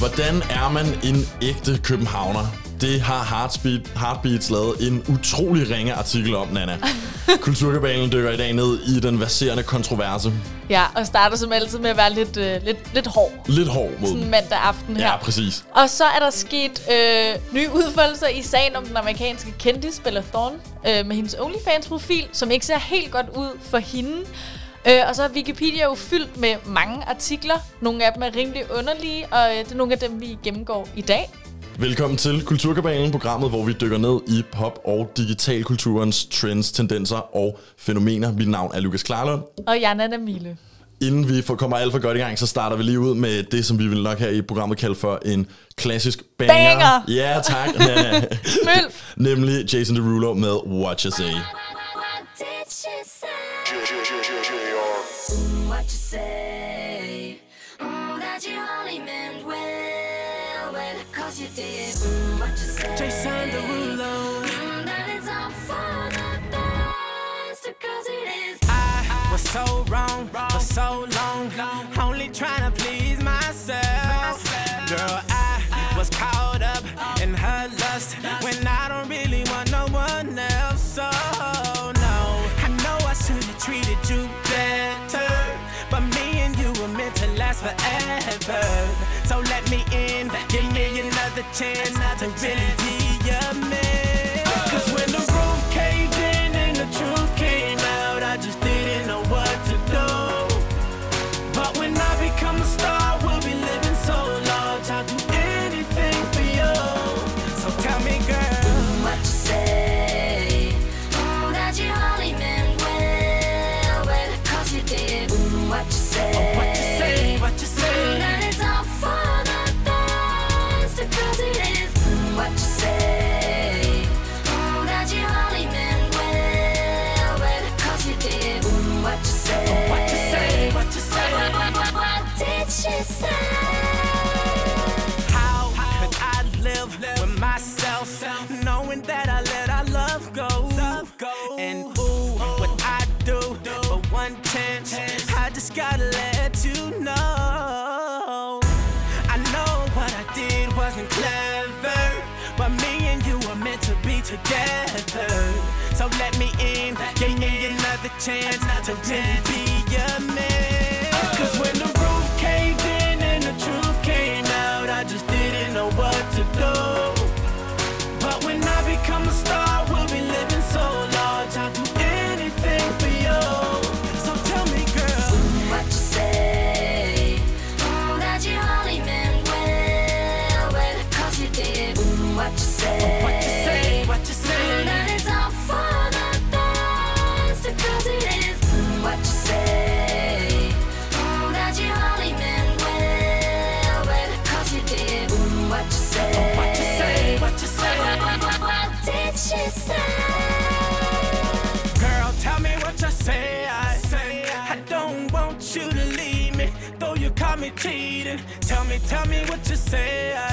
Hvordan 0.00 0.42
er 0.50 0.68
man 0.68 0.86
en 1.04 1.28
ægte 1.42 1.80
københavner? 1.84 2.46
Det 2.80 3.00
har 3.00 3.36
Heartbeat, 3.36 3.98
Heartbeats 3.98 4.50
lavet 4.50 4.88
en 4.88 5.04
utrolig 5.08 5.70
ringe 5.70 5.94
artikel 5.94 6.34
om, 6.34 6.48
Nana. 6.48 6.78
Kulturkabalen 7.40 8.12
dykker 8.12 8.30
i 8.30 8.36
dag 8.36 8.52
ned 8.52 8.78
i 8.82 9.00
den 9.00 9.20
verserende 9.20 9.62
kontroverse. 9.62 10.32
Ja, 10.70 10.84
og 10.96 11.06
starter 11.06 11.36
som 11.36 11.52
altid 11.52 11.78
med 11.78 11.90
at 11.90 11.96
være 11.96 12.14
lidt, 12.14 12.36
øh, 12.36 12.64
lidt, 12.64 12.94
lidt 12.94 13.06
hård. 13.06 13.32
Lidt 13.46 13.68
hård 13.68 13.90
mod 13.98 14.08
Sådan 14.08 14.30
mandag 14.30 14.58
aften 14.58 14.96
her. 14.96 15.06
Ja, 15.06 15.16
præcis. 15.16 15.64
Og 15.74 15.90
så 15.90 16.04
er 16.04 16.18
der 16.18 16.30
sket 16.30 16.82
øh, 16.92 17.54
nye 17.54 17.68
udfoldelser 17.72 18.28
i 18.28 18.42
sagen 18.42 18.76
om 18.76 18.86
den 18.86 18.96
amerikanske 18.96 19.54
kendis 19.58 20.00
Bella 20.04 20.22
Thorne 20.32 20.56
øh, 20.88 21.06
med 21.06 21.16
hendes 21.16 21.36
OnlyFans-profil, 21.38 22.26
som 22.32 22.50
ikke 22.50 22.66
ser 22.66 22.78
helt 22.78 23.10
godt 23.10 23.26
ud 23.36 23.58
for 23.70 23.78
hende. 23.78 24.16
Øh, 24.86 25.08
og 25.08 25.16
så 25.16 25.22
er 25.22 25.28
Wikipedia 25.28 25.84
jo 25.84 25.94
fyldt 25.94 26.36
med 26.40 26.54
mange 26.66 27.04
artikler. 27.08 27.54
Nogle 27.80 28.06
af 28.06 28.12
dem 28.12 28.22
er 28.22 28.36
rimelig 28.36 28.62
underlige, 28.78 29.26
og 29.32 29.50
øh, 29.50 29.64
det 29.64 29.72
er 29.72 29.76
nogle 29.76 29.92
af 29.92 29.98
dem, 29.98 30.20
vi 30.20 30.38
gennemgår 30.44 30.88
i 30.96 31.00
dag. 31.00 31.30
Velkommen 31.78 32.16
til 32.16 32.44
Kulturkabalen, 32.44 33.10
programmet, 33.10 33.50
hvor 33.50 33.64
vi 33.64 33.72
dykker 33.72 33.98
ned 33.98 34.20
i 34.28 34.42
pop- 34.52 34.80
og 34.84 35.12
digitalkulturens 35.16 36.24
trends, 36.24 36.72
tendenser 36.72 37.36
og 37.36 37.58
fænomener. 37.78 38.32
Mit 38.32 38.48
navn 38.48 38.70
er 38.74 38.80
Lukas 38.80 39.02
Klarlund. 39.02 39.42
Og 39.66 39.80
jeg 39.80 39.90
er 39.90 39.94
Nana 39.94 40.18
Mille. 40.18 40.56
Inden 41.02 41.28
vi 41.28 41.42
får 41.42 41.54
kommer 41.54 41.76
alt 41.76 41.92
for 41.92 41.98
godt 41.98 42.16
i 42.16 42.20
gang, 42.20 42.38
så 42.38 42.46
starter 42.46 42.76
vi 42.76 42.82
lige 42.82 43.00
ud 43.00 43.14
med 43.14 43.42
det, 43.42 43.64
som 43.64 43.78
vi 43.78 43.86
vil 43.86 44.02
nok 44.02 44.18
her 44.18 44.28
i 44.28 44.42
programmet 44.42 44.78
kalde 44.78 44.94
for 44.94 45.18
en 45.24 45.46
klassisk 45.76 46.22
banger. 46.38 46.54
Banger! 46.54 47.02
Ja, 47.08 47.40
tak. 47.44 47.68
Mølf! 48.68 49.12
Nemlig 49.16 49.74
Jason 49.74 49.96
Derulo 49.96 50.34
med 50.34 50.52
What 50.66 51.00
You 51.02 51.10
Say. 51.10 51.32
Jason 63.00 63.48
Derulo. 63.48 64.44
Mm, 64.44 64.84
that 64.84 65.08
it's 65.08 65.26
all 65.26 65.48
for 65.48 66.10
the 66.12 66.28
best, 66.52 67.64
cause 67.80 68.06
it 68.06 68.28
is. 68.28 68.58
I 68.68 69.28
was 69.32 69.40
so 69.40 69.64
wrong 69.88 70.28
for 70.28 70.60
so 70.60 71.08
long, 71.16 71.50
only 71.98 72.28
trying 72.28 72.70
to 72.70 72.72
please 72.78 73.18
myself. 73.24 74.44
Girl, 74.86 75.16
I 75.30 75.94
was 75.96 76.10
caught 76.10 76.60
up 76.60 76.84
in 77.22 77.32
her 77.32 77.68
lust 77.80 78.16
when 78.44 78.66
I 78.66 78.88
don't 78.90 79.08
really 79.08 79.44
want 79.48 79.72
no 79.72 79.86
one 79.96 80.38
else. 80.38 80.82
So 80.82 81.08
no, 82.04 82.16
I 82.66 82.68
know 82.84 82.98
I 83.08 83.14
should 83.14 83.42
have 83.42 83.58
treated 83.64 84.00
you 84.10 84.28
better, 84.44 85.32
but 85.90 86.00
me 86.00 86.40
and 86.44 86.54
you 86.58 86.70
were 86.78 86.92
meant 86.92 87.16
to 87.16 87.28
last 87.40 87.62
forever. 87.64 88.60
So 89.24 89.38
let 89.40 89.64
me 89.70 89.86
in, 89.90 90.28
give 90.50 90.70
me 90.74 91.00
another 91.00 91.46
chance 91.54 91.96
to 92.20 92.28
really 92.44 92.79
chance 158.20 158.60
not 158.66 158.84
to 158.84 158.94
really 159.08 159.39
cheating. 207.76 208.40
Tell 208.60 208.84
me, 208.84 208.98
tell 209.08 209.26
me 209.26 209.40
what 209.48 209.68
you 209.68 209.76
say. 209.76 210.34
I 210.36 210.50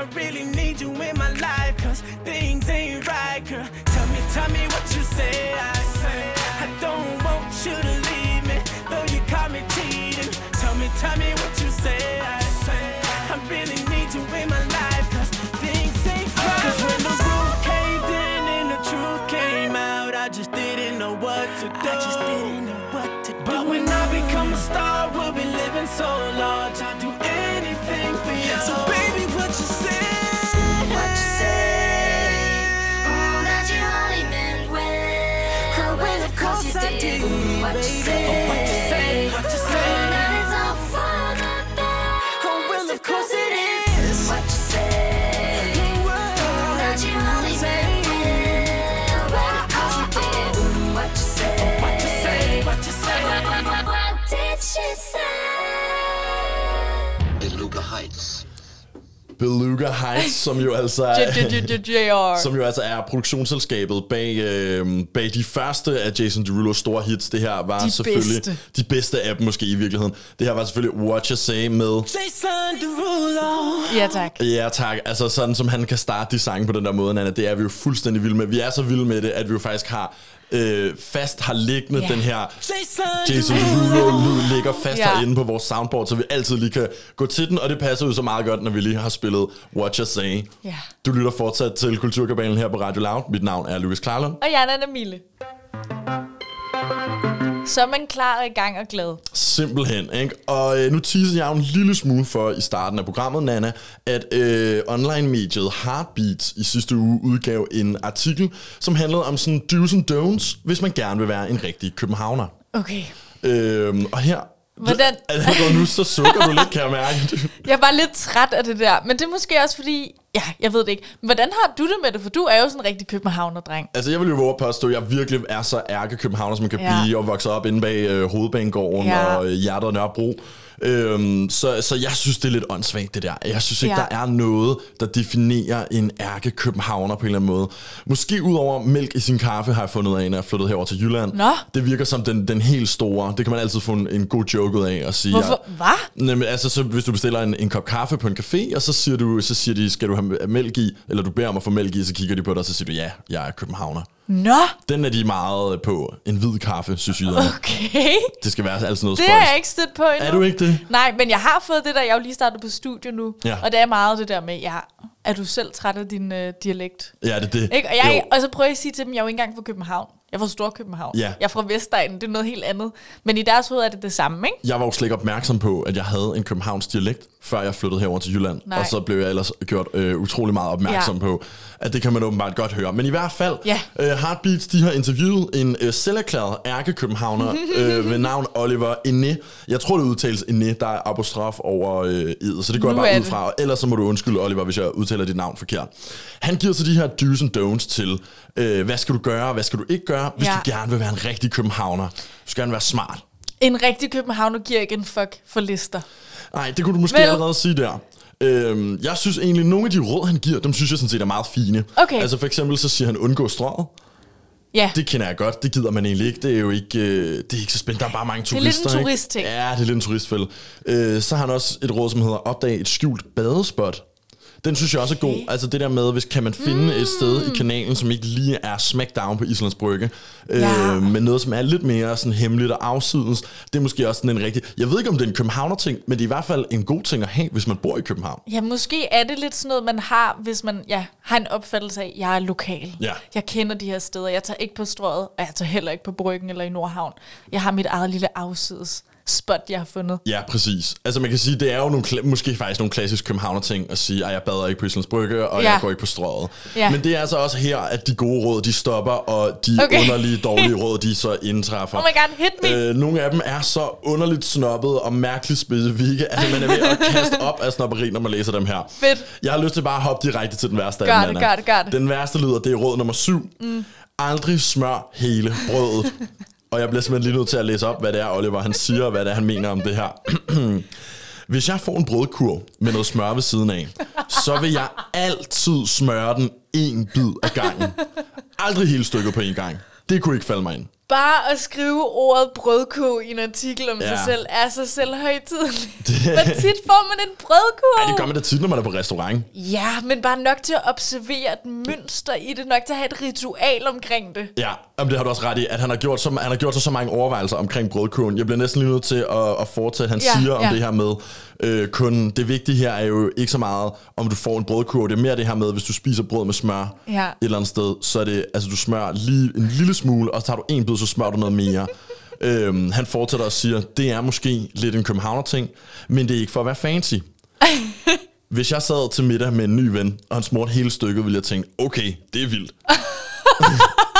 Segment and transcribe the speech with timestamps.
[0.00, 3.66] I really need you in my life, cause things ain't right, girl.
[3.84, 5.54] Tell me, tell me what you say.
[5.54, 5.78] I
[6.60, 8.58] I don't want you to leave me,
[8.90, 10.32] though you caught me cheating.
[10.52, 11.78] Tell me, tell me what you say.
[11.78, 12.37] Say I
[59.38, 61.18] Beluga Heights, som jo altså er...
[61.88, 62.38] JR.
[62.42, 67.30] som jo altså er produktionsselskabet bag, øh, bag de første af Jason Derulos store hits.
[67.30, 68.58] Det her var De selvfølgelig bedste.
[68.76, 70.14] de bedste af dem måske i virkeligheden.
[70.38, 72.00] Det her var selvfølgelig What You Say med...
[72.02, 73.72] Jason Derulo.
[73.96, 74.32] Ja, tak.
[74.40, 77.30] Ja tak, altså sådan som han kan starte de sange på den der måde, Nana,
[77.30, 78.46] det er vi jo fuldstændig vilde med.
[78.46, 80.14] Vi er så vilde med det, at vi jo faktisk har
[80.52, 82.08] øh, fast har liggende Ja.
[82.08, 82.38] den her
[83.28, 85.08] Jason Derulo-lyd ligger fast Ja.
[85.14, 88.06] herinde på vores soundboard, så vi altid lige kan gå til den, og det passer
[88.06, 89.46] jo så meget godt, når vi lige har spillet
[89.76, 90.42] What You Say.
[90.64, 90.74] Ja.
[91.06, 93.22] Du lytter fortsat til Kulturkabalen her på Radio Loud.
[93.32, 94.32] Mit navn er Louis Klarlund.
[94.32, 95.18] Og jeg er Anna Mille.
[97.68, 99.16] Så er man klar og i gang og glad.
[99.32, 100.34] Simpelthen, ikke?
[100.46, 103.72] Og øh, nu teaser jeg jo en lille smule for i starten af programmet, Nana,
[104.06, 108.50] at øh, online-mediet Heartbeats i sidste uge udgav en artikel,
[108.80, 112.46] som handlede om sådan do's and don'ts, hvis man gerne vil være en rigtig københavner.
[112.72, 113.02] Okay.
[113.42, 114.40] Øhm, og her...
[114.80, 117.50] Hvordan- Altså, nu så sukker du lidt, kan jeg mærke.
[117.66, 120.72] Jeg var lidt træt af det der, men det er måske også fordi, ja, jeg
[120.72, 121.02] ved det ikke.
[121.20, 122.20] Men hvordan har du det med det?
[122.20, 123.88] For du er jo sådan en rigtig københavner-dreng.
[123.94, 126.62] Altså, jeg vil jo våge at påstå, at jeg virkelig er så ærke københavner, som
[126.62, 127.00] man kan Ja.
[127.02, 129.24] blive, og vokse op inde bag øh, Hovedbanegården Ja.
[129.36, 130.34] og øh, Hjertet og Nørrebro.
[130.82, 133.34] Øhm, så, så jeg synes, det er lidt åndssvagt, det der.
[133.46, 134.06] Jeg synes ikke, Ja.
[134.10, 137.68] der er noget, der definerer en ærke københavner på en eller anden måde.
[138.06, 140.84] Måske ud over mælk i sin kaffe, har jeg fundet af, når jeg flyttet herover
[140.86, 141.32] til Jylland.
[141.34, 141.50] Nå.
[141.74, 143.34] Det virker som den, den helt store.
[143.36, 145.32] Det kan man altid få en, en god joke ud af at sige.
[145.32, 145.62] Hvorfor?
[145.76, 146.26] Hvad?
[146.28, 148.92] Jamen, altså, så hvis du bestiller en, en kop kaffe på en café, og så
[148.92, 151.62] siger, du, så siger de, skal du have mælk i, eller du beder om at
[151.62, 153.50] få mælk i, så kigger de på dig, og så siger du, ja, jeg er
[153.50, 154.00] københavner.
[154.28, 154.54] Nå,
[154.88, 156.14] Den er de meget på.
[156.26, 157.28] En hvid kaffe, synes jeg.
[157.58, 158.14] okay.
[158.44, 159.42] Det skal være altid noget Det spøjst.
[159.42, 160.26] er jeg ikke stødt på endnu.
[160.26, 160.78] Er du ikke det?
[160.90, 163.34] Nej, men jeg har fået det der, jeg er jo lige startet på studie nu.
[163.44, 163.56] Ja.
[163.64, 164.76] Og det er meget det der med, ja,
[165.24, 167.12] er du selv træt af din øh, dialekt?
[167.22, 167.70] Ja, det er det.
[167.72, 167.88] Ikke?
[167.88, 168.28] Og, jeg, Jo.
[168.36, 170.06] og så prøver jeg at sige til dem, jeg er jo ikke engang fra København.
[170.32, 171.18] Jeg er fra Storkøbenhavn.
[171.18, 171.20] Ja.
[171.26, 172.90] Jeg er fra Vestegnen, det er noget helt andet.
[173.24, 174.58] Men i deres hoved er det det samme, ikke?
[174.64, 177.74] Jeg var jo slet ikke opmærksom på, at jeg havde en københavns dialekt, før jeg
[177.74, 178.60] flyttede herover til Jylland.
[178.66, 178.78] Nej.
[178.78, 181.20] Og så blev jeg ellers gjort øh, utrolig meget opmærksom Ja.
[181.20, 181.42] på,
[181.80, 182.92] at det kan man åbenbart godt høre.
[182.92, 183.80] Men i hvert fald, Ja.
[184.00, 189.36] øh, Heartbeats, de har interviewet en øh, selverklæret ærke-københavner øh, ved navn Oliver Ene.
[189.68, 193.04] Jeg tror, det udtales Ene, der er apostrof over øh, ed, så det går Nu
[193.04, 193.44] jeg bare ud fra.
[193.46, 195.88] Og ellers så må du undskylde, Oliver, hvis jeg udtaler dit navn forkert.
[196.40, 198.20] Han giver så de her do's and don'ts til,
[198.56, 200.52] øh, hvad skal du gøre, hvad skal du ikke gøre, hvis Ja.
[200.64, 202.08] du gerne vil være en rigtig københavner.
[202.08, 202.14] Du
[202.50, 203.24] skal gerne være smart.
[203.60, 206.00] En rigtig københavner giver ikke en fuck for lister.
[206.54, 207.98] Nej, det kunne du måske Vel- allerede sige der.
[208.40, 211.20] Øhm, jeg synes egentlig, nogle af de råd, han giver, dem synes jeg sådan set
[211.20, 211.84] er meget fine.
[211.96, 212.20] Okay.
[212.20, 213.86] Altså for eksempel, så siger han, undgå strøget.
[214.74, 216.40] Ja, Det kender jeg godt, det gider man egentlig ikke.
[216.40, 218.60] Det er jo ikke, øh, det er ikke så spændende, der er bare mange er
[218.60, 218.90] lidt en turister.
[218.98, 219.02] ikke?
[219.04, 219.44] turistting.
[219.46, 220.46] Ja, det er lidt en turistfælde.
[220.86, 224.02] Øh, så har han også et råd, som hedder, opdag et skjult badespot.
[224.64, 225.34] Den synes jeg også er god.
[225.48, 226.88] Altså det der med, hvis kan man finde mm.
[226.88, 230.10] et sted i kanalen, som ikke lige er smackdown på Islands Brygge,
[230.48, 230.94] Ja.
[230.94, 234.18] øh, men noget, som er lidt mere sådan hemmeligt og afsidens, det er måske også
[234.18, 234.62] sådan en rigtig...
[234.78, 236.84] Jeg ved ikke, om det er en københavner-ting, men det er i hvert fald en
[236.84, 238.40] god ting at have, hvis man bor i København.
[238.52, 242.02] Ja, måske er det lidt sådan noget, man har, hvis man ja, har en opfattelse
[242.02, 242.96] af, at jeg er lokal.
[243.00, 243.12] Ja.
[243.34, 244.28] Jeg kender de her steder.
[244.28, 247.12] Jeg tager ikke på strøget, og jeg tager heller ikke på Bryggen eller i Nordhavn.
[247.52, 250.18] Jeg har mit eget lille afsides spot, jeg har fundet.
[250.26, 250.94] Ja, præcis.
[251.04, 253.98] Altså man kan sige, det er jo nogle, måske faktisk nogle klassiske københavner ting at
[253.98, 255.70] sige, at jeg bader ikke på Islands Brygge, og Ja.
[255.72, 256.50] jeg går ikke på strøget.
[256.76, 256.90] Ja.
[256.90, 260.00] Men det er altså også her, at de gode råd, de stopper, og de Okay.
[260.00, 261.98] underlige, dårlige råd, de så indtræffer.
[261.98, 262.88] Oh my god, hit me!
[262.88, 266.78] Øh, nogle af dem er så underligt snobbet og mærkeligt specifikke, at man er ved
[266.82, 268.90] at kaste op af snobberi, når man læser dem her.
[269.00, 269.24] Fedt.
[269.42, 271.90] Jeg har lyst til bare at hoppe direkte til den værste af dem.
[271.92, 273.50] Den værste lyder, det er råd nummer syv.
[273.60, 273.84] Mm.
[274.18, 276.12] Aldrig smør hele brødet.
[276.70, 278.72] og jeg bliver simpelthen lige nødt til at læse op, hvad det er, Oliver han
[278.72, 280.08] siger, og hvad det er, han mener om det her.
[281.48, 283.88] Hvis jeg får en brødkurv med noget smør ved siden af,
[284.28, 287.88] så vil jeg altid smøre den en bid af gangen.
[288.58, 289.76] Aldrig hele stykket på en gang.
[290.08, 290.86] Det kunne ikke falde mig ind.
[291.08, 294.08] Bare at skrive ordet brødkurv i en artikel om ja.
[294.08, 295.88] sig selv er sig selv højtidligt.
[296.36, 298.00] Hvor tit får man en brødkurv?
[298.02, 299.44] Ej, det gør man da tit, når man er på restaurant.
[299.54, 302.66] Ja, men bare nok til at observere et mønster i det.
[302.66, 304.48] Nok til at have et ritual omkring det.
[304.58, 306.56] Ja, jamen, det har du også ret i, at han har gjort så, han har
[306.56, 308.38] gjort sig så mange overvejelser omkring brødkurven.
[308.38, 310.70] Jeg bliver næsten lige nødt til at, at fortsætte, han Ja, siger om ja.
[310.70, 311.12] det her med
[311.62, 315.08] øh, kun det vigtige her er jo ikke så meget, om du får en brødkurv.
[315.08, 317.26] Det er mere det her med, hvis du spiser brød med smør Ja.
[317.26, 320.40] et eller andet sted, så er det, altså du smører lige en lille smule, og
[320.40, 321.86] så tager du en bid, så smører du noget mere.
[322.40, 325.68] øhm, han fortsætter og siger, det er måske lidt en københavner ting,
[326.08, 327.14] men det er ikke for at være fancy.
[328.48, 331.36] Hvis jeg sad til middag med en ny ven, og han smurte hele stykket, ville
[331.36, 332.74] jeg tænke, okay, det er vildt.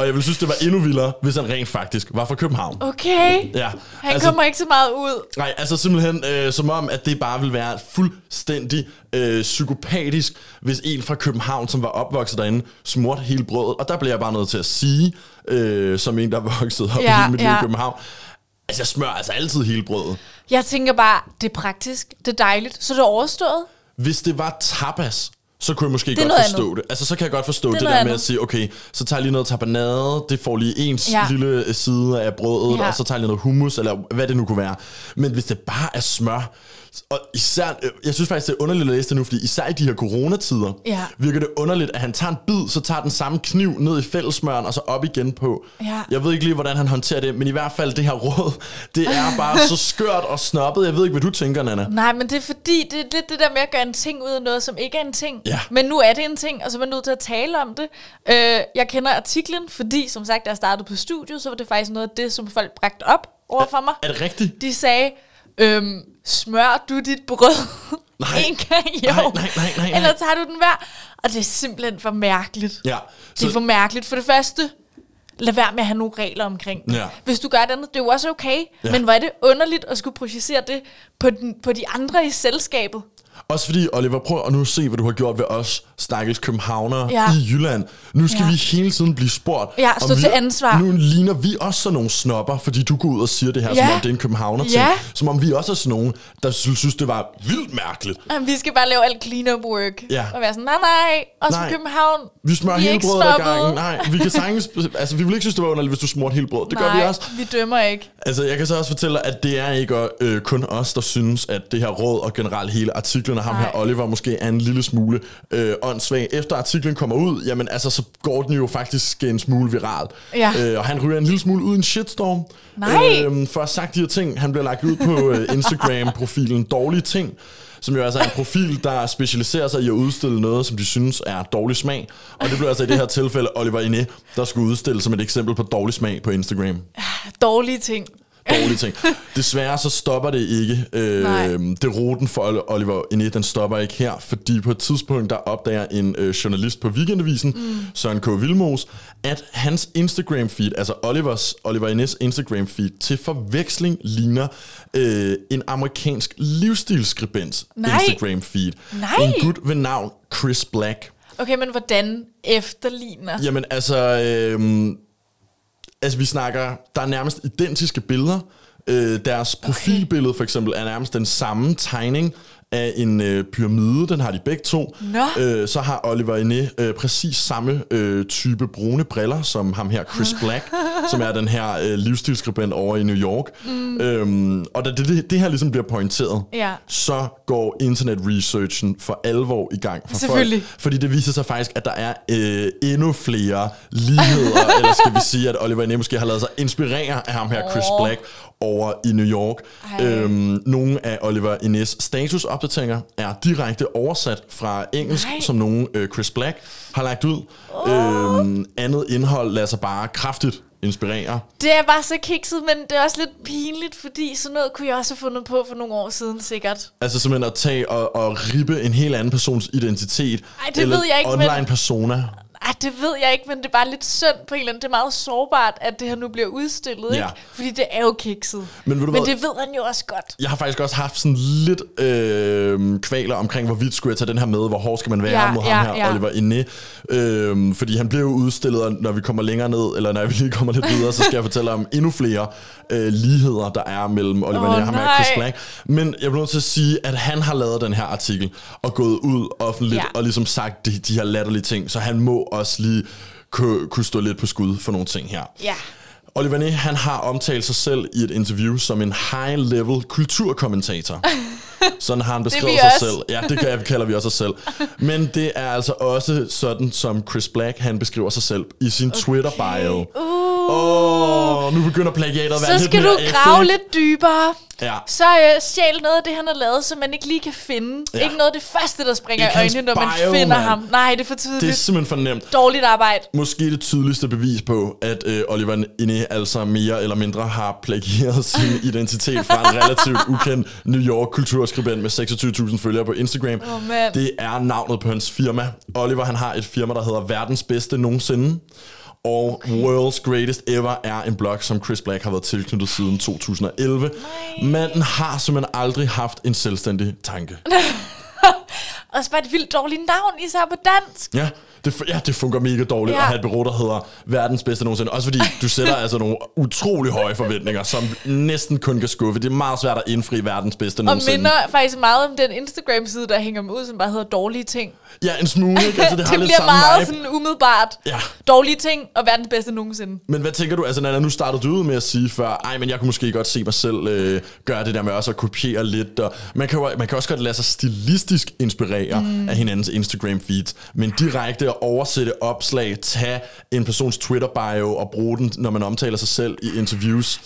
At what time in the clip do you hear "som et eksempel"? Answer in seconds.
135.02-135.54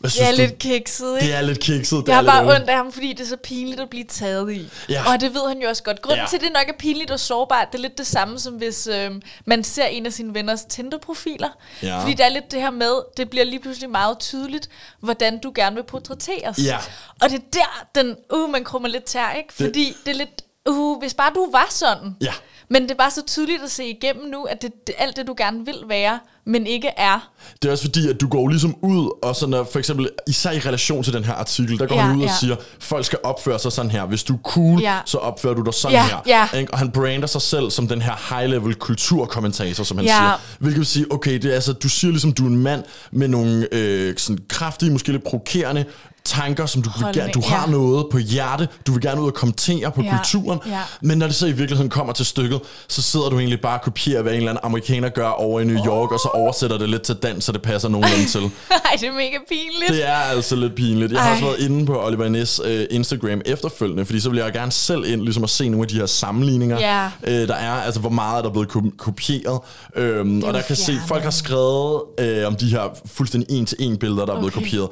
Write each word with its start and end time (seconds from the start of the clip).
Hvad 0.00 0.10
Det 0.10 0.20
er 0.20 0.24
synes 0.24 0.36
du? 0.38 0.42
lidt 0.42 0.58
kikset, 0.58 1.14
ikke? 1.16 1.26
det 1.26 1.34
er 1.36 1.40
lidt 1.40 1.60
kikset. 1.60 1.98
Det 2.00 2.08
Jeg 2.08 2.12
er 2.12 2.14
har 2.16 2.22
lidt 2.22 2.30
bare 2.30 2.38
ærgerligt. 2.42 2.60
ondt 2.60 2.70
af 2.70 2.76
ham, 2.76 2.92
fordi 2.92 3.12
det 3.12 3.20
er 3.20 3.26
så 3.26 3.36
pinligt 3.44 3.80
at 3.80 3.90
blive 3.90 4.04
taget 4.04 4.52
i. 4.52 4.68
Ja. 4.88 5.12
Og 5.12 5.20
det 5.20 5.34
ved 5.34 5.48
han 5.48 5.58
jo 5.62 5.68
også 5.68 5.82
godt. 5.82 6.02
Grunden 6.02 6.20
Ja. 6.20 6.26
til, 6.30 6.36
at 6.36 6.42
det 6.42 6.50
nok 6.54 6.68
er 6.68 6.72
pinligt 6.78 7.10
og 7.10 7.20
sårbart, 7.20 7.66
det 7.72 7.78
er 7.78 7.82
lidt 7.82 7.98
det 7.98 8.06
samme, 8.06 8.38
som 8.38 8.54
hvis 8.54 8.86
øh, 8.86 9.10
man 9.46 9.64
ser 9.64 9.84
en 9.86 10.06
af 10.06 10.12
sine 10.12 10.34
venners 10.34 10.64
Tinder-profiler. 10.64 11.48
Ja. 11.82 12.00
Fordi 12.00 12.14
der 12.14 12.24
er 12.24 12.28
lidt 12.28 12.50
det 12.52 12.60
her 12.60 12.70
med, 12.70 12.92
det 13.16 13.30
bliver 13.30 13.44
lige 13.44 13.60
pludselig 13.60 13.90
meget 13.90 14.18
tydeligt, 14.18 14.68
hvordan 15.00 15.38
du 15.42 15.52
gerne 15.54 15.76
vil 15.76 15.82
portrætteres. 15.84 16.58
Ja. 16.64 16.76
Og 17.22 17.30
det 17.30 17.36
er 17.38 17.42
der, 17.52 18.02
den, 18.02 18.16
uh, 18.34 18.50
man 18.52 18.64
krummer 18.64 18.88
lidt 18.88 19.04
tær, 19.04 19.32
ikke? 19.36 19.48
Det- 19.58 19.66
Fordi 19.66 19.94
det 20.06 20.10
er 20.10 20.16
lidt, 20.18 20.42
uh, 20.68 20.98
hvis 21.00 21.14
bare 21.14 21.30
du 21.34 21.48
var 21.52 21.66
sådan. 21.70 22.16
Ja. 22.20 22.32
Men 22.70 22.82
det 22.82 22.90
er 22.90 22.94
bare 22.94 23.10
så 23.10 23.22
tydeligt 23.26 23.62
at 23.62 23.70
se 23.70 23.84
igennem 23.84 24.30
nu, 24.30 24.44
at 24.44 24.62
det, 24.62 24.72
det 24.86 24.94
er 24.98 25.02
alt 25.04 25.16
det, 25.16 25.26
du 25.26 25.34
gerne 25.38 25.64
vil 25.64 25.76
være, 25.88 26.18
men 26.46 26.66
ikke 26.66 26.88
er. 26.96 27.30
Det 27.62 27.68
er 27.68 27.72
også 27.72 27.84
fordi, 27.84 28.08
at 28.08 28.20
du 28.20 28.28
går 28.28 28.48
ligesom 28.48 28.76
ud, 28.82 29.10
og 29.22 29.36
sådan, 29.36 29.54
at 29.54 29.66
for 29.72 29.78
eksempel, 29.78 30.08
især 30.26 30.50
i 30.50 30.58
relation 30.58 31.02
til 31.02 31.12
den 31.12 31.24
her 31.24 31.32
artikel, 31.34 31.78
der 31.78 31.86
går 31.86 31.94
Ja, 31.94 32.00
han 32.00 32.16
ud 32.16 32.22
og 32.22 32.28
ja. 32.28 32.34
siger, 32.40 32.56
folk 32.80 33.04
skal 33.04 33.18
opføre 33.22 33.58
sig 33.58 33.72
sådan 33.72 33.90
her. 33.90 34.06
Hvis 34.06 34.24
du 34.24 34.34
er 34.34 34.38
cool, 34.44 34.80
Ja. 34.80 34.98
så 35.04 35.18
opfører 35.18 35.54
du 35.54 35.62
dig 35.62 35.74
sådan 35.74 35.92
Ja, 35.94 36.06
her. 36.26 36.48
ja. 36.54 36.66
Og 36.72 36.78
han 36.78 36.90
brander 36.90 37.26
sig 37.26 37.42
selv 37.42 37.70
som 37.70 37.88
den 37.88 38.02
her 38.02 38.12
high-level 38.34 38.74
kulturkommentator, 38.74 39.84
som 39.84 39.96
han 39.96 40.06
Ja. 40.06 40.16
siger. 40.16 40.40
Hvilket 40.58 40.78
vil 40.78 40.86
sige, 40.86 41.12
okay, 41.12 41.32
det 41.32 41.44
er 41.44 41.54
altså, 41.54 41.72
du 41.72 41.88
siger 41.88 42.10
ligesom, 42.10 42.32
du 42.32 42.44
er 42.44 42.48
en 42.48 42.56
mand 42.62 42.84
med 43.12 43.28
nogle 43.28 43.68
øh, 43.72 44.14
sådan 44.16 44.38
kraftige, 44.48 44.90
måske 44.92 45.12
lidt 45.12 45.24
provokerende 45.24 45.84
tanker, 46.28 46.66
som 46.66 46.82
du, 46.82 46.90
vil 46.98 47.14
gerne, 47.14 47.32
du 47.32 47.40
har 47.46 47.64
ja. 47.66 47.70
noget 47.72 48.06
på 48.10 48.18
hjerte, 48.18 48.68
du 48.86 48.92
vil 48.92 49.02
gerne 49.02 49.20
ud 49.22 49.26
og 49.26 49.34
kommentere 49.34 49.90
på 49.92 50.02
Ja, 50.02 50.16
kulturen, 50.16 50.60
ja. 50.66 50.78
men 51.02 51.18
når 51.18 51.26
det 51.26 51.34
så 51.36 51.46
i 51.46 51.52
virkeligheden 51.52 51.90
kommer 51.90 52.12
til 52.12 52.26
stykket, 52.26 52.60
så 52.88 53.02
sidder 53.02 53.28
du 53.28 53.38
egentlig 53.38 53.60
bare 53.60 53.78
og 53.78 53.82
kopierer, 53.82 54.22
hvad 54.22 54.32
en 54.32 54.36
eller 54.38 54.50
anden 54.50 54.64
amerikaner 54.64 55.08
gør 55.08 55.28
over 55.28 55.60
i 55.60 55.64
New 55.64 55.86
York, 55.86 56.12
og 56.12 56.18
så 56.20 56.28
oversætter 56.34 56.78
det 56.78 56.88
lidt 56.88 57.02
til 57.02 57.14
dans, 57.14 57.44
så 57.44 57.52
det 57.52 57.62
passer 57.62 57.88
nogenlunde 57.88 58.26
til. 58.26 58.40
Ej, 58.70 58.96
det 59.00 59.08
er 59.08 59.12
mega 59.12 59.36
pinligt. 59.48 59.88
Det 59.88 60.08
er 60.08 60.12
altså 60.14 60.56
lidt 60.56 60.74
pinligt. 60.74 61.12
Jeg 61.12 61.20
har 61.20 61.26
Ej. 61.28 61.32
også 61.34 61.44
været 61.44 61.58
inde 61.60 61.86
på 61.86 62.04
Oliver 62.06 62.28
Ness 62.28 62.60
øh, 62.64 62.86
Instagram 62.90 63.40
efterfølgende, 63.46 64.04
fordi 64.06 64.20
så 64.20 64.30
vil 64.30 64.38
jeg 64.38 64.52
gerne 64.52 64.72
selv 64.72 65.04
ind 65.12 65.20
ligesom 65.22 65.44
at 65.44 65.50
se 65.50 65.68
nogle 65.68 65.84
af 65.84 65.88
de 65.88 65.94
her 65.94 66.06
sammenligninger, 66.06 66.78
Ja. 66.80 67.10
øh, 67.26 67.48
der 67.48 67.54
er. 67.54 67.72
Altså, 67.72 68.00
hvor 68.00 68.10
meget 68.10 68.38
er 68.38 68.42
der 68.42 68.50
blevet 68.50 68.68
ko- 68.68 68.92
kopieret. 68.98 69.60
Øhm, 69.96 70.42
og 70.42 70.54
der 70.54 70.62
kan 70.62 70.76
se, 70.76 70.84
fjernet. 70.86 71.08
folk 71.08 71.22
har 71.22 71.30
skrevet 71.30 72.02
øh, 72.20 72.46
om 72.46 72.56
de 72.56 72.66
her 72.70 72.80
fuldstændig 73.06 73.56
en-til-en 73.58 73.96
billeder, 73.96 74.24
der 74.26 74.32
er 74.32 74.38
blevet 74.38 74.56
Okay. 74.56 74.64
kopieret. 74.64 74.88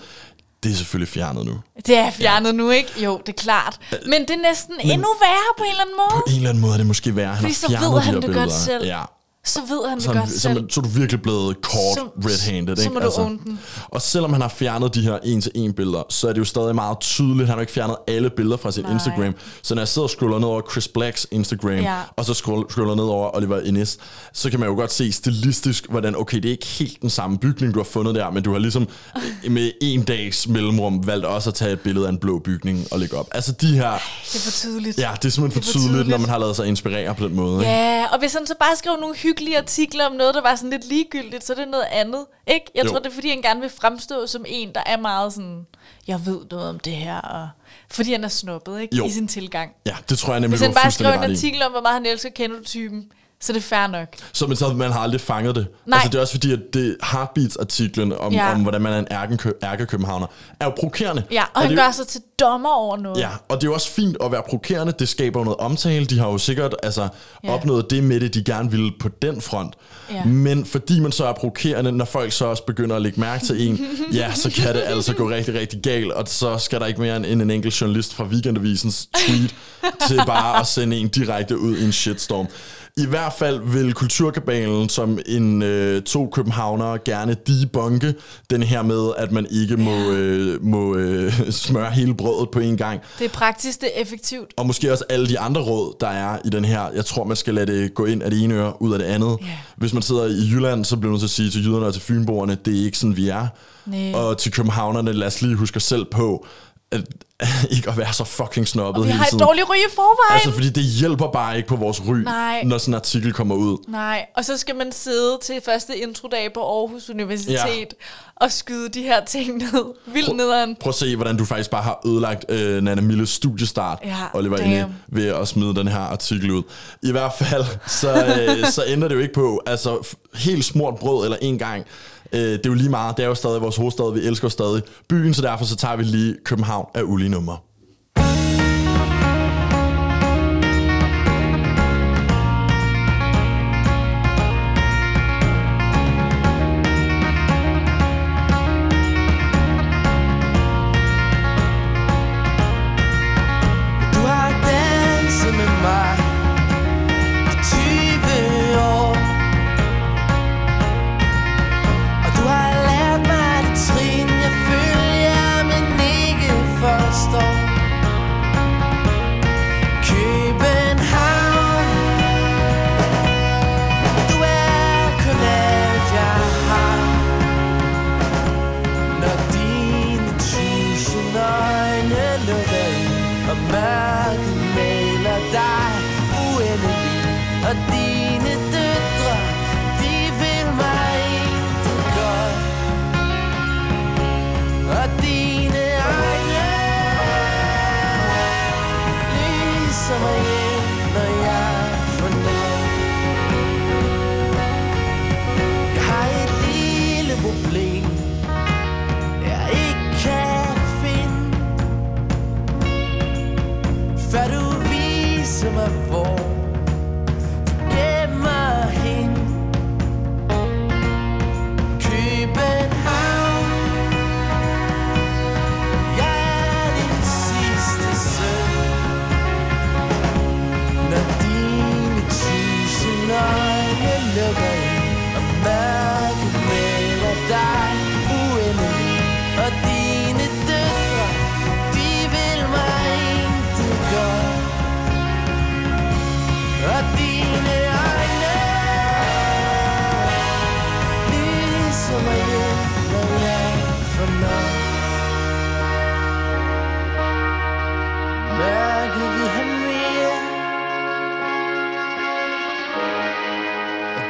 Det 0.67 0.73
er 0.73 0.77
selvfølgelig 0.77 1.09
fjernet 1.09 1.47
nu. 1.47 1.61
Det 1.87 1.97
er 1.97 2.11
fjernet 2.11 2.55
nu, 2.55 2.71
ikke? 2.71 2.91
Jo, 3.05 3.21
det 3.27 3.29
er 3.29 3.43
klart. 3.43 3.79
Men 4.07 4.21
det 4.23 4.31
er 4.31 4.43
næsten 4.43 4.75
Men, 4.83 4.91
endnu 4.91 5.09
værre 5.21 5.53
på 5.59 5.65
en 5.65 5.71
eller 5.71 5.83
anden 5.83 5.97
måde. 5.97 6.23
På 6.27 6.31
en 6.31 6.37
eller 6.37 6.49
anden 6.49 6.61
måde 6.61 6.73
er 6.73 6.77
det 6.77 6.87
måske 6.87 7.17
værre, 7.17 7.29
han 7.29 7.37
Fordi 7.37 7.47
har 7.49 7.55
så 7.55 7.69
fjernet 7.69 7.91
ved 7.91 7.97
de 7.97 8.03
han 8.05 8.15
her 8.15 8.21
det 8.21 8.29
billeder. 8.31 8.47
godt 8.47 8.53
selv. 8.55 8.85
Ja. 8.85 9.03
Så 9.47 9.61
ved 9.69 9.89
han 9.89 9.97
det 9.99 10.05
Så, 10.05 10.09
godt 10.13 10.19
han, 10.19 10.29
så, 10.29 10.41
selv. 10.41 10.71
så 10.71 10.81
er 10.81 10.85
du 10.85 10.89
virkelig 10.89 11.23
blevet 11.23 11.57
caught 11.63 11.95
Så- 11.99 12.09
red-handed. 12.29 12.77
så 12.77 12.83
ikke? 12.83 12.95
må 12.95 13.01
du 13.01 13.11
own 13.19 13.39
den. 13.45 13.59
Og 13.89 14.03
selvom 14.03 14.33
han 14.33 14.43
har 14.43 14.49
fjernet 14.49 14.95
de 14.95 15.01
her 15.03 15.19
en-til-en 15.25 15.73
billeder, 15.73 16.03
så 16.09 16.29
er 16.29 16.33
det 16.33 16.39
jo 16.39 16.45
stadig 16.45 16.75
meget 16.75 17.01
tydeligt. 17.01 17.49
Han 17.49 17.57
har 17.57 17.61
ikke 17.61 17.73
fjernet 17.73 17.97
alle 18.09 18.31
billeder 18.31 18.57
fra 18.57 18.71
sit 18.73 18.83
Nej. 18.85 18.93
Instagram. 18.93 19.35
Så 19.63 19.75
når 19.75 19.83
jeg 19.83 19.89
sidder 19.89 20.07
og 20.07 20.11
scroller 20.11 20.39
ned 20.39 20.49
over 20.49 20.61
Chris 20.71 20.89
Blacks 20.89 21.27
Instagram, 21.31 21.71
Ja. 21.71 21.97
og 22.17 22.25
så 22.25 22.35
scroll, 22.35 22.71
scroller 22.71 22.95
ned 22.95 23.05
over 23.05 23.37
Oliver 23.37 23.61
Ines, 23.61 23.99
så 24.33 24.51
kan 24.51 24.61
man 24.61 24.69
jo 24.69 24.75
godt 24.75 24.93
se 24.93 25.13
stilistisk, 25.13 25.87
hvordan, 25.91 26.17
okay, 26.17 26.37
det 26.37 26.45
er 26.45 26.51
ikke 26.53 26.67
helt 26.67 27.03
den 27.03 27.11
samme 27.11 27.39
bygning, 27.39 27.75
du 27.75 27.79
har 27.79 27.85
fundet 27.85 28.15
der, 28.15 28.31
men 28.31 28.43
du 28.43 28.53
har 28.53 28.59
ligesom 28.59 28.89
med 29.51 29.71
en 29.83 30.03
dags 30.03 30.49
mellemrum 30.49 31.07
valgt 31.07 31.25
også 31.27 31.51
at 31.51 31.55
tage 31.55 31.73
et 31.73 31.81
billede 31.81 32.07
af 32.07 32.11
en 32.11 32.19
blå 32.19 32.39
bygning 32.39 32.87
og 32.91 32.99
lægge 32.99 33.17
op. 33.17 33.29
Altså 33.33 33.53
de 33.53 33.67
her, 33.67 33.91
Det 33.91 34.35
er 34.37 34.39
for 34.45 34.51
tydeligt. 34.51 34.99
ja, 34.99 35.11
det 35.23 35.25
er 35.25 35.31
simpelthen 35.31 35.51
for 35.53 35.61
Det 35.61 35.69
er 35.69 35.73
for 35.73 35.79
tydeligt, 35.79 35.93
når 35.97 36.03
tydeligt. 36.03 36.21
man 36.21 36.31
har 36.31 36.39
lavet 36.39 36.57
sig 36.57 36.67
inspirere 36.67 37.15
på 37.15 37.25
den 37.29 37.35
måde. 37.37 37.59
ikke? 37.61 37.71
Ja, 37.73 38.07
og 38.13 38.19
hvis 38.19 38.33
han 38.33 38.47
så 38.47 38.55
bare 38.61 38.77
skrev 38.77 38.93
nogle 39.01 39.17
hyggelige 39.17 39.36
artikler 39.59 40.07
om 40.07 40.13
noget, 40.13 40.35
der 40.35 40.43
var 40.43 40.55
sådan 40.55 40.71
lidt 40.71 40.89
ligegyldigt, 40.89 41.45
så 41.45 41.53
er 41.53 41.57
det 41.57 41.69
noget 41.69 41.85
andet. 41.91 42.27
Ikke? 42.47 42.67
Jeg 42.75 42.85
Jo. 42.85 42.89
tror, 42.91 42.99
det 42.99 43.07
er 43.07 43.15
fordi, 43.15 43.29
han 43.29 43.43
gerne 43.43 43.61
vil 43.61 43.71
fremstå 43.71 44.27
som 44.27 44.45
en, 44.49 44.75
der 44.75 44.83
er 44.87 44.97
meget 44.97 45.33
sådan, 45.33 45.67
jeg 46.07 46.27
ved 46.27 46.41
noget 46.51 46.69
om 46.69 46.79
det 46.79 46.93
her, 46.93 47.21
og 47.21 47.49
fordi 47.91 48.13
han 48.13 48.25
er 48.25 48.29
snuppet 48.29 48.81
ikke? 48.81 48.97
Jo. 48.97 49.05
i 49.05 49.11
sin 49.11 49.29
tilgang. 49.29 49.73
Ja, 49.87 49.97
det 50.09 50.19
tror 50.19 50.33
jeg 50.33 50.41
nemlig, 50.41 50.59
Hvis 50.59 50.67
han 50.67 50.75
bare 50.75 50.83
fuldstændig 50.85 51.15
en 51.25 51.31
artikel 51.31 51.63
om, 51.63 51.73
hvor 51.73 51.81
meget 51.81 51.95
han 51.95 52.07
elsker 52.07 52.31
kender 52.31 52.63
typen, 52.63 53.13
så 53.41 53.53
er 53.53 53.55
det 53.55 53.63
fair 53.63 53.87
nok. 53.87 54.09
Så 54.33 54.47
men 54.47 54.57
så 54.57 54.69
man 54.69 54.93
har 54.93 55.01
aldrig 55.01 55.21
fanget 55.21 55.55
det. 55.55 55.67
Nej. 55.87 55.97
Altså 55.97 56.09
det 56.09 56.19
er 56.19 56.21
også 56.21 56.33
fordi, 56.35 56.53
at 56.53 56.59
det 56.75 56.97
Heartbeats-artiklen 57.13 58.13
om, 58.13 58.33
ja. 58.33 58.53
Om 58.53 58.63
hvordan 58.63 58.83
man 58.83 58.93
er 58.93 58.99
en 58.99 59.07
ærkekø- 59.13 59.59
ærkekøbenhavner, 59.63 60.27
er 60.61 60.65
jo 60.65 60.71
provokerende. 60.71 61.23
Ja, 61.31 61.43
og, 61.43 61.49
og 61.55 61.61
han 61.61 61.71
det, 61.71 61.79
gør 61.79 61.91
sig 61.91 62.07
til 62.07 62.21
dommer 62.41 62.71
over 62.71 62.97
noget. 62.97 63.21
Ja, 63.21 63.29
og 63.49 63.57
det 63.57 63.67
er 63.67 63.69
jo 63.71 63.75
også 63.75 63.91
fint 63.91 64.17
at 64.25 64.33
være 64.33 64.43
provokerende. 64.49 64.93
Det 64.99 65.09
skaber 65.09 65.45
noget 65.45 65.57
omtale. 65.59 66.07
De 66.07 66.19
har 66.19 66.29
jo 66.29 66.39
sikkert 66.39 66.75
altså. 66.83 67.09
Ja. 67.45 67.51
opnået 67.51 67.91
det 67.91 68.05
med 68.05 68.21
det, 68.21 68.35
de 68.35 68.45
gerne 68.45 68.71
ville 68.71 68.93
på 69.01 69.09
den 69.23 69.41
front. 69.41 69.75
Ja. 70.11 70.25
Men 70.25 70.65
fordi 70.65 71.01
man 71.01 71.13
så 71.13 71.27
er 71.27 71.33
provokerende, 71.33 71.93
når 71.93 72.05
folk 72.05 72.33
så 72.33 72.45
også 72.45 72.63
begynder 72.63 72.97
at 72.97 73.03
lægge 73.03 73.21
mærke 73.21 73.45
til 73.45 73.69
en, 73.69 73.81
ja, 74.13 74.35
så 74.35 74.51
kan 74.51 74.75
det 74.75 74.83
altså 74.87 75.15
gå 75.15 75.31
rigtig, 75.31 75.55
rigtig 75.55 75.83
galt. 75.83 76.13
Og 76.13 76.29
så 76.29 76.59
skal 76.59 76.81
der 76.81 76.87
ikke 76.87 77.01
mere 77.01 77.17
end 77.17 77.43
en 77.43 77.51
enkelt 77.51 77.81
journalist 77.81 78.15
fra 78.15 78.25
Weekendavisens 78.25 79.09
tweet 79.17 79.55
til 80.09 80.21
bare 80.27 80.61
at 80.61 80.67
sende 80.67 80.97
en 80.97 81.09
direkte 81.09 81.59
ud 81.59 81.77
i 81.77 81.85
en 81.85 81.93
shitstorm. 81.93 82.47
I 82.99 83.07
hvert 83.07 83.33
fald 83.33 83.61
vil 83.73 83.95
Kulturkabalen 83.95 84.89
som 84.89 85.19
en 85.27 85.63
øh, 85.63 86.03
to 86.03 86.29
københavnere 86.33 86.99
gerne 86.99 87.37
debunke 87.47 88.15
den 88.51 88.63
her 88.63 88.83
med, 88.83 89.11
at 89.17 89.33
man 89.33 89.47
ikke 89.51 89.77
må, 89.77 90.11
øh, 90.11 90.65
må 90.65 90.97
øh, 90.97 91.33
smøre 91.51 91.91
hele 91.91 92.15
brødet 92.15 92.51
på 92.51 92.59
en 92.59 92.77
gang. 92.77 93.01
Det 93.19 93.25
er 93.25 93.29
praktisk, 93.29 93.81
det 93.81 93.91
er 93.97 94.01
effektivt. 94.01 94.53
Og 94.57 94.67
måske 94.67 94.93
også 94.93 95.05
alle 95.09 95.29
de 95.29 95.39
andre 95.39 95.61
råd, 95.61 95.97
der 96.01 96.09
er 96.09 96.39
i 96.45 96.49
den 96.51 96.65
her. 96.65 96.91
Jeg 96.95 97.05
tror, 97.05 97.25
man 97.25 97.37
skal 97.37 97.55
lade 97.55 97.73
det 97.73 97.95
gå 97.95 98.05
ind 98.05 98.23
af 98.23 98.31
det 98.31 98.43
ene 98.43 98.55
øre, 98.55 98.83
ud 98.83 98.93
af 98.93 98.99
det 98.99 99.07
andet. 99.07 99.39
Ja. 99.41 99.47
Hvis 99.77 99.93
man 99.93 100.03
sidder 100.03 100.25
i 100.27 100.51
Jylland, 100.53 100.85
så 100.85 100.97
bliver 100.97 101.11
man 101.11 101.13
nødt 101.13 101.21
til 101.21 101.27
at 101.27 101.31
sige 101.31 101.51
til 101.51 101.65
jyderne 101.67 101.87
og 101.87 101.93
til 101.93 102.03
fynboerne, 102.03 102.57
det 102.65 102.81
er 102.81 102.85
ikke 102.85 102.99
sådan, 102.99 103.17
vi 103.17 103.29
er. 103.29 103.47
Nej. 103.87 104.13
Og 104.13 104.39
til 104.39 104.53
københavnerne, 104.53 105.13
lad 105.13 105.27
os 105.27 105.43
lige 105.43 105.55
huske 105.55 105.77
os 105.77 105.83
selv 105.83 106.05
på, 106.05 106.47
at 106.91 107.01
ikke 107.71 107.91
at 107.91 107.97
være 107.99 108.13
så 108.13 108.25
fucking 108.25 108.69
snobbet 108.69 109.03
Vi 109.03 109.07
hele 109.09 109.19
har 109.19 109.25
et 109.25 109.31
tiden. 109.31 109.45
dårligt 109.45 109.69
ryg 109.71 109.79
i 109.79 109.95
forvejen. 109.95 110.35
Altså, 110.35 110.53
fordi 110.53 110.69
det 110.71 110.83
hjælper 110.85 111.31
bare 111.33 111.57
ikke 111.57 111.69
på 111.69 111.77
vores 111.77 112.03
ry, 112.09 112.17
Nej. 112.17 112.63
når 112.65 112.79
sådan 112.79 112.91
en 112.91 112.95
artikel 112.95 113.33
kommer 113.33 113.55
ud. 113.55 113.79
Nej, 113.89 114.27
og 114.37 114.45
så 114.45 114.57
skal 114.57 114.77
man 114.77 114.93
sidde 114.93 115.39
til 115.43 115.61
første 115.65 115.97
introdag 115.99 116.53
på 116.53 116.61
Aarhus 116.61 117.11
Universitet 117.11 117.59
ja. 117.61 117.85
og 118.37 118.53
skyde 118.53 118.89
de 118.89 119.03
her 119.03 119.25
ting 119.25 119.57
ned. 119.59 119.85
Vildt 120.07 120.37
nederen. 120.37 120.77
Prøv 120.81 120.89
at 120.89 120.95
se, 120.95 121.17
hvordan 121.17 121.37
du 121.37 121.45
faktisk 121.45 121.71
bare 121.71 121.83
har 121.83 122.01
ødelagt 122.07 122.45
øh, 122.49 122.83
Nana 122.83 123.01
Milles 123.01 123.31
studiestart, 123.31 123.99
Ja, 124.05 124.17
Oliver 124.35 124.57
damn. 124.57 124.71
Inde, 124.73 124.95
ved 125.09 125.27
at 125.27 125.49
smide 125.49 125.75
den 125.75 125.89
her 125.89 126.01
artikel 126.01 126.51
ud. 126.51 126.63
I 127.03 127.11
hvert 127.11 127.33
fald, 127.39 127.65
så, 127.87 128.25
øh, 128.25 128.67
så 128.75 128.83
ændrer 128.87 129.09
det 129.09 129.15
jo 129.15 129.21
ikke 129.21 129.35
på, 129.35 129.63
altså 129.67 130.15
helt 130.35 130.65
smurt 130.65 130.95
brød 130.99 131.25
eller 131.25 131.39
en 131.43 131.59
gang, 131.59 131.85
øh, 132.33 132.41
det 132.41 132.67
er 132.67 132.71
jo 132.71 132.75
lige 132.75 132.91
meget, 132.91 133.17
det 133.17 133.23
er 133.23 133.29
jo 133.29 133.35
stadig 133.35 133.61
vores 133.61 133.77
hovedstad, 133.77 134.13
vi 134.13 134.21
elsker 134.21 134.49
stadig 134.49 134.83
byen, 135.09 135.35
så 135.35 135.43
derfor 135.43 135.65
så 135.65 135.77
tager 135.77 135.97
vi 135.97 136.03
lige 136.03 136.37
København 136.45 136.87
af 136.95 137.03
ulige 137.03 137.29
nummer. 137.29 137.57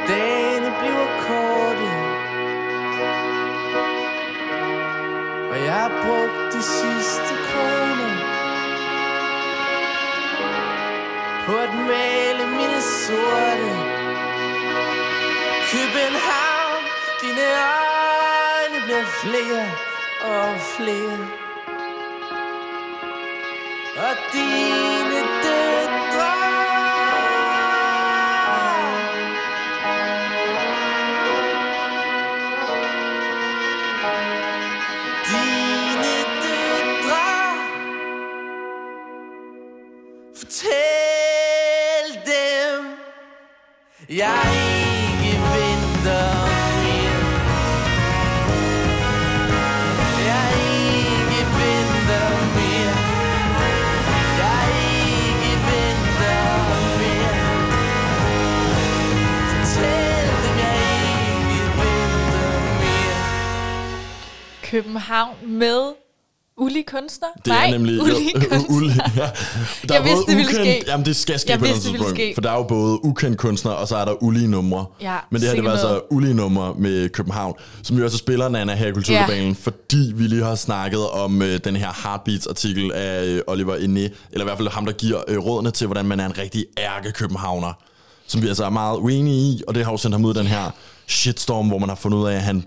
Dagene 0.07 0.69
bliver 0.79 1.07
korte. 1.27 1.89
Og 5.51 5.57
jeg 5.65 5.73
har 5.73 5.91
brugt 6.03 6.53
de 6.53 6.61
sidste 6.63 7.33
kroner 7.47 8.13
På 11.45 11.53
at 11.57 11.73
male 11.73 12.43
mine 12.57 12.81
sorte. 12.81 13.71
København, 15.71 16.83
dine 17.21 17.47
øjne 17.81 18.79
bliver 18.85 19.05
flere 19.05 19.65
og 20.21 20.59
flere. 20.59 21.17
Og 23.97 24.13
dine 24.33 24.96
København 64.83 65.35
med 65.47 65.93
Uli 66.57 66.81
Kunstner? 66.87 67.27
Det 67.45 67.53
er 67.53 67.71
nemlig... 67.71 68.01
Uli 68.01 68.11
jo, 68.35 68.39
Kunstner. 68.49 68.77
Uli, 68.77 68.87
ja. 69.15 69.21
Der 69.21 69.29
Jeg 69.89 69.97
er 69.97 70.03
vidste, 70.03 70.31
det 70.31 70.37
ville 70.37 70.51
ukendt, 70.51 70.81
ske. 70.81 70.83
Jamen, 70.87 71.05
det 71.05 71.15
skal 71.15 71.39
ske 71.39 71.51
Jeg 71.51 71.59
på 71.59 71.65
et 71.65 71.71
tidspunkt. 71.71 72.19
For 72.33 72.41
der 72.41 72.51
er 72.51 72.55
jo 72.57 72.63
både 72.63 73.05
ukendt 73.05 73.37
kunstner, 73.37 73.71
og 73.71 73.87
så 73.87 73.95
er 73.95 74.05
der 74.05 74.23
Uli 74.23 74.47
numre. 74.47 74.85
Ja, 75.01 75.15
Men 75.31 75.41
det 75.41 75.49
her, 75.49 75.55
det 75.55 75.63
var 75.63 75.71
altså 75.71 76.01
Uli 76.11 76.33
numre 76.33 76.73
med 76.77 77.09
København, 77.09 77.53
som 77.83 77.97
vi 77.97 78.03
også 78.03 78.17
spiller, 78.17 78.49
Nana, 78.49 78.75
her 78.75 78.87
i 78.87 78.91
Kulturkabalen, 78.91 79.55
fordi 79.55 80.11
vi 80.15 80.23
lige 80.23 80.43
har 80.43 80.55
snakket 80.55 81.09
om 81.09 81.41
øh, 81.41 81.59
den 81.63 81.75
her 81.75 81.93
Heartbeats-artikel 82.03 82.91
af 82.91 83.25
øh, 83.25 83.41
Oliver 83.47 83.75
Ené, 83.75 84.13
eller 84.31 84.41
i 84.41 84.43
hvert 84.43 84.57
fald 84.57 84.67
ham, 84.67 84.85
der 84.85 84.93
giver 84.93 85.21
øh, 85.27 85.37
rådene 85.37 85.71
til, 85.71 85.87
hvordan 85.87 86.05
man 86.05 86.19
er 86.19 86.25
en 86.25 86.37
rigtig 86.37 86.65
ærke 86.77 87.11
københavner, 87.11 87.73
som 88.27 88.41
vi 88.41 88.47
altså 88.47 88.65
er 88.65 88.69
meget 88.69 88.97
uenige 88.97 89.37
i, 89.37 89.61
og 89.67 89.75
det 89.75 89.85
har 89.85 89.91
jo 89.91 89.97
sendt 89.97 90.13
ham 90.13 90.25
ud 90.25 90.33
den 90.33 90.47
her 90.47 90.71
shitstorm, 91.07 91.67
hvor 91.67 91.77
man 91.77 91.89
har 91.89 91.95
fundet 91.95 92.17
ud 92.17 92.27
af, 92.27 92.33
at 92.35 92.41
han 92.41 92.63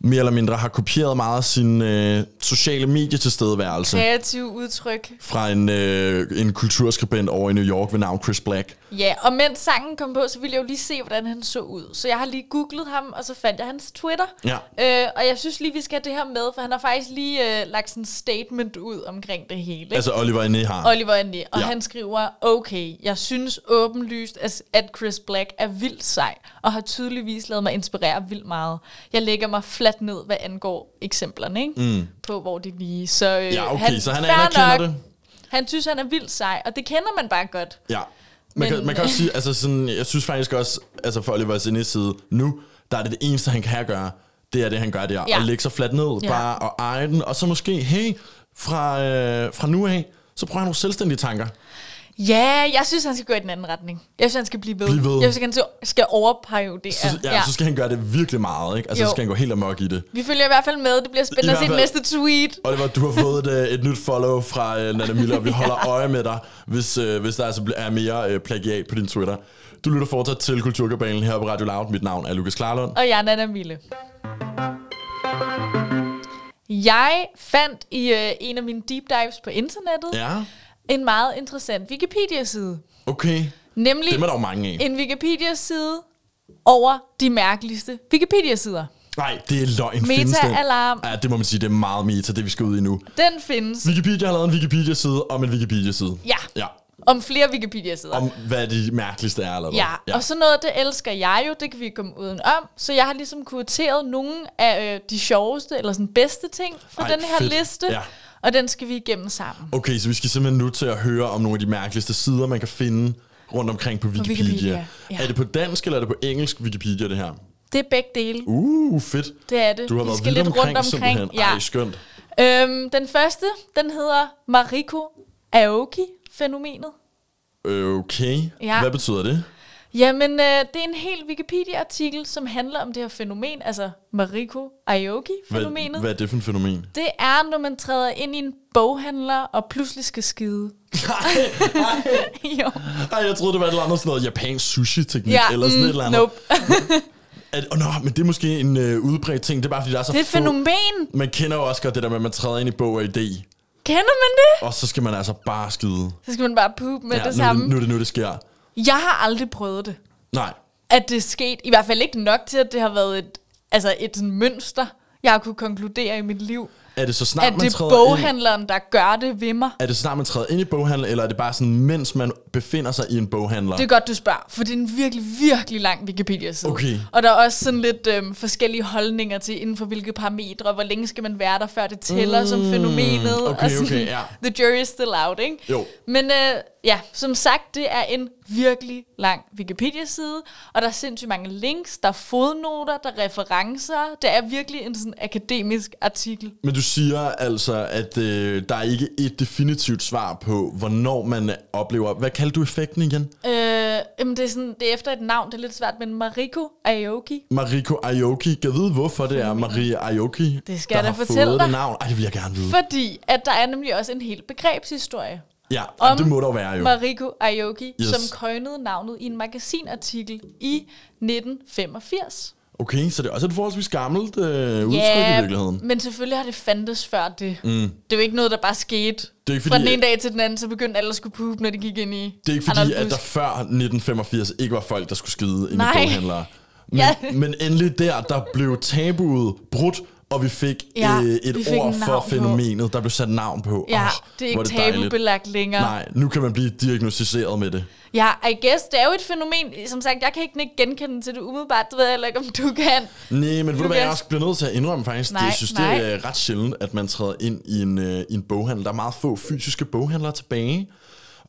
mere 0.00 0.18
eller 0.18 0.32
mindre 0.32 0.56
har 0.56 0.68
kopieret 0.68 1.16
meget 1.16 1.36
af 1.36 1.44
sin 1.44 1.82
øh, 1.82 2.24
sociale 2.40 2.86
medietilstedeværelse 2.86 3.96
Kreativ 3.96 4.44
udtryk. 4.44 5.12
fra 5.20 5.50
en, 5.50 5.68
øh, 5.68 6.26
en 6.40 6.52
kulturskribent 6.52 7.28
over 7.28 7.50
i 7.50 7.52
New 7.52 7.64
York 7.64 7.92
ved 7.92 7.98
navn 7.98 8.22
Chris 8.22 8.40
Black. 8.40 8.74
Ja, 8.92 9.14
og 9.22 9.32
mens 9.32 9.58
sangen 9.58 9.96
kom 9.96 10.14
på, 10.14 10.24
så 10.28 10.38
ville 10.38 10.54
jeg 10.54 10.62
jo 10.62 10.66
lige 10.66 10.78
se, 10.78 11.02
hvordan 11.02 11.26
han 11.26 11.42
så 11.42 11.60
ud. 11.60 11.94
Så 11.94 12.08
jeg 12.08 12.18
har 12.18 12.26
lige 12.26 12.46
googlet 12.50 12.86
ham, 12.86 13.12
og 13.16 13.24
så 13.24 13.34
fandt 13.34 13.58
jeg 13.58 13.66
hans 13.66 13.92
Twitter. 13.92 14.24
Ja. 14.44 14.54
Øh, 15.04 15.08
og 15.16 15.26
jeg 15.26 15.38
synes 15.38 15.60
lige, 15.60 15.72
vi 15.72 15.80
skal 15.80 15.94
have 15.94 16.04
det 16.04 16.12
her 16.12 16.24
med, 16.34 16.50
for 16.54 16.62
han 16.62 16.72
har 16.72 16.78
faktisk 16.78 17.10
lige 17.10 17.60
øh, 17.62 17.66
lagt 17.70 17.90
sådan 17.90 18.00
en 18.00 18.04
statement 18.04 18.76
ud 18.76 19.02
omkring 19.02 19.50
det 19.50 19.58
hele. 19.58 19.80
Ikke? 19.80 19.94
Altså 19.94 20.12
Oliver 20.14 20.44
Ené 20.44 20.66
har. 20.66 20.88
Oliver 20.90 21.22
Ané, 21.22 21.48
og 21.52 21.60
Ja. 21.60 21.66
han 21.66 21.80
skriver, 21.82 22.28
okay, 22.40 22.94
jeg 23.02 23.18
synes 23.18 23.60
åbenlyst, 23.68 24.38
at- 24.72 24.90
Chris 24.96 25.20
Black 25.20 25.50
er 25.58 25.66
vildt 25.66 26.04
sej, 26.04 26.34
og 26.62 26.72
har 26.72 26.80
tydeligvis 26.80 27.48
lavet 27.48 27.62
mig 27.62 27.72
inspirere 27.72 28.24
vildt 28.28 28.46
meget. 28.46 28.78
Jeg 29.12 29.22
lægger 29.22 29.46
mig 29.48 29.64
fladt 29.64 30.02
ned, 30.02 30.24
hvad 30.26 30.36
angår 30.40 30.96
eksemplerne, 31.00 31.60
ikke? 31.60 31.80
Mm. 31.80 32.08
på 32.22 32.40
hvor 32.40 32.58
de 32.58 32.72
lige... 32.78 33.06
Så, 33.06 33.38
øh, 33.38 33.54
Ja, 33.54 33.74
okay, 33.74 33.98
så 33.98 34.12
han 34.12 34.24
anerkender 34.24 34.78
det. 34.78 34.94
Han 35.48 35.68
synes, 35.68 35.84
han 35.86 35.98
er 35.98 36.04
vildt 36.04 36.30
sej, 36.30 36.62
og 36.64 36.76
det 36.76 36.84
kender 36.84 37.08
man 37.20 37.28
bare 37.28 37.46
godt. 37.46 37.78
Ja. 37.90 38.00
Man, 38.56 38.68
Men- 38.70 38.76
kan, 38.78 38.86
man 38.86 38.94
kan 38.94 39.04
også 39.04 39.16
sige, 39.16 39.30
altså 39.34 39.54
sådan, 39.54 39.88
jeg 39.88 40.06
synes 40.06 40.24
faktisk 40.24 40.52
også, 40.52 40.80
altså 41.04 41.22
for 41.22 41.32
Oliver 41.32 41.58
Ené's 41.58 41.82
side, 41.82 42.14
nu, 42.30 42.60
der 42.90 42.98
er 42.98 43.02
det 43.02 43.10
det 43.10 43.18
eneste, 43.20 43.50
han 43.50 43.62
kan 43.62 43.86
gøre, 43.86 44.10
det 44.52 44.62
er 44.64 44.68
det, 44.68 44.78
han 44.78 44.90
gør 44.90 45.06
der. 45.06 45.24
Ja. 45.28 45.36
Og 45.36 45.42
lægge 45.42 45.62
sig 45.62 45.72
fladt 45.72 45.92
ned, 45.92 46.18
Ja. 46.22 46.28
bare 46.28 46.58
og 46.58 46.74
eje 46.78 47.06
den, 47.06 47.22
og 47.24 47.36
så 47.36 47.46
måske, 47.46 47.82
hey, 47.82 48.16
fra, 48.56 49.02
øh, 49.02 49.54
fra 49.54 49.66
nu 49.68 49.86
af, 49.86 50.06
så 50.34 50.46
prøver 50.46 50.58
han 50.58 50.66
nogle 50.66 50.74
selvstændige 50.76 51.16
tanker. 51.16 51.46
Ja, 52.18 52.70
jeg 52.74 52.82
synes, 52.84 53.04
han 53.04 53.14
skal 53.14 53.26
gå 53.26 53.32
i 53.32 53.40
den 53.40 53.50
anden 53.50 53.68
retning. 53.68 54.02
Jeg 54.18 54.24
synes, 54.30 54.34
han 54.34 54.46
skal 54.46 54.60
blive 54.60 54.78
ved. 54.78 54.86
Blive 54.86 55.04
ved. 55.04 55.22
Jeg 55.22 55.34
synes, 55.34 55.56
han 55.56 55.64
skal 55.82 56.04
overperiodere. 56.08 56.92
Så, 56.92 57.18
ja, 57.24 57.34
ja. 57.34 57.42
så 57.46 57.52
skal 57.52 57.64
han 57.66 57.74
gøre 57.74 57.88
det 57.88 58.14
virkelig 58.14 58.40
meget, 58.40 58.76
ikke? 58.78 58.90
Altså, 58.90 59.04
Jo. 59.04 59.08
så 59.08 59.10
skal 59.10 59.22
han 59.22 59.28
gå 59.28 59.34
helt 59.34 59.52
amok 59.52 59.80
i 59.80 59.88
det. 59.88 60.02
Vi 60.12 60.22
følger 60.22 60.44
i 60.44 60.48
hvert 60.48 60.64
fald 60.64 60.76
med. 60.76 60.96
Det 61.02 61.10
bliver 61.10 61.24
spændende 61.24 61.52
at 61.52 61.58
se 61.58 61.68
næste 61.68 62.16
tweet. 62.16 62.58
Oliver, 62.64 62.86
du 62.86 63.10
har 63.10 63.22
fået 63.22 63.46
et, 63.46 63.52
øh, 63.52 63.68
et 63.68 63.84
nyt 63.84 63.98
follow 63.98 64.40
fra 64.40 64.80
øh, 64.80 64.96
Nana 64.96 65.12
Miller, 65.12 65.36
og 65.36 65.44
vi 65.44 65.50
holder 65.60 65.88
øje 65.88 66.08
med 66.08 66.24
dig, 66.24 66.38
hvis, 66.66 66.98
øh, 66.98 67.20
hvis 67.22 67.36
der 67.36 67.46
altså 67.46 67.72
er 67.76 67.90
mere 67.90 68.30
øh, 68.30 68.40
plagiat 68.40 68.86
på 68.88 68.94
din 68.94 69.08
Twitter. 69.08 69.36
Du 69.84 69.90
lytter 69.90 70.06
fortsat 70.06 70.38
til 70.38 70.62
Kulturkabalen 70.62 71.22
her 71.22 71.38
på 71.38 71.48
Radio 71.48 71.66
Loud. 71.66 71.90
Mit 71.90 72.02
navn 72.02 72.26
er 72.26 72.32
Lukas 72.34 72.54
Klarlund. 72.54 72.96
Og 72.96 73.08
jeg 73.08 73.18
er 73.18 73.22
Nana 73.22 73.46
Mille. 73.46 73.78
Jeg 76.68 77.26
fandt 77.36 77.84
i 77.90 78.12
øh, 78.12 78.30
en 78.40 78.56
af 78.58 78.62
mine 78.62 78.82
deep 78.88 79.02
dives 79.08 79.34
på 79.44 79.50
internettet 79.50 80.10
Ja, 80.12 80.28
en 80.88 81.04
meget 81.04 81.34
interessant 81.36 81.90
Wikipedia-side. 81.90 82.78
okay. 83.06 83.44
Nemlig 83.74 84.12
Dem 84.12 84.22
er 84.22 84.26
der 84.26 84.32
jo 84.34 84.38
mange 84.38 84.68
af. 84.68 84.76
en 84.80 84.96
Wikipedia-side 84.96 86.00
over 86.64 86.98
de 87.20 87.30
mærkeligste 87.30 87.98
Wikipedia-sider. 88.12 88.84
Nej, 89.16 89.40
det 89.48 89.62
er 89.62 89.66
løgn. 89.78 90.02
Meta 90.02 90.14
Findes 90.14 90.38
den? 90.38 90.54
alarm. 90.54 91.00
Ja, 91.04 91.16
det 91.22 91.30
må 91.30 91.36
man 91.36 91.44
sige, 91.44 91.60
det 91.60 91.66
er 91.66 91.70
meget 91.70 92.06
meta, 92.06 92.32
det 92.32 92.44
vi 92.44 92.50
skal 92.50 92.66
ud 92.66 92.78
i 92.78 92.80
nu. 92.80 93.00
Den 93.16 93.40
findes. 93.40 93.86
Wikipedia 93.86 94.26
har 94.26 94.32
lavet 94.34 94.44
en 94.48 94.54
Wikipedia-side 94.54 95.24
om 95.30 95.44
en 95.44 95.50
Wikipedia-side. 95.50 96.18
Ja. 96.26 96.36
Ja. 96.56 96.66
Om 97.06 97.22
flere 97.22 97.50
Wikipedia-sider. 97.50 98.16
Om 98.16 98.30
hvad 98.48 98.66
de 98.68 98.90
mærkeligste 98.92 99.42
er, 99.42 99.56
eller 99.56 99.68
hvad? 99.70 99.78
Ja, 99.78 99.86
ja, 100.08 100.14
og 100.14 100.24
sådan 100.24 100.38
noget, 100.38 100.58
det 100.62 100.70
elsker 100.80 101.12
jeg 101.12 101.44
jo, 101.48 101.54
det 101.60 101.70
kan 101.70 101.80
vi 101.80 101.88
komme 101.88 102.18
uden 102.18 102.40
om. 102.44 102.68
Så 102.76 102.92
jeg 102.92 103.04
har 103.04 103.12
ligesom 103.12 103.44
kurateret 103.44 104.06
nogle 104.06 104.32
af 104.58 104.94
øh, 104.94 105.00
de 105.10 105.18
sjoveste, 105.18 105.78
eller 105.78 105.92
sådan 105.92 106.08
bedste 106.08 106.48
ting 106.52 106.76
fra 106.90 107.02
Ej, 107.02 107.08
den 107.08 107.20
her 107.24 107.38
fedt. 107.38 107.58
liste. 107.58 107.86
Ja. 107.90 108.00
Og 108.42 108.52
den 108.52 108.68
skal 108.68 108.88
vi 108.88 108.96
igennem 108.96 109.28
sammen. 109.28 109.68
Okay, 109.72 109.98
så 109.98 110.08
vi 110.08 110.14
skal 110.14 110.30
simpelthen 110.30 110.58
nu 110.58 110.70
til 110.70 110.86
at 110.86 110.96
høre 110.96 111.30
om 111.30 111.40
nogle 111.40 111.54
af 111.54 111.60
de 111.60 111.66
mærkeligste 111.66 112.14
sider, 112.14 112.46
man 112.46 112.58
kan 112.58 112.68
finde 112.68 113.14
rundt 113.54 113.70
omkring 113.70 114.00
på 114.00 114.08
Wikipedia. 114.08 114.44
Wikipedia, 114.44 114.86
ja. 115.10 115.18
Er 115.22 115.26
det 115.26 115.36
på 115.36 115.44
dansk, 115.44 115.84
eller 115.86 115.96
er 115.96 116.00
det 116.00 116.08
på 116.08 116.14
engelsk 116.22 116.60
Wikipedia, 116.60 117.08
det 117.08 117.16
her? 117.16 117.32
Det 117.72 117.78
er 117.78 117.82
begge 117.90 118.08
dele. 118.14 118.42
Uh, 118.46 119.00
fedt. 119.00 119.50
Det 119.50 119.58
er 119.62 119.72
det. 119.72 119.88
Du 119.88 119.96
har 119.96 120.02
vi 120.02 120.08
været 120.08 120.18
skal 120.18 120.32
lidt 120.32 120.46
omkring, 120.46 120.66
rundt 120.66 120.78
omkring. 120.78 120.84
simpelthen. 120.84 121.30
Ja. 121.34 121.52
Ej, 121.52 121.58
skønt. 121.58 121.98
Øhm, 122.40 122.90
den 122.90 123.08
første, 123.08 123.46
den 123.76 123.90
hedder 123.90 124.26
Mariko 124.48 125.08
Aoki-fænomenet. 125.52 126.90
Øh, 127.64 127.98
Okay. 127.98 128.42
Ja. 128.62 128.80
Hvad 128.80 128.90
betyder 128.90 129.22
det? 129.22 129.44
Jamen, 129.94 130.30
øh, 130.32 130.36
det 130.74 130.80
er 130.80 130.88
en 130.88 130.94
hel 130.94 131.18
Wikipedia-artikel, 131.28 132.26
som 132.26 132.46
handler 132.46 132.80
om 132.80 132.92
det 132.92 133.02
her 133.02 133.08
fænomen, 133.08 133.62
altså 133.64 133.90
Mariko 134.12 134.70
Aoki-fænomenet. 134.86 135.90
Hvad, 135.90 136.00
hvad 136.00 136.10
er 136.10 136.14
det 136.14 136.30
for 136.30 136.36
et 136.36 136.42
fænomen? 136.42 136.86
Det 136.94 137.06
er, 137.18 137.50
når 137.50 137.58
man 137.58 137.76
træder 137.76 138.08
ind 138.10 138.34
i 138.34 138.38
en 138.38 138.52
boghandler 138.74 139.40
og 139.42 139.66
pludselig 139.70 140.04
skal 140.04 140.22
skide. 140.22 140.70
jo. 142.60 142.70
Ej, 143.12 143.26
jeg 143.26 143.36
troede, 143.36 143.52
det 143.52 143.60
var 143.60 143.66
et 143.66 143.70
eller 143.70 143.82
andet 143.82 143.98
sådan 143.98 144.10
noget 144.10 144.24
japansk 144.24 144.64
sushi-teknik, 144.72 145.34
Ja, 145.34 145.40
eller 145.52 145.68
sådan 145.68 145.80
mm, 145.82 145.84
et 145.86 145.90
eller 145.90 146.04
andet. 146.04 146.20
nope. 146.20 146.34
At, 147.52 147.66
oh, 147.72 147.78
nå, 147.78 147.84
men 148.02 148.12
det 148.12 148.18
er 148.18 148.24
måske 148.24 148.60
en 148.60 148.76
øh, 148.76 149.00
udbredt 149.00 149.42
ting. 149.42 149.62
Det 149.62 149.68
er 149.68 149.70
bare, 149.70 149.82
fordi 149.82 149.92
der 149.92 149.98
er 149.98 150.02
så 150.02 150.12
Det 150.12 150.18
er 150.18 150.22
et 150.22 150.26
få... 150.26 150.32
fænomen. 150.32 151.08
Man 151.14 151.28
kender 151.28 151.56
jo 151.56 151.68
også 151.68 151.82
godt 151.82 151.94
det 151.94 152.02
der 152.02 152.08
med, 152.08 152.16
at 152.16 152.22
man 152.22 152.32
træder 152.32 152.58
ind 152.58 152.68
i 152.68 152.72
bog 152.72 152.92
og 152.94 153.02
idé, 153.02 153.42
Kender 153.84 154.02
man 154.02 154.32
det? 154.36 154.66
og 154.66 154.74
så 154.74 154.86
skal 154.86 155.02
man 155.02 155.14
altså 155.14 155.32
bare 155.32 155.70
skide. 155.70 156.10
Så 156.26 156.32
skal 156.32 156.42
man 156.42 156.54
bare 156.54 156.72
poop 156.76 157.02
med 157.02 157.16
ja, 157.16 157.22
det 157.24 157.32
nu, 157.32 157.36
samme. 157.36 157.68
nu 157.68 157.80
det 157.80 157.88
nu, 157.88 157.98
det 157.98 158.06
sker. 158.06 158.36
Jeg 158.86 158.94
har 158.94 159.24
aldrig 159.24 159.50
prøvet 159.50 159.86
det. 159.86 159.96
Nej. 160.34 160.52
At 160.90 161.08
det 161.08 161.16
er 161.16 161.20
sket. 161.20 161.60
I 161.64 161.68
hvert 161.70 161.84
fald 161.86 162.02
ikke 162.02 162.20
nok 162.22 162.40
til, 162.46 162.58
at 162.58 162.72
det 162.72 162.80
har 162.80 162.94
været 162.94 163.18
et, 163.18 163.38
altså 163.72 163.94
et 164.00 164.10
sådan 164.16 164.30
mønster, 164.30 164.86
jeg 165.22 165.32
har 165.32 165.38
kunne 165.38 165.54
konkludere 165.54 166.18
i 166.18 166.22
mit 166.22 166.42
liv. 166.42 166.70
Er 166.96 167.06
det 167.06 167.14
så 167.14 167.24
snart, 167.24 167.46
At 167.46 167.52
man 167.52 167.60
det 167.60 167.66
er 167.66 167.70
træder 167.70 167.90
ind? 167.90 168.08
boghandleren, 168.08 168.68
der 168.68 168.78
gør 168.90 169.16
det 169.20 169.40
ved 169.40 169.54
mig. 169.54 169.70
Er 169.80 169.86
det 169.86 169.96
så 169.96 170.02
snart, 170.02 170.16
man 170.16 170.26
træder 170.26 170.46
ind 170.50 170.60
i 170.60 170.64
boghandler, 170.64 171.08
eller 171.08 171.24
er 171.24 171.28
det 171.28 171.36
bare 171.36 171.52
sådan, 171.52 171.74
mens 171.74 172.14
man 172.14 172.32
befinder 172.52 172.92
sig 172.92 173.04
i 173.10 173.18
en 173.18 173.26
boghandler? 173.26 173.76
Det 173.76 173.84
er 173.84 173.88
godt, 173.88 174.08
du 174.08 174.14
spørger, 174.14 174.46
for 174.48 174.64
det 174.64 174.72
er 174.72 174.76
en 174.76 174.90
virkelig, 174.96 175.24
virkelig 175.40 175.80
lang 175.80 176.04
Wikipedia-side. 176.04 176.72
Okay. 176.72 176.96
Og 177.12 177.22
der 177.22 177.28
er 177.30 177.44
også 177.44 177.64
sådan 177.64 177.80
lidt 177.80 178.06
øhm, 178.06 178.34
forskellige 178.34 178.82
holdninger 178.82 179.38
til, 179.38 179.62
inden 179.62 179.76
for 179.76 179.84
hvilke 179.84 180.12
parametre, 180.12 180.72
hvor 180.72 180.82
længe 180.82 181.06
skal 181.06 181.22
man 181.22 181.38
være 181.38 181.58
der, 181.58 181.66
før 181.66 181.86
det 181.86 182.00
tæller 182.00 182.40
mm, 182.40 182.46
som 182.46 182.70
fænomenet. 182.70 183.48
okay, 183.48 183.64
og 183.64 183.70
sådan, 183.70 183.84
okay, 183.86 184.06
ja. 184.06 184.18
The 184.42 184.54
jury 184.58 184.82
is 184.82 184.88
still 184.88 185.10
out, 185.26 185.38
ikke? 185.40 185.56
Jo. 185.70 185.86
Men 186.06 186.24
øh, 186.24 186.60
ja, 186.84 187.00
som 187.12 187.34
sagt, 187.34 187.74
det 187.74 187.86
er 187.92 188.02
en 188.02 188.28
virkelig 188.48 189.04
lang 189.18 189.40
Wikipedia-side, 189.58 190.42
og 190.74 190.82
der 190.82 190.88
er 190.88 190.92
sindssygt 190.92 191.28
mange 191.28 191.48
links, 191.48 191.98
der 191.98 192.08
er 192.08 192.12
fodnoter, 192.12 192.98
der 193.02 193.10
er 193.16 193.24
referencer. 193.24 194.16
Det 194.22 194.30
er 194.36 194.42
virkelig 194.48 194.80
en 194.80 194.94
sådan 194.94 195.14
akademisk 195.22 195.94
artikel. 196.00 196.52
Men 196.64 196.74
du 196.74 196.82
siger 196.82 197.20
altså, 197.20 197.86
at 197.90 198.18
øh, 198.18 198.62
der 198.68 198.74
er 198.74 198.82
ikke 198.82 199.08
et 199.18 199.40
definitivt 199.40 200.02
svar 200.02 200.34
på, 200.34 200.72
hvornår 200.78 201.24
man 201.24 201.50
oplever... 201.72 202.14
Hvad 202.14 202.30
kalder 202.30 202.52
du 202.52 202.62
effekten 202.62 203.02
igen? 203.02 203.22
Øh, 203.46 203.52
jamen 204.18 204.36
det, 204.36 204.44
er 204.44 204.48
sådan, 204.48 204.74
det 204.80 204.90
er 204.90 204.94
efter 204.94 205.12
et 205.12 205.20
navn, 205.20 205.50
det 205.50 205.54
er 205.56 205.62
lidt 205.62 205.74
svært, 205.74 205.94
men 205.98 206.14
Mariko 206.14 206.68
Aoki. 206.84 207.42
Mariko 207.50 207.94
Aoki. 208.02 208.54
Kan 208.54 208.72
vide, 208.74 208.92
hvorfor 208.92 209.26
det 209.26 209.40
er 209.40 209.52
Marie 209.54 209.96
Aoki, 209.98 210.60
Det 210.66 210.80
skal 210.80 210.94
der 210.96 211.02
jeg 211.02 211.04
da 211.04 211.08
har 211.18 211.24
fortælle 211.26 211.44
fået 211.50 211.58
dig. 211.60 211.64
det 211.64 211.72
navn? 211.72 211.96
Ej, 212.00 212.06
det 212.06 212.16
vil 212.16 212.22
jeg 212.22 212.32
gerne 212.32 212.54
vide. 212.54 212.70
Fordi 212.70 213.18
at 213.28 213.40
der 213.44 213.52
er 213.52 213.66
nemlig 213.66 213.96
også 213.98 214.12
en 214.12 214.20
hel 214.22 214.42
begrebshistorie 214.48 215.42
Ja, 215.70 215.82
om 215.98 216.16
det 216.16 216.26
må 216.26 216.40
der 216.40 216.52
være 216.52 216.70
jo. 216.70 216.82
Mariko 216.84 217.30
Aoki, 217.40 217.92
Yes. 218.00 218.08
som 218.08 218.38
coinede 218.38 218.82
navnet 218.82 219.16
i 219.20 219.26
en 219.26 219.36
magasinartikel 219.36 220.40
i 220.60 220.86
1985. 221.20 222.54
Okay, 222.80 223.10
så 223.10 223.22
det 223.22 223.28
er 223.28 223.32
også 223.32 223.46
et 223.46 223.52
forholdsvis 223.52 223.88
gammelt 223.88 224.38
øh, 224.38 224.86
udtryk 224.86 224.92
i 225.28 225.40
virkeligheden. 225.40 225.80
men 225.82 226.00
selvfølgelig 226.00 226.38
har 226.38 226.44
det 226.44 226.54
fandtes 226.54 227.06
før 227.06 227.28
det. 227.38 227.56
Mm. 227.64 227.70
Det 227.70 227.90
er 228.12 228.16
jo 228.16 228.18
ikke 228.18 228.36
noget, 228.36 228.50
der 228.50 228.56
bare 228.62 228.74
skete 228.74 229.26
Det 229.46 229.52
er 229.52 229.54
ikke 229.54 229.68
fra 229.68 229.74
fordi, 229.76 229.84
den 229.84 229.92
ene 229.92 230.02
dag 230.02 230.18
til 230.20 230.32
den 230.32 230.40
anden, 230.40 230.56
så 230.58 230.68
begyndte 230.68 230.98
alle 230.98 231.08
at 231.08 231.16
skulle 231.16 231.32
poop, 231.32 231.60
når 231.60 231.70
de 231.70 231.78
gik 231.78 231.98
ind 231.98 232.14
i 232.14 232.34
det 232.46 232.52
er 232.52 232.56
ikke 232.56 232.64
fordi, 232.64 232.92
at 232.92 233.10
der 233.10 233.16
før 233.18 233.48
1985 233.48 234.52
ikke 234.58 234.74
var 234.74 234.80
folk, 234.80 235.08
der 235.08 235.14
skulle 235.14 235.30
skide 235.32 235.68
ind 235.72 235.82
i 235.82 235.84
boghandlere. 235.94 236.44
Men, 236.88 236.98
Ja. 236.98 237.14
men 237.32 237.54
endelig 237.60 237.98
der, 237.98 238.20
der 238.20 238.40
blev 238.54 238.78
tabuet 238.80 239.54
brudt, 239.70 240.00
og 240.30 240.42
vi 240.42 240.48
fik 240.48 240.84
Ja, 240.96 241.16
øh, 241.18 241.24
vi 241.24 241.30
et 241.42 241.54
fik 241.54 241.66
ord 241.78 241.94
for 242.06 242.20
på. 242.20 242.28
fænomenet, 242.30 242.92
der 242.92 243.00
blev 243.00 243.10
sat 243.10 243.28
navn 243.28 243.62
på. 243.62 243.86
Ja, 243.88 244.02
Åh, 244.04 244.08
det 244.38 244.44
er 244.44 244.48
ikke 244.50 244.76
dejligt. 244.76 245.02
tabubelagt 245.02 245.46
længere. 245.46 245.80
Nej, 245.82 246.08
nu 246.14 246.28
kan 246.28 246.42
man 246.42 246.52
blive 246.52 246.70
diagnostiseret 246.70 247.58
med 247.58 247.70
det. 247.70 247.84
Ja, 248.14 248.28
I 248.50 248.54
guess, 248.66 248.84
det 248.84 249.00
er 249.00 249.04
jo 249.04 249.10
et 249.14 249.20
fænomen. 249.20 249.88
Som 249.88 250.00
sagt, 250.00 250.16
jeg 250.22 250.30
kan 250.34 250.42
ikke 250.42 250.70
genkende 250.76 251.20
til 251.22 251.34
det 251.34 251.40
umiddelbart. 251.40 251.86
Det 251.90 251.96
ved 251.98 252.04
jeg 252.04 252.12
heller 252.12 252.26
ikke, 252.26 252.38
om 252.38 252.44
du 252.58 252.72
kan. 252.76 253.02
Nej, 253.30 253.62
men 253.62 253.66
ved 253.74 253.82
du 253.82 253.86
hvad, 253.86 253.96
jeg 253.96 254.08
også 254.08 254.24
bliver 254.24 254.46
nødt 254.46 254.58
til 254.58 254.66
at 254.66 254.72
indrømme 254.72 255.04
faktisk, 255.04 255.30
det, 255.30 255.34
Nej, 255.34 255.44
jeg 255.44 255.54
synes, 255.54 255.70
det 255.70 255.78
nej. 255.80 255.98
er 256.00 256.24
ret 256.24 256.36
sjældent, 256.36 256.74
at 256.80 256.94
man 256.94 257.08
træder 257.08 257.34
ind 257.40 257.60
i 257.64 257.82
en, 257.82 257.98
øh, 257.98 258.20
i 258.30 258.34
en 258.34 258.42
boghandel. 258.42 258.84
Der 258.84 258.90
er 258.90 258.94
meget 258.94 259.14
få 259.14 259.36
fysiske 259.36 259.84
boghandlere 259.84 260.32
tilbage. 260.32 260.88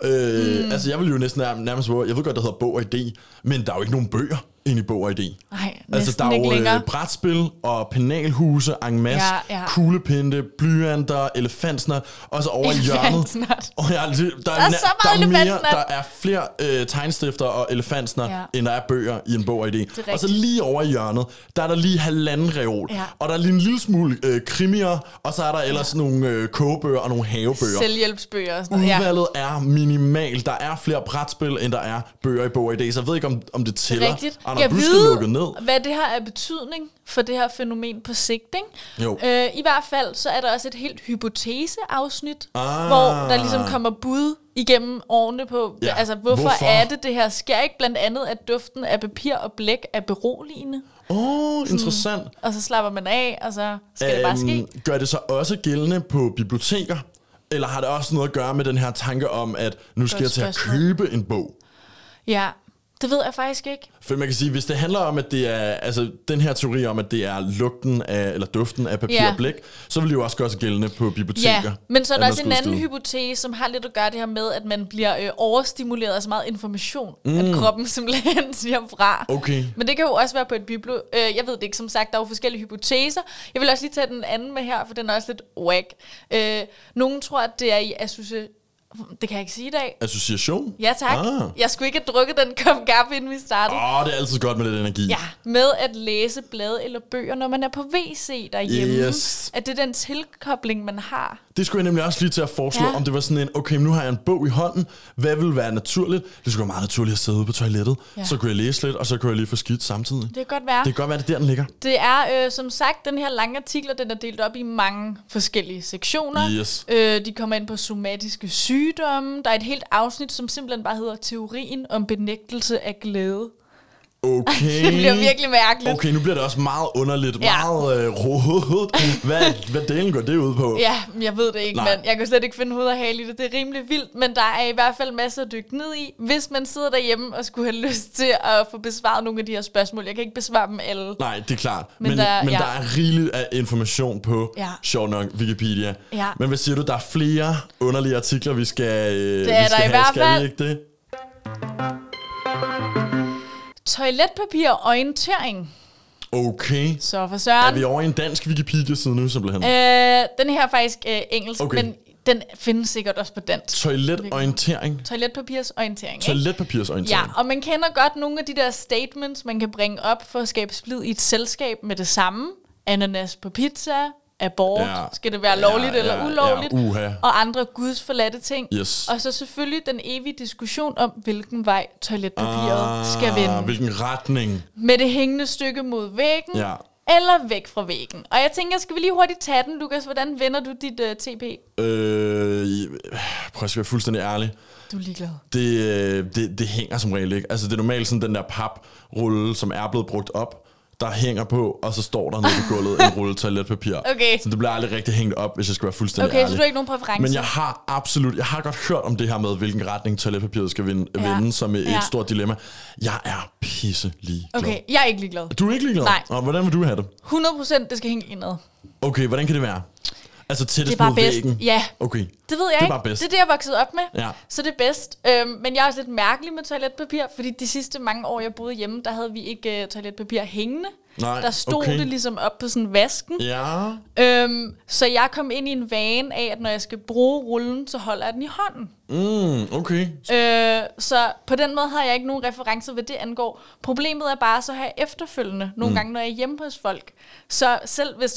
Øh, 0.03 0.65
mm. 0.65 0.71
Altså, 0.71 0.89
jeg 0.89 0.99
vil 0.99 1.09
jo 1.09 1.17
næsten 1.17 1.41
nær- 1.41 1.55
nærmest 1.59 1.89
våge- 1.89 2.07
jeg 2.07 2.15
ved 2.15 2.23
godt, 2.23 2.35
det 2.35 2.43
hedder 2.43 2.57
bog 2.59 2.73
og 2.73 2.81
idé, 2.95 3.11
men 3.43 3.65
der 3.65 3.71
er 3.71 3.75
jo 3.75 3.81
ikke 3.81 3.91
nogen 3.91 4.07
bøger 4.07 4.37
inde 4.71 4.82
i 4.82 4.86
bog 4.86 5.01
og 5.01 5.12
idé. 5.19 5.47
Nej, 5.51 5.75
Altså, 5.93 6.15
der 6.19 6.25
er 6.25 6.36
jo 6.38 6.49
længere. 6.51 6.75
øh, 6.75 6.82
brætspil 6.82 7.49
og 7.63 7.88
penalhuse, 7.91 8.75
en 8.88 8.99
masse, 8.99 9.27
Ja, 9.49 9.60
ja. 9.60 9.65
kuglepinde, 9.67 10.43
blyanter, 10.58 11.27
elefantsnat, 11.36 12.01
og 12.27 12.43
så 12.43 12.49
over 12.49 12.71
i 12.71 12.75
hjørnet. 12.75 13.36
Og 13.77 13.86
jeg, 13.91 14.15
der, 14.17 14.29
der, 14.45 14.51
er 14.51 14.69
så 14.69 14.86
meget 15.05 15.19
der, 15.19 15.25
er 15.25 15.45
mere, 15.45 15.60
der 15.71 15.84
er 15.89 16.01
flere 16.21 16.41
øh, 16.62 16.88
tegnstifter 16.88 17.45
og 17.45 17.67
elefantsnat, 17.71 18.29
Ja. 18.29 18.38
ja. 18.38 18.43
end 18.53 18.65
der 18.65 18.71
er 18.71 18.82
bøger 18.88 19.19
i 19.27 19.36
en 19.36 19.43
bog 19.45 19.60
og 19.60 19.67
idé. 19.67 20.01
er 20.08 20.13
Og 20.13 20.19
så 20.19 20.27
lige 20.27 20.63
over 20.63 20.82
i 20.82 20.88
hjørnet, 20.88 21.25
der 21.55 21.63
er 21.63 21.67
der 21.67 21.75
lige 21.75 21.99
halvanden 21.99 22.58
reol. 22.58 22.88
Ja. 22.91 23.03
Og 23.19 23.27
der 23.29 23.34
er 23.36 23.39
lige 23.39 23.51
en 23.53 23.60
lille 23.60 23.79
smule 23.79 24.17
øh, 24.23 24.41
krimier, 24.45 24.97
og 25.23 25.34
så 25.34 25.43
er 25.43 25.51
der 25.51 25.60
ellers 25.62 25.95
nogle 25.95 26.27
øh, 26.27 26.47
kogebøger 26.47 26.99
og 26.99 27.10
nogle 27.10 27.25
havebøger. 27.25 27.79
Selvhjælpsbøger 27.79 28.60
og 28.60 28.65
sådan 28.65 28.77
noget. 28.77 28.89
Ja. 28.91 28.99
Udvalget 28.99 29.27
er 29.36 29.60
minimal. 29.60 30.45
Der 30.45 30.51
er 30.60 30.75
flere 30.75 31.01
brætspil, 31.05 31.58
end 31.62 31.71
der 31.71 31.79
er 31.79 32.01
bøger 32.23 32.45
i 32.45 32.49
bog 32.49 32.65
og 32.65 32.73
idé. 32.73 32.91
Så 32.91 32.99
jeg 32.99 33.08
ved 33.08 33.15
ikke, 33.15 33.27
om, 33.27 33.41
om 33.53 33.65
det 33.65 33.75
tæller. 33.75 34.08
Arnold 34.45 34.58
Jeg 34.58 34.58
Ved, 34.67 35.09
lukket 35.09 35.29
ned. 35.29 35.63
hvad 35.63 35.79
det 35.79 35.93
har 35.93 36.15
af 36.15 36.25
betydning 36.25 36.89
for 37.05 37.21
det 37.21 37.35
her 37.35 37.47
fænomen 37.57 38.01
på 38.01 38.13
sigt, 38.13 38.55
ikke? 38.55 39.03
Jo. 39.03 39.19
Øh, 39.23 39.45
I 39.55 39.61
hvert 39.61 39.83
fald, 39.89 40.15
så 40.15 40.29
er 40.29 40.41
der 40.41 40.53
også 40.53 40.67
et 40.67 40.73
helt 40.73 40.99
hypotese-afsnit, 40.99 42.47
Ah. 42.55 42.87
hvor 42.87 43.07
der 43.29 43.37
ligesom 43.37 43.63
kommer 43.67 43.89
bud 43.89 44.35
igennem 44.55 45.01
årene 45.09 45.45
på, 45.45 45.75
Ja, 45.81 45.95
altså 45.97 46.15
hvorfor, 46.15 46.41
hvorfor? 46.41 46.65
er 46.65 46.85
det, 46.87 47.03
det 47.03 47.13
her 47.13 47.29
sker 47.29 47.59
ikke? 47.59 47.75
Blandt 47.77 47.97
andet, 47.97 48.25
at 48.25 48.47
duften 48.47 48.83
af 48.85 48.99
papir 48.99 49.35
og 49.35 49.53
blæk 49.53 49.85
er 49.93 49.99
beroligende, 49.99 50.81
Åh, 51.09 51.17
oh, 51.61 51.67
interessant. 51.71 52.23
og 52.41 52.53
så 52.53 52.61
slapper 52.61 52.91
man 52.91 53.07
af, 53.07 53.37
og 53.41 53.53
så 53.53 53.77
skal 53.95 54.15
det 54.15 54.23
bare 54.23 54.37
ske. 54.37 54.57
Øhm, 54.57 54.81
Gør 54.83 54.97
det 54.97 55.09
så 55.09 55.17
også 55.29 55.55
gældende 55.63 56.01
på 56.01 56.33
biblioteker? 56.37 56.97
Eller 57.51 57.67
har 57.67 57.81
det 57.81 57.89
også 57.89 58.15
noget 58.15 58.27
at 58.27 58.33
gøre 58.33 58.53
med 58.53 58.65
den 58.65 58.77
her 58.77 58.91
tanke 58.91 59.29
om, 59.29 59.55
at 59.55 59.77
nu 59.95 60.07
skal 60.07 60.17
Godt 60.25 60.37
jeg 60.37 60.53
til 60.53 60.61
at 60.61 60.69
købe 60.71 61.09
en 61.13 61.23
bog? 61.23 61.55
Ja, 62.27 62.47
det 63.01 63.09
ved 63.09 63.19
jeg 63.25 63.33
faktisk 63.33 63.67
ikke. 63.67 63.89
For 64.01 64.15
man 64.15 64.27
kan 64.27 64.35
sige, 64.35 64.51
hvis 64.51 64.65
det 64.65 64.75
handler 64.77 64.99
om, 64.99 65.17
at 65.17 65.31
det 65.31 65.47
er, 65.47 65.59
altså 65.59 66.12
den 66.27 66.41
her 66.41 66.53
teori 66.53 66.85
om, 66.85 66.99
at 66.99 67.12
det 67.12 67.25
er 67.25 67.51
lugten 67.59 68.01
af, 68.01 68.29
eller 68.33 68.47
duften 68.47 68.88
af 68.88 68.99
papir 68.99 69.15
Ja. 69.15 69.29
og 69.31 69.38
blæk, 69.38 69.53
så 69.89 69.99
vil 69.99 70.09
det 70.09 70.15
jo 70.15 70.23
også 70.23 70.38
gøre 70.38 70.49
sig 70.49 70.59
gældende 70.59 70.89
på 70.89 71.09
biblioteker. 71.09 71.62
Ja, 71.63 71.71
men 71.89 72.05
så 72.05 72.13
er 72.13 72.17
der 72.17 72.27
også 72.27 72.43
en 72.43 72.51
anden 72.51 72.77
hypotese, 72.77 73.41
som 73.41 73.53
har 73.53 73.67
lidt 73.67 73.85
at 73.85 73.93
gøre 73.93 74.09
det 74.09 74.19
her 74.19 74.25
med, 74.25 74.51
at 74.53 74.65
man 74.65 74.85
bliver 74.85 75.17
øh, 75.17 75.29
overstimuleret 75.38 76.13
af 76.13 76.23
så 76.23 76.29
meget 76.29 76.43
information, 76.47 77.13
mm. 77.25 77.38
at 77.39 77.55
kroppen 77.55 77.88
simpelthen 77.88 78.53
siger 78.62 78.79
fra. 78.89 79.25
Okay. 79.29 79.63
Men 79.75 79.88
det 79.88 79.95
kan 79.95 80.05
jo 80.05 80.12
også 80.13 80.35
være 80.35 80.45
på 80.45 80.55
et 80.55 80.65
biblo. 80.65 80.93
Øh, 80.93 81.35
jeg 81.35 81.43
ved 81.47 81.53
det 81.55 81.63
ikke, 81.63 81.77
som 81.77 81.89
sagt, 81.89 82.12
der 82.12 82.17
er 82.17 82.21
jo 82.21 82.27
forskellige 82.27 82.62
hypoteser. 82.62 83.21
Jeg 83.53 83.62
vil 83.62 83.69
også 83.69 83.83
lige 83.83 83.93
tage 83.93 84.07
den 84.07 84.23
anden 84.23 84.53
med 84.53 84.63
her, 84.63 84.85
for 84.88 84.93
den 84.93 85.09
er 85.09 85.15
også 85.15 85.31
lidt 85.31 85.41
whack. 85.57 85.88
Øh, 86.33 86.62
nogen 86.95 87.21
tror, 87.21 87.39
at 87.39 87.51
det 87.59 87.73
er 87.73 87.77
i 87.77 87.93
association... 87.99 88.47
Det 89.21 89.30
kan 89.30 89.36
jeg 89.36 89.39
ikke 89.39 89.52
sige 89.52 89.67
i 89.67 89.71
dag. 89.71 89.97
Association? 90.02 90.75
Ja, 90.80 90.93
tak. 90.99 91.25
Ah. 91.25 91.49
Jeg 91.58 91.69
skulle 91.71 91.88
ikke 91.88 91.99
have 91.99 92.13
drukket 92.13 92.38
den 92.38 92.54
kop 92.63 92.86
kaffe, 92.86 93.15
inden 93.15 93.32
vi 93.32 93.39
startede. 93.39 93.80
Åh, 93.80 93.99
oh, 93.99 94.06
det 94.06 94.13
er 94.13 94.17
altid 94.17 94.39
godt 94.39 94.58
med 94.58 94.65
lidt 94.65 94.80
energi. 94.82 95.08
Ja, 95.08 95.17
med 95.43 95.71
at 95.80 95.95
læse 95.95 96.41
blade 96.41 96.84
eller 96.84 96.99
bøger, 97.12 97.36
når 97.36 97.47
man 97.47 97.63
er 97.63 97.67
på 97.67 97.82
WC 97.82 98.49
derhjemme. 98.52 98.93
Yes. 98.93 99.52
At 99.54 99.65
det 99.65 99.80
er 99.80 99.86
den 99.86 99.93
tilkobling, 99.93 100.86
man 100.86 100.99
har. 100.99 101.39
Det 101.59 101.65
skulle 101.67 101.79
jeg 101.79 101.83
nemlig 101.83 102.05
også 102.05 102.21
lige 102.21 102.29
til 102.29 102.41
at 102.41 102.49
foreslå, 102.49 102.85
Ja. 102.85 102.95
om 102.95 103.03
det 103.03 103.13
var 103.13 103.19
sådan 103.19 103.37
en, 103.37 103.49
okay, 103.53 103.75
nu 103.75 103.91
har 103.91 104.01
jeg 104.01 104.09
en 104.09 104.17
bog 104.25 104.47
i 104.47 104.49
hånden, 104.49 104.85
hvad 105.15 105.35
vil 105.35 105.55
være 105.55 105.71
naturligt? 105.71 106.23
Det 106.45 106.53
skulle 106.53 106.59
være 106.61 106.67
meget 106.67 106.83
naturligt 106.83 107.13
at 107.13 107.19
sidde 107.19 107.37
ude 107.37 107.45
på 107.45 107.51
toilettet, 107.51 107.95
ja. 108.17 108.23
så 108.25 108.37
kunne 108.37 108.49
jeg 108.49 108.55
læse 108.55 108.83
lidt, 108.85 108.95
og 108.95 109.05
så 109.05 109.17
kunne 109.17 109.29
jeg 109.29 109.35
lige 109.37 109.47
få 109.47 109.55
skidt 109.55 109.83
samtidig. 109.83 110.21
Det 110.23 110.33
kan 110.35 110.45
godt 110.45 110.63
være. 110.67 110.77
Det 110.77 110.95
kan 110.95 111.01
godt 111.01 111.09
være, 111.09 111.17
det 111.17 111.23
er 111.23 111.27
der, 111.33 111.37
den 111.37 111.47
ligger. 111.47 111.65
Det 111.83 111.99
er 111.99 112.45
øh, 112.45 112.51
som 112.51 112.69
sagt 112.69 113.05
den 113.05 113.17
her 113.17 113.29
lange 113.29 113.57
artikel, 113.57 113.89
den 113.97 114.11
er 114.11 114.15
delt 114.15 114.39
op 114.41 114.55
i 114.55 114.63
mange 114.63 115.17
forskellige 115.29 115.81
sektioner. 115.81 116.49
Yes. 116.49 116.85
Øh, 116.87 117.25
de 117.25 117.31
kommer 117.37 117.55
ind 117.55 117.67
på 117.67 117.77
somatiske 117.77 118.49
sygdomme. 118.49 119.41
Der 119.45 119.49
er 119.51 119.55
et 119.55 119.63
helt 119.63 119.83
afsnit, 119.91 120.31
som 120.31 120.47
simpelthen 120.47 120.83
bare 120.83 120.95
hedder 120.95 121.15
Teorien 121.21 121.85
om 121.89 122.05
benægtelse 122.05 122.85
af 122.85 122.97
glæde. 123.01 123.49
Okay. 124.23 124.86
Det 124.86 124.93
bliver 124.93 125.15
virkelig 125.15 125.49
mærkeligt. 125.49 125.93
Okay, 125.93 126.10
nu 126.10 126.19
bliver 126.19 126.36
det 126.36 126.43
også 126.43 126.60
meget 126.60 126.88
underligt, 126.95 127.38
Ja. 127.41 127.53
meget 127.65 128.05
øh, 128.05 128.12
rodet. 128.13 128.89
Hvad, 129.23 129.41
hvad 129.71 129.82
delen 129.82 130.13
går 130.13 130.21
det 130.21 130.36
ud 130.38 130.55
på? 130.55 130.77
Ja, 130.79 130.95
jeg 131.21 131.38
ved 131.38 131.51
det 131.51 131.60
ikke, 131.60 131.75
Nej. 131.77 131.95
men 131.95 132.05
jeg 132.05 132.17
kan 132.17 132.27
slet 132.27 132.43
ikke 132.43 132.55
finde 132.55 132.73
hoved 132.73 132.86
og 132.88 132.97
hale 132.97 133.23
i 133.23 133.27
det. 133.27 133.38
Det 133.38 133.45
er 133.53 133.58
rimelig 133.58 133.82
vildt, 133.89 134.15
men 134.15 134.36
der 134.36 134.41
er 134.60 134.67
i 134.69 134.73
hvert 134.73 134.93
fald 134.97 135.12
masser 135.12 135.41
at 135.41 135.51
dykke 135.51 135.77
ned 135.77 135.95
i, 135.97 136.13
hvis 136.17 136.51
man 136.51 136.65
sidder 136.65 136.89
derhjemme 136.89 137.36
og 137.38 137.45
skulle 137.45 137.71
have 137.71 137.88
lyst 137.88 138.15
til 138.15 138.32
at 138.43 138.67
få 138.71 138.77
besvaret 138.77 139.23
nogle 139.23 139.39
af 139.39 139.45
de 139.45 139.51
her 139.51 139.62
spørgsmål. 139.62 140.05
Jeg 140.05 140.15
kan 140.15 140.23
ikke 140.23 140.36
besvare 140.36 140.67
dem 140.67 140.79
alle. 140.89 141.15
Nej, 141.19 141.41
det 141.47 141.51
er 141.51 141.58
klart. 141.58 141.86
Men 141.99 142.10
Men, 142.12 142.17
der 142.17 142.43
men, 142.43 142.49
er- 142.49 142.51
ja. 142.53 142.58
der 142.58 142.65
er 142.82 142.97
rigeligt 142.97 143.29
af 143.29 143.47
information 143.51 144.19
på, 144.21 144.53
Ja. 144.58 144.67
sjovt 144.84 145.10
nok, 145.10 145.25
Wikipedia. 145.39 145.93
Ja. 146.13 146.25
Men 146.39 146.47
hvad 146.47 146.58
siger 146.58 146.75
du, 146.75 146.82
der 146.82 146.93
er 146.93 147.03
flere 147.12 147.55
underlige 147.79 148.15
artikler, 148.15 148.53
vi 148.53 148.65
skal, 148.65 149.13
øh, 149.13 149.45
Det 149.45 149.53
er 149.58 149.62
vi 149.62 149.67
skal 149.67 149.69
der 149.69 149.77
i 149.77 149.82
have, 149.82 149.89
hvert 149.89 150.05
skal 150.08 150.21
fald. 150.21 150.39
vi 150.41 150.45
ikke 150.45 150.63
det? 150.63 150.79
Toiletpapir 153.85 154.69
orientering. 154.87 155.69
Okay. 156.31 156.95
Så 156.99 157.27
for 157.27 157.33
Er 157.35 157.37
Søren. 157.37 157.75
vi 157.75 157.83
over 157.83 158.01
i 158.01 158.05
en 158.05 158.11
dansk 158.11 158.47
Wikipedia-side 158.47 159.15
nu, 159.15 159.29
simpelthen? 159.29 159.63
Øh, 159.63 160.25
den 160.39 160.49
her 160.49 160.63
er 160.63 160.69
faktisk 160.69 160.97
øh, 161.07 161.21
engelsk, 161.31 161.61
Okay. 161.63 161.83
men 161.83 161.95
Den 162.25 162.41
findes 162.55 162.89
sikkert 162.89 163.17
også 163.17 163.33
på 163.33 163.39
dansk. 163.39 163.81
Toiletorientering. 163.81 165.05
Toiletpapirsorientering, 165.05 166.15
ikke? 166.15 166.25
Toiletpapirsorientering. 166.25 167.25
Ja, 167.25 167.39
og 167.39 167.45
man 167.45 167.61
kender 167.61 167.93
godt 167.95 168.15
nogle 168.15 168.39
af 168.39 168.45
de 168.45 168.55
der 168.55 168.71
statements, 168.71 169.45
man 169.45 169.59
kan 169.59 169.71
bringe 169.71 170.03
op 170.03 170.29
for 170.31 170.39
at 170.39 170.47
skabe 170.47 170.73
splid 170.73 171.03
i 171.03 171.09
et 171.09 171.21
selskab 171.21 171.77
med 171.83 171.95
det 171.95 172.07
samme. 172.07 172.47
Ananas 172.85 173.35
på 173.35 173.49
pizza, 173.49 173.91
abort, 174.39 174.82
Ja. 174.82 174.95
skal 175.13 175.32
det 175.32 175.41
være 175.41 175.60
lovligt 175.60 175.93
Ja, 175.93 175.99
eller 175.99 176.13
ja, 176.15 176.25
ulovligt, 176.25 176.73
ja, 176.73 176.78
uha. 176.80 177.08
og 177.21 177.41
andre 177.41 177.65
gudsforladte 177.73 178.39
ting. 178.39 178.67
Yes. 178.73 179.08
Og 179.08 179.21
så 179.21 179.32
selvfølgelig 179.32 179.82
den 179.86 179.99
evige 180.04 180.36
diskussion 180.39 180.93
om, 180.97 181.10
hvilken 181.10 181.65
vej 181.65 181.88
toiletpapiret 182.02 183.08
skal 183.08 183.36
vende. 183.36 183.58
Ah, 183.58 183.63
Hvilken 183.65 184.02
retning. 184.02 184.63
Med 184.75 184.97
det 184.97 185.10
hængende 185.10 185.47
stykke 185.47 185.84
mod 185.84 186.15
væggen, 186.15 186.56
Ja. 186.56 186.73
eller 187.10 187.47
væk 187.49 187.67
fra 187.67 187.84
væggen. 187.86 188.19
Og 188.32 188.38
jeg 188.38 188.52
tænker, 188.56 188.78
skal 188.80 188.95
vi 188.95 188.99
lige 189.02 189.13
hurtigt 189.13 189.39
tage 189.41 189.63
den, 189.63 189.80
Lukas? 189.80 190.04
Hvordan 190.06 190.39
vender 190.39 190.60
du 190.60 190.73
dit 190.82 190.99
uh, 190.99 191.13
TP? 191.15 191.43
Øh, 191.80 192.67
prøv 193.54 193.65
at 193.65 193.75
være 193.75 193.86
fuldstændig 193.86 194.19
ærlig. 194.21 194.52
Du 194.91 194.97
er 194.97 195.02
ligeglad. 195.02 195.30
Det, 195.54 195.78
øh, 195.80 196.25
det, 196.36 196.60
det 196.60 196.67
hænger 196.67 196.97
som 196.97 197.12
regel 197.12 197.34
ikke. 197.34 197.47
Altså 197.52 197.65
det 197.67 197.73
er 197.73 197.78
normalt 197.78 198.08
sådan 198.08 198.21
den 198.21 198.36
der 198.36 198.41
paprulle, 198.49 199.56
som 199.56 199.71
er 199.75 199.88
blevet 199.91 200.08
brugt 200.08 200.32
op, 200.34 200.65
der 200.99 201.12
hænger 201.12 201.43
på, 201.43 201.79
og 201.83 201.93
så 201.93 202.01
står 202.01 202.29
der 202.29 202.41
nede 202.41 202.51
på 202.67 202.73
gulvet 202.75 203.01
en 203.01 203.09
rulle 203.09 203.35
toiletpapir. 203.35 203.95
Okay. 204.15 204.39
Så 204.43 204.49
det 204.49 204.57
bliver 204.57 204.71
aldrig 204.71 204.91
rigtig 204.91 205.13
hængt 205.13 205.33
op, 205.35 205.55
hvis 205.55 205.67
jeg 205.67 205.75
skal 205.75 205.85
være 205.85 205.93
fuldstændig 205.93 206.29
Okay, 206.31 206.38
ærlig. 206.38 206.49
så 206.49 206.55
du 206.55 206.59
har 206.59 206.65
ikke 206.65 206.73
nogen 206.73 206.88
præference? 206.88 207.21
Men 207.21 207.33
jeg 207.33 207.43
har 207.43 207.83
absolut, 207.88 208.35
jeg 208.38 208.45
har 208.45 208.62
godt 208.62 208.75
hørt 208.89 209.01
om 209.03 209.15
det 209.15 209.29
her 209.29 209.38
med, 209.38 209.57
hvilken 209.57 209.88
retning 209.88 210.19
toiletpapiret 210.19 210.71
skal 210.71 210.85
vende, 210.85 211.05
Ja. 211.19 211.33
vende 211.33 211.51
som 211.51 211.75
et, 211.75 211.85
Ja. 211.85 211.97
et 211.97 212.03
stort 212.03 212.29
dilemma. 212.29 212.55
Jeg 213.01 213.19
er 213.25 213.51
pisse 213.62 214.12
ligeglad. 214.21 214.49
Okay, 214.62 214.77
jeg 214.89 214.99
er 215.01 215.05
ikke 215.05 215.19
ligeglad. 215.19 215.49
Du 215.49 215.69
er 215.69 215.73
ikke 215.73 215.85
ligeglad? 215.85 216.03
Nej. 216.05 216.23
Og 216.29 216.41
hvordan 216.41 216.63
vil 216.65 216.73
du 216.73 216.83
have 216.83 216.95
det? 216.95 217.05
100% 217.23 217.88
det 217.89 217.97
skal 217.97 218.09
hænge 218.09 218.25
indad. 218.25 218.55
Okay, 219.01 219.27
hvordan 219.27 219.45
kan 219.45 219.53
det 219.55 219.62
være? 219.62 219.81
Altså 220.49 220.65
tættest 220.65 220.85
Det 220.88 220.93
er 220.93 220.97
bare 220.97 221.09
mod 221.09 221.15
bedst. 221.15 221.35
væggen? 221.35 221.57
Ja. 221.62 221.83
Okay. 221.99 222.19
Det 222.19 222.57
ved 222.57 222.65
jeg 222.65 222.69
Det 222.69 222.75
er 222.79 222.81
ikke. 222.81 222.89
bare 222.91 223.03
bedst. 223.03 223.21
Det 223.21 223.25
er 223.25 223.29
det, 223.29 223.38
jeg 223.38 223.43
er 223.43 223.53
vokset 223.53 223.75
op 223.75 223.93
med. 223.93 224.21
Ja. 224.21 224.29
Så 224.49 224.62
det 224.62 224.69
er 224.69 224.77
bedst. 224.77 225.19
Øhm, 225.27 225.49
men 225.49 225.75
jeg 225.75 225.81
er 225.83 225.88
også 225.88 225.99
lidt 225.99 226.09
mærkelig 226.09 226.53
med 226.53 226.63
toiletpapir, 226.63 227.23
fordi 227.35 227.51
de 227.59 227.67
sidste 227.67 227.99
mange 227.99 228.27
år, 228.27 228.39
jeg 228.39 228.55
boede 228.55 228.73
hjemme, 228.73 229.01
der 229.05 229.12
havde 229.12 229.31
vi 229.33 229.41
ikke 229.43 229.81
uh, 229.83 229.89
toiletpapir 229.89 230.41
hængende. 230.43 230.89
Nej, 231.17 231.41
der 231.41 231.51
stod 231.51 231.73
okay. 231.83 231.99
det 231.99 232.07
ligesom 232.07 232.38
op 232.38 232.57
på 232.57 232.67
sådan 232.67 232.93
vasken. 232.93 233.41
Ja. 233.41 233.91
Øhm, 234.19 234.75
så 234.88 235.05
jeg 235.05 235.29
kom 235.31 235.51
ind 235.51 235.67
i 235.67 235.71
en 235.71 235.91
vane 235.91 236.35
af, 236.35 236.49
at 236.51 236.62
når 236.62 236.69
jeg 236.69 236.81
skal 236.81 236.97
bruge 236.97 237.43
rullen, 237.43 237.88
så 237.88 237.97
holder 237.97 238.25
jeg 238.25 238.33
den 238.33 238.41
i 238.43 238.49
hånden. 238.49 238.89
Mm, 239.09 239.73
okay. 239.77 240.07
Øh, 240.31 240.83
så 240.99 241.31
på 241.45 241.55
den 241.55 241.75
måde 241.75 241.88
har 241.89 242.03
jeg 242.03 242.13
ikke 242.13 242.27
nogen 242.27 242.43
referencer, 242.43 242.93
hvad 242.93 243.03
det 243.03 243.13
angår. 243.15 243.62
Problemet 243.81 244.31
er 244.31 244.35
bare, 244.35 244.62
så 244.62 244.73
har 244.73 244.83
jeg 244.83 244.93
efterfølgende, 244.97 245.71
nogle 245.75 245.91
mm. 245.91 245.95
gange 245.95 246.13
når 246.13 246.19
jeg 246.19 246.29
er 246.29 246.33
hjemme 246.33 246.57
hos 246.63 246.77
folk, 246.77 247.12
så 247.49 247.79
selv 247.85 248.17
hvis 248.17 248.31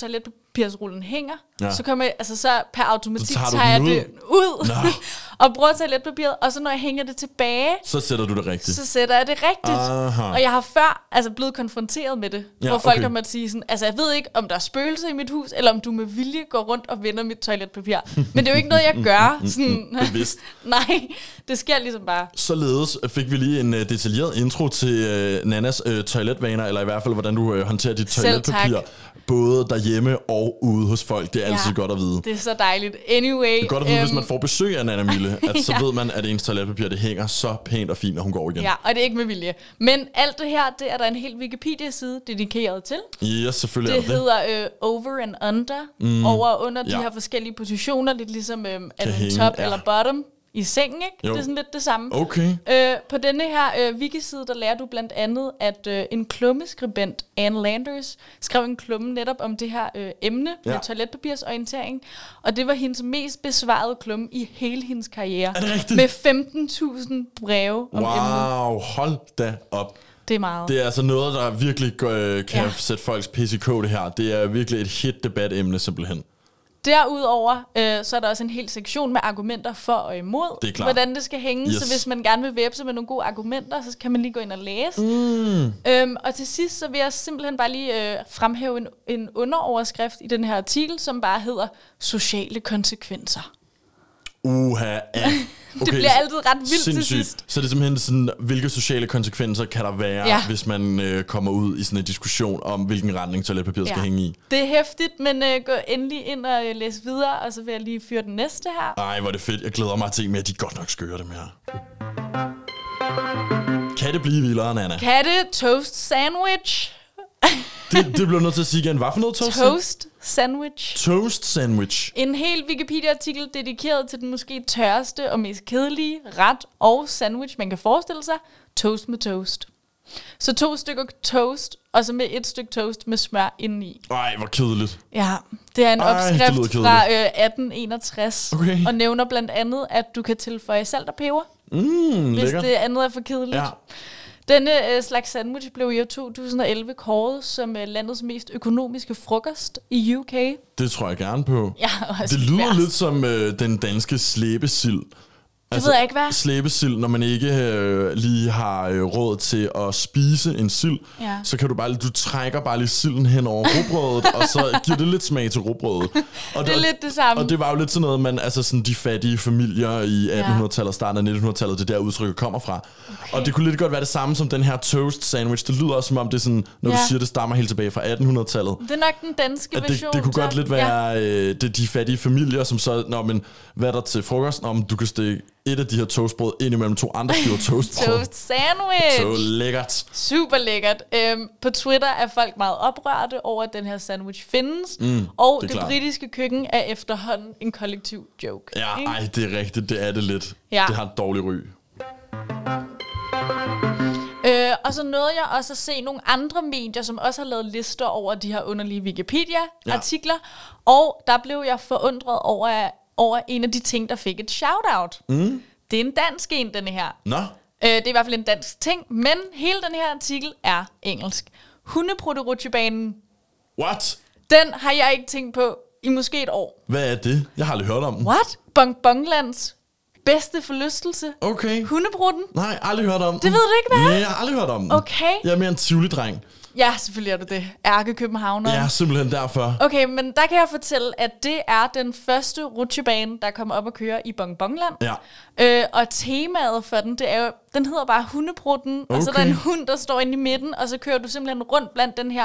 toiletpapirsrullen 0.56 1.02
hænger, 1.02 1.34
Ja. 1.60 1.74
så, 1.74 1.82
kommer 1.82 2.04
jeg, 2.04 2.14
altså, 2.18 2.36
så 2.36 2.48
per 2.74 2.82
automatik 2.82 3.26
Så 3.28 3.34
tager 3.34 3.50
tager 3.50 3.68
jeg 3.70 3.80
den 3.80 3.88
det 3.88 4.06
ud 4.28 4.70
og 5.38 5.54
bruger 5.54 5.72
toiletpapiret, 5.78 6.34
og 6.42 6.52
så 6.52 6.60
når 6.60 6.70
jeg 6.70 6.80
hænger 6.80 7.04
det 7.04 7.16
tilbage, 7.16 7.68
Så 7.84 8.00
sætter 8.00 8.26
du 8.26 8.34
det 8.34 8.46
rigtigt. 8.46 8.76
så 8.76 8.86
sætter 8.86 9.16
jeg 9.16 9.26
det 9.26 9.34
rigtigt. 9.42 9.78
Aha. 9.78 10.22
Og 10.22 10.40
jeg 10.42 10.50
har 10.50 10.60
før 10.60 11.06
altså, 11.12 11.30
blevet 11.30 11.54
konfronteret 11.54 12.18
med 12.18 12.30
det, 12.30 12.44
Ja, 12.62 12.68
hvor 12.68 12.78
folk 12.78 12.94
okay. 12.94 13.02
har 13.02 13.08
måttet 13.08 13.30
sige 13.30 13.48
sådan, 13.50 13.62
altså 13.68 13.86
jeg 13.86 13.94
ved 13.98 14.12
ikke, 14.12 14.28
om 14.34 14.48
der 14.48 14.54
er 14.54 14.58
spøgelser 14.58 15.08
i 15.08 15.12
mit 15.12 15.30
hus, 15.30 15.48
eller 15.56 15.70
om 15.72 15.80
du 15.80 15.92
med 15.92 16.04
vilje 16.04 16.40
går 16.50 16.60
rundt 16.62 16.86
og 16.90 17.02
vender 17.02 17.22
mit 17.22 17.38
toiletpapir. 17.38 17.98
Men 18.34 18.44
det 18.44 18.48
er 18.48 18.50
jo 18.52 18.56
ikke 18.56 18.68
noget, 18.68 18.82
jeg 18.94 19.04
gør. 19.04 19.40
Sådan, 19.46 19.96
Bevidst. 20.06 20.38
Nej, 20.64 21.08
det 21.48 21.58
sker 21.58 21.78
ligesom 21.78 22.02
bare. 22.06 22.26
Således 22.36 22.98
fik 23.08 23.30
vi 23.30 23.36
lige 23.36 23.60
en 23.60 23.74
uh, 23.74 23.80
detaljeret 23.80 24.36
intro 24.36 24.68
til 24.68 25.38
uh, 25.44 25.48
Nannas 25.50 25.86
uh, 25.86 26.00
toiletvaner, 26.00 26.64
eller 26.66 26.80
i 26.80 26.84
hvert 26.84 27.02
fald, 27.02 27.14
hvordan 27.14 27.34
du 27.34 27.54
uh, 27.54 27.60
håndterer 27.60 27.94
dit 27.94 28.06
toiletpapir. 28.06 28.78
Både 29.26 29.66
derhjemme 29.70 30.18
og 30.18 30.58
ude 30.62 30.86
hos 30.86 31.04
folk. 31.04 31.34
Det 31.34 31.42
er 31.42 31.46
Ja. 31.46 31.52
altid 31.52 31.72
godt 31.74 31.90
at 31.90 31.98
vide. 31.98 32.16
Det 32.16 32.24
Det 32.24 32.32
er 32.32 32.36
så 32.36 32.54
dejligt. 32.58 32.96
Anyway. 33.08 33.62
er 33.62 33.66
godt 33.66 33.82
at 33.82 33.88
vide, 33.88 33.98
hvis 33.98 34.10
øhm, 34.10 34.14
man 34.14 34.24
får 34.24 34.38
besøg 34.38 34.78
af 34.78 34.86
Nana 34.86 35.02
Mille, 35.02 35.38
at 35.48 35.64
så 35.64 35.72
Ja. 35.72 35.84
ved 35.84 35.92
man, 35.92 36.10
at 36.10 36.26
ens 36.26 36.42
toiletpapir 36.42 36.88
det 36.88 36.98
hænger 36.98 37.26
så 37.26 37.56
pænt 37.64 37.90
og 37.90 37.96
fint, 37.96 38.14
når 38.14 38.22
hun 38.22 38.32
går 38.32 38.50
igen. 38.50 38.62
Ja, 38.62 38.72
og 38.82 38.88
det 38.90 38.98
er 38.98 39.04
ikke 39.04 39.16
med 39.16 39.24
vilje. 39.24 39.54
Men 39.78 40.00
alt 40.14 40.38
det 40.38 40.48
her, 40.48 40.62
det 40.78 40.92
er 40.92 40.96
der 40.96 41.04
en 41.04 41.16
hel 41.16 41.36
Wikipedia-side 41.36 42.20
dedikeret 42.26 42.84
til. 42.84 42.96
Ja, 43.22 43.50
selvfølgelig 43.50 43.94
Det 43.94 43.98
er 43.98 44.00
det 44.02 44.10
det. 44.10 44.18
hedder 44.48 44.64
øh, 44.64 44.70
over 44.80 45.22
and 45.22 45.34
under, 45.48 45.86
mm. 46.00 46.26
over 46.26 46.46
og 46.46 46.66
under 46.66 46.82
Ja. 46.88 46.96
de 46.96 47.02
her 47.02 47.10
forskellige 47.12 47.54
positioner, 47.56 48.12
lidt 48.12 48.30
ligesom 48.30 48.66
øh, 48.66 48.80
er 48.98 49.04
det 49.04 49.32
top 49.38 49.52
ja. 49.58 49.64
eller 49.64 49.78
bottom 49.84 50.24
i 50.54 50.62
sengen, 50.62 51.02
ikke? 51.02 51.16
Jo. 51.24 51.32
Det 51.32 51.38
er 51.38 51.42
sådan 51.42 51.54
lidt 51.54 51.72
det 51.72 51.82
samme. 51.82 52.14
Okay. 52.14 52.48
Øh, 52.72 52.96
på 53.08 53.18
denne 53.18 53.44
her 53.44 53.66
øh, 53.80 53.96
wikiside, 53.96 54.44
der 54.46 54.54
lærer 54.54 54.76
du 54.78 54.86
blandt 54.86 55.12
andet, 55.12 55.50
at 55.60 55.86
øh, 55.86 56.04
en 56.10 56.24
klummeskribent, 56.24 57.24
Anne 57.36 57.62
Landers, 57.62 58.16
skrev 58.40 58.64
en 58.64 58.76
klumme 58.76 59.14
netop 59.14 59.36
om 59.40 59.56
det 59.56 59.70
her 59.70 59.88
øh, 59.94 60.10
emne 60.22 60.50
Ja. 60.66 60.70
med 60.70 60.80
toiletpapirsorientering. 60.82 62.02
Og 62.42 62.56
det 62.56 62.66
var 62.66 62.72
hendes 62.74 63.02
mest 63.02 63.42
besvarede 63.42 63.96
klumme 64.00 64.28
i 64.32 64.48
hele 64.52 64.82
hendes 64.84 65.08
karriere. 65.08 65.52
Er 65.56 65.60
det 65.60 65.70
rigtigt? 65.72 65.96
Med 65.96 66.08
15.000 67.28 67.32
breve 67.40 67.88
om 67.92 67.98
emnet. 67.98 68.08
Wow, 68.68 68.78
hold 68.80 69.18
da 69.38 69.54
op. 69.70 69.98
Det 70.28 70.34
er 70.34 70.38
meget. 70.38 70.68
Det 70.68 70.80
er 70.80 70.84
altså 70.84 71.02
noget, 71.02 71.34
der 71.34 71.50
virkelig 71.50 72.02
øh, 72.02 72.46
kan 72.46 72.64
ja. 72.64 72.70
Sætte 72.70 73.02
folks 73.02 73.58
kog, 73.60 73.82
det 73.82 73.90
her. 73.90 74.08
Det 74.08 74.32
er 74.42 74.46
virkelig 74.46 74.80
et 74.80 74.86
hit 74.88 75.24
debatemne 75.24 75.78
simpelthen. 75.78 76.24
Derudover, 76.84 77.56
øh, 77.76 78.04
så 78.04 78.16
er 78.16 78.20
der 78.20 78.28
også 78.28 78.42
en 78.42 78.50
hel 78.50 78.68
sektion 78.68 79.12
med 79.12 79.20
argumenter 79.24 79.72
for 79.72 79.92
og 79.92 80.16
imod, 80.16 80.58
Det 80.62 80.76
hvordan 80.76 81.14
det 81.14 81.22
skal 81.22 81.40
hænge. 81.40 81.68
Yes. 81.68 81.82
Så 81.82 81.92
hvis 81.94 82.06
man 82.06 82.22
gerne 82.22 82.42
vil 82.42 82.56
væbne 82.56 82.74
sig 82.74 82.86
med 82.86 82.92
nogle 82.94 83.06
gode 83.06 83.24
argumenter, 83.24 83.82
så 83.82 83.98
kan 83.98 84.12
man 84.12 84.22
lige 84.22 84.32
gå 84.32 84.40
ind 84.40 84.52
og 84.52 84.58
læse. 84.58 85.00
Mm. 85.00 85.72
Øhm, 85.86 86.16
og 86.24 86.34
til 86.34 86.46
sidst, 86.46 86.78
så 86.78 86.88
vil 86.88 86.98
jeg 86.98 87.12
simpelthen 87.12 87.56
bare 87.56 87.70
lige 87.72 88.12
øh, 88.12 88.18
fremhæve 88.30 88.76
en, 88.78 88.86
en 89.06 89.28
underoverskrift 89.34 90.16
i 90.20 90.26
den 90.26 90.44
her 90.44 90.56
artikel, 90.56 90.98
som 90.98 91.20
bare 91.20 91.40
hedder 91.40 91.68
sociale 91.98 92.60
konsekvenser. 92.60 93.52
Uha, 94.44 94.84
ja. 94.84 95.00
Okay, 95.80 95.86
det 95.86 95.94
bliver 95.94 96.10
altid 96.10 96.36
ret 96.46 96.58
vildt 96.58 96.68
til 96.70 96.92
sindssygt. 96.92 97.26
sidst. 97.26 97.44
Så 97.46 97.60
det 97.60 97.66
er 97.66 97.68
simpelthen 97.68 97.98
sådan, 97.98 98.30
hvilke 98.38 98.68
sociale 98.68 99.06
konsekvenser 99.06 99.64
kan 99.64 99.84
der 99.84 99.92
være, 99.92 100.26
ja. 100.26 100.46
Hvis 100.46 100.66
man 100.66 101.00
øh, 101.00 101.24
kommer 101.24 101.50
ud 101.50 101.78
i 101.78 101.84
sådan 101.84 101.98
en 101.98 102.04
diskussion 102.04 102.60
om, 102.62 102.80
hvilken 102.80 103.14
retning 103.14 103.44
toiletpapiret 103.44 103.86
ja. 103.86 103.92
skal 103.92 104.02
hænge 104.02 104.22
i. 104.22 104.34
Det 104.50 104.58
er 104.58 104.66
hæftigt, 104.66 105.12
men 105.20 105.42
øh, 105.42 105.60
gå 105.66 105.72
endelig 105.88 106.26
ind 106.26 106.46
og 106.46 106.66
øh, 106.66 106.76
læs 106.76 107.00
videre, 107.04 107.38
og 107.38 107.52
så 107.52 107.62
vil 107.62 107.72
jeg 107.72 107.80
lige 107.80 108.00
fyre 108.08 108.22
den 108.22 108.36
næste 108.36 108.68
her. 108.80 109.04
Ej, 109.04 109.20
hvor 109.20 109.28
er 109.28 109.32
det 109.32 109.40
fedt. 109.40 109.62
Jeg 109.62 109.72
glæder 109.72 109.96
mig 109.96 110.12
til 110.12 110.30
med, 110.30 110.38
at 110.40 110.46
de 110.48 110.54
godt 110.54 110.76
nok 110.76 110.90
skøre 110.90 111.18
dem 111.18 111.30
her. 111.30 111.56
Kan 113.98 114.14
det 114.14 114.22
blive 114.22 114.42
vildere, 114.42 114.74
Nana? 114.74 114.98
Katte 114.98 115.30
toast 115.52 115.96
sandwich. 116.08 116.92
Det, 117.92 118.06
det 118.06 118.26
bliver 118.26 118.38
du 118.38 118.44
nødt 118.44 118.54
til 118.54 118.60
at 118.60 118.66
sige 118.66 118.84
igen. 118.84 118.96
Hvad 118.96 119.08
for 119.14 119.20
noget 119.20 119.34
toast? 119.36 119.58
Toast 119.58 120.08
sandwich. 120.20 120.96
Toast 121.04 121.44
sandwich. 121.44 122.12
En 122.14 122.34
hel 122.34 122.64
Wikipedia-artikel 122.68 123.48
dedikeret 123.54 124.08
til 124.08 124.20
den 124.20 124.30
måske 124.30 124.64
tørreste 124.66 125.32
og 125.32 125.40
mest 125.40 125.64
kedelige 125.64 126.20
ret 126.38 126.64
og 126.80 127.04
sandwich, 127.08 127.54
man 127.58 127.68
kan 127.68 127.78
forestille 127.78 128.22
sig. 128.22 128.34
Toast 128.76 129.08
med 129.08 129.18
toast. 129.18 129.66
Så 130.38 130.54
to 130.54 130.76
stykker 130.76 131.04
toast, 131.22 131.76
og 131.92 132.04
så 132.04 132.12
med 132.12 132.26
et 132.30 132.46
stykke 132.46 132.70
toast 132.70 133.06
med 133.06 133.16
smør 133.16 133.54
indeni. 133.58 134.00
Ej, 134.10 134.34
hvor 134.36 134.46
kedeligt. 134.46 134.98
Ja, 135.14 135.36
det 135.76 135.84
er 135.84 135.92
en 135.92 136.00
Ej, 136.00 136.10
opskrift 136.14 136.72
fra 136.74 137.04
øh, 137.12 137.26
1861, 137.26 138.52
Okay. 138.52 138.78
og 138.86 138.94
nævner 138.94 139.24
blandt 139.24 139.50
andet, 139.50 139.86
at 139.90 140.04
du 140.14 140.22
kan 140.22 140.36
tilføje 140.36 140.84
salt 140.84 141.08
og 141.08 141.14
peber, 141.14 141.40
Mm, 141.72 142.30
hvis 142.32 142.42
lækkert. 142.42 142.64
det 142.64 142.70
andet 142.72 143.04
er 143.04 143.08
for 143.08 143.20
kedeligt. 143.20 143.56
Ja. 143.56 143.64
Denne 144.52 144.96
øh, 144.96 145.02
slags 145.02 145.30
sandwich 145.30 145.70
blev 145.74 145.92
i 145.92 146.00
år 146.00 146.04
2011 146.04 146.94
kåret 146.94 147.44
som 147.44 147.76
øh, 147.76 147.88
landets 147.88 148.22
mest 148.22 148.50
økonomiske 148.54 149.14
frokost 149.14 149.78
i 149.90 150.16
UK. 150.16 150.32
Det 150.78 150.90
tror 150.90 151.08
jeg 151.08 151.16
gerne 151.16 151.44
på. 151.44 151.72
Ja, 151.80 151.88
Det 152.22 152.38
lyder 152.40 152.74
lidt 152.80 152.92
som 152.92 153.24
øh, 153.24 153.58
den 153.58 153.76
danske 153.76 154.18
slæbesild. 154.18 155.00
Det 155.74 155.84
ved 155.84 155.92
jeg 155.92 156.02
ikke, 156.02 156.14
hvad. 156.14 156.32
Slæbesild, 156.32 156.96
når 156.96 157.08
man 157.08 157.22
ikke 157.22 157.54
øh, 157.54 158.12
lige 158.16 158.50
har 158.50 158.88
øh, 158.88 159.02
råd 159.02 159.36
til 159.36 159.70
at 159.74 159.94
spise 159.94 160.58
en 160.58 160.70
sild, 160.70 160.98
Ja. 161.20 161.36
så 161.44 161.56
kan 161.56 161.68
du 161.68 161.74
bare 161.74 161.94
du 161.94 162.10
trækker 162.10 162.60
bare 162.60 162.78
lige 162.78 162.88
silden 162.88 163.26
hen 163.26 163.46
over 163.46 163.66
rugbrødet, 163.76 164.34
og 164.34 164.42
så 164.48 164.70
giver 164.84 164.96
det 164.96 165.08
lidt 165.08 165.22
smag 165.24 165.50
til 165.50 165.60
rugbrødet. 165.60 166.10
Og 166.54 166.66
Det 166.66 166.74
er 166.74 166.78
lidt 166.80 167.02
det 167.02 167.12
samme. 167.12 167.42
Og 167.42 167.48
det 167.48 167.58
var 167.58 167.70
jo 167.70 167.76
lidt 167.76 167.90
sådan 167.90 168.00
noget, 168.02 168.20
man, 168.20 168.38
altså 168.38 168.62
sådan 168.62 168.82
de 168.82 168.94
fattige 168.94 169.38
familier 169.38 170.00
i 170.00 170.40
1800-tallet 170.40 170.88
og 170.88 170.94
starten 170.94 171.28
af 171.28 171.32
1900-tallet, 171.40 171.78
det 171.78 171.90
er 171.90 171.94
der 171.94 172.00
udtrykket 172.00 172.36
kommer 172.36 172.58
fra. 172.58 172.80
Okay. 173.08 173.38
Og 173.40 173.46
det 173.46 173.54
kunne 173.54 173.66
lidt 173.68 173.78
godt 173.78 173.92
være 173.92 174.00
det 174.00 174.08
samme 174.08 174.36
som 174.36 174.48
den 174.48 174.62
her 174.62 174.76
toast 174.76 175.24
sandwich. 175.24 175.66
Det 175.66 175.74
lyder 175.74 175.92
også 175.94 176.08
som 176.08 176.16
om 176.16 176.28
det 176.28 176.34
er 176.34 176.40
sådan, 176.40 176.64
når 176.82 176.90
ja. 176.90 176.96
du 176.96 177.02
siger, 177.08 177.18
det 177.18 177.28
stammer 177.28 177.56
helt 177.56 177.68
tilbage 177.68 177.90
fra 177.90 178.00
1800-tallet. 178.00 178.76
Det 178.82 178.90
er 178.90 178.96
nok 178.96 179.20
den 179.20 179.32
danske 179.38 179.76
At 179.76 179.82
det, 179.82 179.90
version. 179.90 180.12
det 180.12 180.22
kunne 180.22 180.32
godt 180.32 180.54
lidt 180.56 180.70
være 180.70 181.06
ja. 181.08 181.20
øh, 181.20 181.54
det, 181.60 181.76
de 181.76 181.88
fattige 181.88 182.18
familier, 182.18 182.64
som 182.64 182.78
så, 182.78 183.04
nå, 183.08 183.22
men 183.22 183.42
hvad 183.74 183.88
er 183.88 183.92
der 183.92 184.00
til 184.00 184.22
frokost? 184.22 184.62
Nå, 184.62 184.72
men 184.72 184.82
du 184.82 184.96
kan 184.96 185.06
stikke 185.06 185.40
et 185.66 185.80
af 185.80 185.86
de 185.86 185.96
her 185.96 186.04
toastbrød 186.04 186.52
ind 186.60 186.74
imellem 186.74 186.96
to 186.96 187.10
andre 187.14 187.34
skiver 187.34 187.56
toastbrød. 187.70 188.06
Toast 188.18 188.34
sandwich. 188.34 189.16
Så 189.16 189.34
lækkert. 189.38 190.04
Super 190.12 190.58
lækkert. 190.58 191.02
Øhm, 191.14 191.48
på 191.60 191.70
Twitter 191.70 192.08
er 192.08 192.26
folk 192.26 192.56
meget 192.56 192.78
oprørte 192.78 193.44
over, 193.44 193.62
at 193.62 193.72
den 193.72 193.86
her 193.86 193.98
sandwich 193.98 194.44
findes. 194.48 194.96
Mm, 195.00 195.26
og 195.36 195.58
det 195.60 195.68
det, 195.68 195.76
klart. 195.76 195.88
britiske 195.88 196.28
køkken 196.28 196.66
er 196.72 196.80
efterhånden 196.80 197.48
en 197.60 197.72
kollektiv 197.72 198.26
joke. 198.42 198.64
Ja, 198.76 198.96
ikke? 198.98 199.10
ej, 199.12 199.28
det 199.34 199.52
er 199.54 199.58
rigtigt. 199.58 199.88
Det 199.88 200.02
er 200.02 200.12
det 200.12 200.22
lidt. 200.24 200.54
Ja. 200.72 200.84
Det 200.88 200.96
har 200.96 201.04
et 201.04 201.12
dårligt 201.18 201.44
ry. 201.44 201.54
Øh, 204.46 204.70
og 204.84 204.94
så 204.94 205.02
nåede 205.02 205.30
jeg 205.34 205.58
også 205.58 205.72
at 205.72 205.76
se 205.76 206.00
nogle 206.00 206.20
andre 206.28 206.62
medier, 206.62 207.02
som 207.02 207.18
også 207.18 207.40
har 207.42 207.48
lavet 207.48 207.64
lister 207.64 208.04
over 208.04 208.34
de 208.34 208.52
her 208.52 208.62
underlige 208.62 209.00
Wikipedia-artikler. 209.02 210.34
Og 210.84 211.22
der 211.26 211.38
blev 211.42 211.62
jeg 211.66 211.80
forundret 211.80 212.38
over, 212.38 212.90
over 213.22 213.40
en 213.48 213.64
af 213.64 213.70
de 213.70 213.80
ting, 213.80 214.08
der 214.08 214.16
fik 214.16 214.40
et 214.40 214.50
shout-out. 214.50 215.20
Mm. 215.28 215.62
Det 215.90 216.00
er 216.00 216.04
en 216.04 216.10
dansk 216.10 216.48
en, 216.52 216.74
denne 216.74 216.90
her. 216.90 217.16
Nå, 217.24 217.36
Øh, 217.84 217.88
det 217.90 218.04
er 218.04 218.08
i 218.08 218.12
hvert 218.12 218.26
fald 218.26 218.34
en 218.34 218.42
dansk 218.42 218.80
ting, 218.80 219.02
men 219.08 219.32
hele 219.52 219.78
den 219.88 219.94
her 219.94 220.14
artikel 220.14 220.52
er 220.62 220.84
engelsk. 221.02 221.44
Hundeprutterutsjebanen, 221.82 223.14
what? 223.80 224.18
den 224.50 224.72
har 224.72 224.92
jeg 224.92 225.12
ikke 225.12 225.26
tænkt 225.26 225.54
på 225.54 225.76
i 226.02 226.08
måske 226.08 226.42
et 226.42 226.48
år. 226.48 226.84
Hvad 226.86 227.12
er 227.12 227.16
det? 227.16 227.46
Jeg 227.56 227.66
har 227.66 227.72
aldrig 227.72 227.88
hørt 227.88 228.02
om 228.04 228.14
den. 228.16 228.26
What? 228.26 228.58
Bong 228.74 228.96
Bonglands 229.02 229.76
bedste 230.24 230.62
forlystelse. 230.62 231.32
Okay. 231.40 231.84
Hundebrutten? 231.84 232.42
Nej, 232.54 232.78
aldrig 232.82 233.06
hørt 233.06 233.22
om 233.22 233.34
den. 233.34 233.42
Det 233.42 233.52
ved 233.52 233.60
du 233.60 233.72
ikke, 233.78 233.88
hvad 233.94 233.98
er? 233.98 234.08
Nej, 234.10 234.18
jeg 234.18 234.26
har 234.28 234.34
aldrig 234.34 234.58
hørt 234.58 234.70
om 234.70 234.80
den. 234.82 234.92
Okay. 234.92 235.34
Jeg 235.44 235.52
er 235.52 235.56
mere 235.56 235.68
en 235.68 235.74
Tivoli-dreng. 235.76 236.44
Ja, 236.76 236.94
selvfølgelig 236.98 237.32
er 237.32 237.36
du 237.36 237.44
det. 237.48 237.64
Ærke 237.86 238.14
Københavner. 238.14 238.74
Ja, 238.74 238.88
simpelthen 238.88 239.32
derfor. 239.32 239.74
Okay, 239.80 240.04
men 240.04 240.26
der 240.26 240.42
kan 240.48 240.56
jeg 240.58 240.66
fortælle, 240.70 241.20
at 241.20 241.30
det 241.42 241.62
er 241.68 241.86
den 241.94 242.12
første 242.26 242.64
rutsjebane, 242.64 243.38
der 243.42 243.50
kommer 243.50 243.74
op 243.74 243.86
og 243.86 243.94
køre 243.94 244.26
i 244.26 244.32
Bong 244.32 244.58
Bongland. 244.58 244.94
Ja. 245.02 245.14
Øh, 245.60 245.84
og 245.92 246.06
temaet 246.10 246.84
for 246.84 246.96
den, 246.96 247.10
det 247.16 247.32
er 247.34 247.44
jo, 247.44 247.50
den 247.74 247.86
hedder 247.86 248.04
bare 248.04 248.24
hundebrutten, 248.32 249.04
og 249.08 249.22
så 249.22 249.30
er 249.30 249.32
der 249.34 249.40
Okay. 249.40 249.50
en 249.50 249.56
hund, 249.56 249.86
der 249.86 249.96
står 249.96 250.20
inde 250.20 250.32
i 250.32 250.36
midten, 250.36 250.74
og 250.74 250.88
så 250.88 250.98
kører 250.98 251.18
du 251.18 251.28
simpelthen 251.28 251.62
rundt 251.62 251.94
blandt 251.94 252.16
den 252.16 252.30
her 252.30 252.44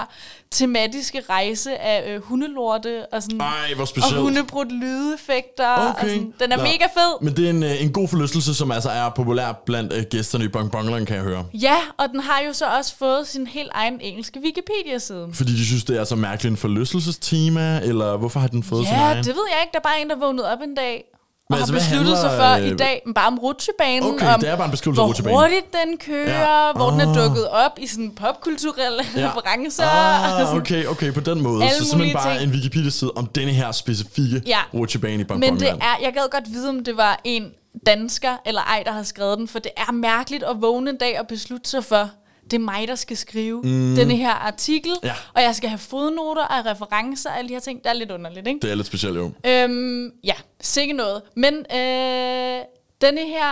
tematiske 0.51 1.21
rejse 1.30 1.78
af 1.78 2.13
øh, 2.15 2.21
hundelorte, 2.23 3.05
og 3.11 3.23
sådan, 3.23 3.41
Ej, 3.41 3.47
hvor 3.75 3.82
og 3.82 3.88
specielt. 3.88 4.21
hundebrudt 4.21 4.71
lydeffekter, 4.71 5.67
og 5.67 5.88
Okay. 5.89 6.07
sådan. 6.09 6.34
Den 6.39 6.51
er 6.51 6.57
Nå. 6.57 6.63
mega 6.63 6.86
fed. 6.86 7.21
Men 7.21 7.36
det 7.38 7.45
er 7.45 7.49
en, 7.49 7.63
øh, 7.63 7.82
en 7.84 7.91
god 7.93 8.07
forlystelse, 8.07 8.55
som 8.55 8.71
altså 8.71 8.89
er 8.89 9.09
populær 9.09 9.51
blandt 9.65 9.93
øh, 9.93 10.03
gæsterne 10.11 10.45
i 10.45 10.47
Bong 10.47 10.71
Bongland, 10.71 11.05
kan 11.05 11.15
jeg 11.15 11.23
høre. 11.23 11.45
Ja, 11.53 11.75
og 11.97 12.09
den 12.09 12.19
har 12.19 12.41
jo 12.47 12.53
så 12.53 12.65
også 12.78 12.97
fået 12.97 13.28
sin 13.28 13.47
helt 13.47 13.69
egen 13.73 14.01
engelske 14.18 14.39
Wikipedia-side. 14.43 15.28
Fordi 15.34 15.51
de 15.51 15.65
synes, 15.65 15.84
det 15.84 15.99
er 15.99 16.03
så 16.03 16.15
mærkeligt 16.15 16.51
en 16.51 16.57
forlystelsestema, 16.57 17.80
eller 17.80 18.18
hvorfor 18.18 18.39
har 18.39 18.47
den 18.47 18.63
fået 18.63 18.86
sin 18.88 18.95
Ja, 18.95 19.01
egen? 19.01 19.18
det 19.24 19.28
ved 19.36 19.43
jeg 19.51 19.59
ikke. 19.63 19.72
Der 19.74 19.80
er 19.80 19.84
bare 19.89 20.01
en, 20.01 20.09
der 20.09 20.15
vågnede 20.26 20.51
op 20.53 20.59
en 20.63 20.76
dag 20.76 21.03
og 21.13 21.20
Men 21.49 21.55
har 21.55 21.59
altså, 21.61 21.74
hvad 21.74 21.82
besluttet 21.82 22.18
sig 22.18 22.30
for 22.39 22.43
handler, 22.43 22.70
i 22.70 22.72
øh, 22.72 22.80
dag, 22.80 23.01
bare 23.15 23.28
om 23.28 23.39
rutsjebanen. 23.39 24.03
Okay, 24.13 24.34
om 24.34 24.39
det 24.39 24.49
er 24.49 24.55
bare 24.55 24.65
en 24.65 24.72
beskrivelse 24.72 25.01
hvor 25.01 25.07
rutsjebanen. 25.07 25.39
hurtigt 25.39 25.65
den 25.80 25.97
kører, 25.97 26.65
Ja. 26.68 26.72
hvor 26.76 26.89
den 26.89 26.99
er 27.01 27.09
Ah. 27.09 27.15
dukket 27.24 27.47
op 27.49 27.72
i 27.80 27.88
sådan 27.88 28.11
popkulturelle 28.11 29.03
Ja. 29.15 29.30
referencer. 29.30 29.84
og 29.84 30.39
Ah, 30.39 30.45
sådan. 30.47 30.61
okay, 30.61 30.86
okay, 30.86 31.13
på 31.13 31.20
den 31.20 31.41
måde. 31.41 31.70
Så 31.80 31.86
simpelthen 31.86 32.13
bare 32.18 32.38
ting. 32.39 32.49
en 32.49 32.55
Wikipedia-side 32.55 33.11
om 33.15 33.26
denne 33.28 33.51
her 33.53 33.72
specifikke 33.72 34.41
Ja. 34.47 34.59
rutsjebane 34.74 35.22
i 35.22 35.24
Bong 35.24 35.39
Men 35.39 35.59
det 35.59 35.70
er, 35.70 35.95
jeg 36.01 36.11
gad 36.13 36.30
godt 36.32 36.43
vide, 36.53 36.70
om 36.70 36.84
det 36.84 36.97
var 36.97 37.22
en 37.24 37.43
dansker 37.86 38.34
eller 38.45 38.61
ej, 38.61 38.84
der 38.86 38.91
har 38.91 39.03
skrevet 39.03 39.38
den, 39.38 39.47
for 39.47 39.59
det 39.59 39.72
er 39.78 39.91
mærkeligt 39.91 40.43
at 40.43 40.55
vågne 40.61 40.89
en 40.89 40.97
dag 40.97 41.20
og 41.20 41.28
beslutte 41.28 41.70
sig 41.70 41.84
for, 41.84 42.09
det 42.52 42.54
er 42.58 42.60
mig, 42.60 42.88
der 42.88 42.95
skal 42.95 43.18
skrive 43.18 43.62
mm. 43.62 43.95
denne 43.95 44.16
her 44.16 44.32
artikel, 44.32 44.91
Ja. 45.04 45.14
og 45.34 45.41
jeg 45.41 45.56
skal 45.56 45.70
have 45.70 45.80
fodnoter 45.80 46.41
og 46.43 46.66
referencer 46.66 47.30
og 47.30 47.38
alle 47.38 47.50
de 47.50 47.54
her 47.54 47.60
ting. 47.62 47.84
Det 47.84 47.89
er 47.89 47.93
lidt 47.93 48.12
underligt, 48.12 48.48
ikke? 48.48 48.60
Det 48.60 48.72
er 48.72 48.76
lidt 48.76 48.88
specielt, 48.88 49.16
jo. 49.18 49.32
Øhm, 49.45 50.12
ja, 50.24 50.34
sikke 50.62 50.93
noget. 50.93 51.22
Men 51.36 51.54
øh, 51.54 52.62
denne 53.02 53.22
her 53.28 53.52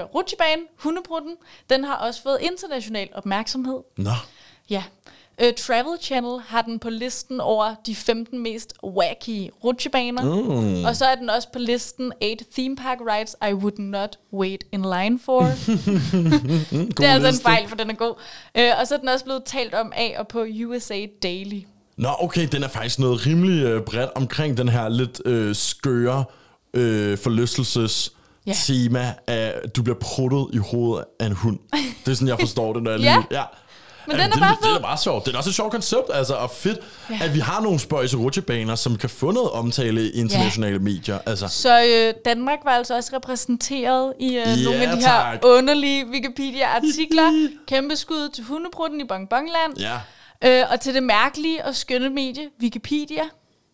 øh, 0.00 0.04
rutsjebane, 0.14 0.62
hundebrutten, 0.78 1.32
den 1.70 1.84
har 1.84 1.94
også 1.94 2.22
fået 2.22 2.38
international 2.40 3.08
opmærksomhed. 3.14 3.78
Nå, 3.96 4.10
Ja. 4.70 4.82
Øh, 5.40 5.52
Travel 5.54 5.98
Channel 6.02 6.40
har 6.46 6.62
den 6.62 6.78
på 6.78 6.90
listen 6.90 7.40
over 7.40 7.74
de 7.86 7.94
15 7.96 8.42
mest 8.42 8.72
wacky 8.84 9.50
rutsjebaner. 9.64 10.24
Mm. 10.24 10.84
Og 10.84 10.96
så 10.96 11.04
er 11.04 11.14
den 11.14 11.30
også 11.30 11.48
på 11.52 11.58
listen 11.58 12.12
8 12.22 12.44
theme 12.54 12.76
park 12.76 12.98
rides 13.00 13.36
I 13.50 13.52
would 13.52 13.78
not 13.78 14.18
wait 14.32 14.64
in 14.72 14.82
line 14.82 15.18
for. 15.24 15.40
det 16.96 17.00
er 17.06 17.12
altså 17.12 17.28
en 17.28 17.40
fejl, 17.42 17.68
for 17.68 17.76
den 17.76 17.90
er 17.90 17.94
god. 17.94 18.14
Øh, 18.56 18.70
og 18.80 18.86
så 18.86 18.94
er 18.94 18.98
den 18.98 19.08
også 19.08 19.24
blevet 19.24 19.42
talt 19.44 19.74
om 19.74 19.92
af 19.96 20.14
og 20.18 20.28
på 20.28 20.46
USA 20.66 21.06
Daily. 21.22 21.60
Nå, 21.96 22.08
okay, 22.20 22.48
den 22.52 22.62
er 22.62 22.68
faktisk 22.68 22.98
noget 22.98 23.26
rimelig 23.26 23.64
øh, 23.64 23.82
bredt 23.82 24.10
omkring 24.14 24.56
den 24.56 24.68
her 24.68 24.88
lidt 24.88 25.20
øh, 25.24 25.54
skøre 25.54 26.24
øh, 26.74 27.18
forlystelses 27.18 28.12
Ja. 28.46 28.52
tema 28.54 29.14
af, 29.26 29.54
at 29.64 29.76
du 29.76 29.82
bliver 29.82 29.98
pruttet 30.00 30.46
i 30.52 30.56
hovedet 30.56 31.04
af 31.20 31.26
en 31.26 31.32
hund. 31.32 31.58
Det 32.04 32.10
er 32.10 32.14
sådan, 32.14 32.28
jeg 32.28 32.40
forstår 32.40 32.72
det, 32.72 32.82
når 32.82 32.90
jeg 32.90 33.00
Ja. 33.00 33.16
lige... 33.16 33.26
Ja. 33.30 33.42
Men 34.06 34.16
Jamen, 34.16 34.32
den 34.32 34.32
er 34.32 34.32
det, 34.32 34.40
bare 34.40 34.56
Det 34.62 34.68
er 34.70 34.74
fed. 34.74 34.82
bare 34.82 34.98
sjovt. 34.98 35.26
Det 35.26 35.34
er 35.34 35.38
også 35.38 35.50
et 35.50 35.54
sjovt 35.56 35.72
koncept, 35.72 36.10
altså, 36.14 36.34
og 36.34 36.50
fedt, 36.50 36.78
ja. 37.10 37.18
at 37.22 37.34
vi 37.34 37.38
har 37.38 37.60
nogle 37.60 37.78
spøjse 37.78 38.16
rutsjebaner, 38.16 38.74
som 38.74 38.96
kan 38.96 39.10
få 39.10 39.30
noget 39.30 39.50
omtale 39.50 40.02
i 40.06 40.10
internationale 40.10 40.72
ja. 40.76 40.78
medier. 40.82 41.18
Altså, 41.26 41.48
Så 41.48 41.82
øh, 41.84 42.14
Danmark 42.24 42.58
var 42.64 42.70
altså 42.70 42.96
også 42.96 43.10
repræsenteret 43.16 44.12
i 44.20 44.26
øh, 44.26 44.32
Ja, 44.34 44.64
nogle 44.64 44.78
af 44.86 44.96
de 44.96 45.02
tak. 45.02 45.32
her 45.42 45.48
underlige 45.50 46.06
Wikipedia-artikler. 46.06 47.48
Kæmpe 47.68 47.96
skud 47.96 48.28
til 48.34 48.44
hundebrutten 48.44 49.00
i 49.00 49.04
Bongbongland. 49.04 49.78
ja. 49.78 49.98
Øh, 50.44 50.64
og 50.72 50.80
til 50.80 50.94
det 50.94 51.02
mærkelige 51.02 51.64
og 51.64 51.74
skønne 51.76 52.10
medie, 52.10 52.42
Wikipedia. 52.62 53.22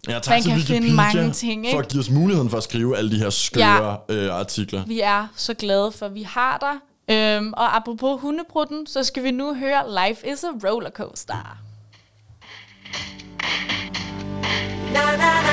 Ja, 0.08 0.18
tak 0.18 0.28
Man 0.28 0.42
kan 0.42 0.52
finde 0.60 0.72
Wikipedia 0.86 0.94
mange 0.94 1.32
ting, 1.32 1.62
For 1.64 1.66
ikke? 1.68 1.78
at 1.78 1.88
give 1.88 2.00
os 2.00 2.10
muligheden 2.10 2.50
for 2.50 2.56
at 2.56 2.62
skrive 2.62 2.96
alle 2.96 3.10
de 3.10 3.16
her 3.18 3.30
skøre 3.30 3.96
ja. 4.08 4.14
øh, 4.14 4.34
artikler. 4.38 4.82
Vi 4.86 5.00
er 5.00 5.26
så 5.36 5.54
glade 5.54 5.92
for, 5.92 6.06
at 6.06 6.14
vi 6.14 6.22
har 6.22 6.58
dig. 6.58 6.80
Øhm, 7.10 7.52
og 7.56 7.76
apropos 7.76 8.20
hundebrutten, 8.20 8.86
så 8.86 9.04
skal 9.04 9.22
vi 9.22 9.30
nu 9.30 9.54
høre 9.54 10.06
Life 10.06 10.32
is 10.32 10.44
a 10.44 10.68
Rollercoaster. 10.68 11.58
You 14.94 15.51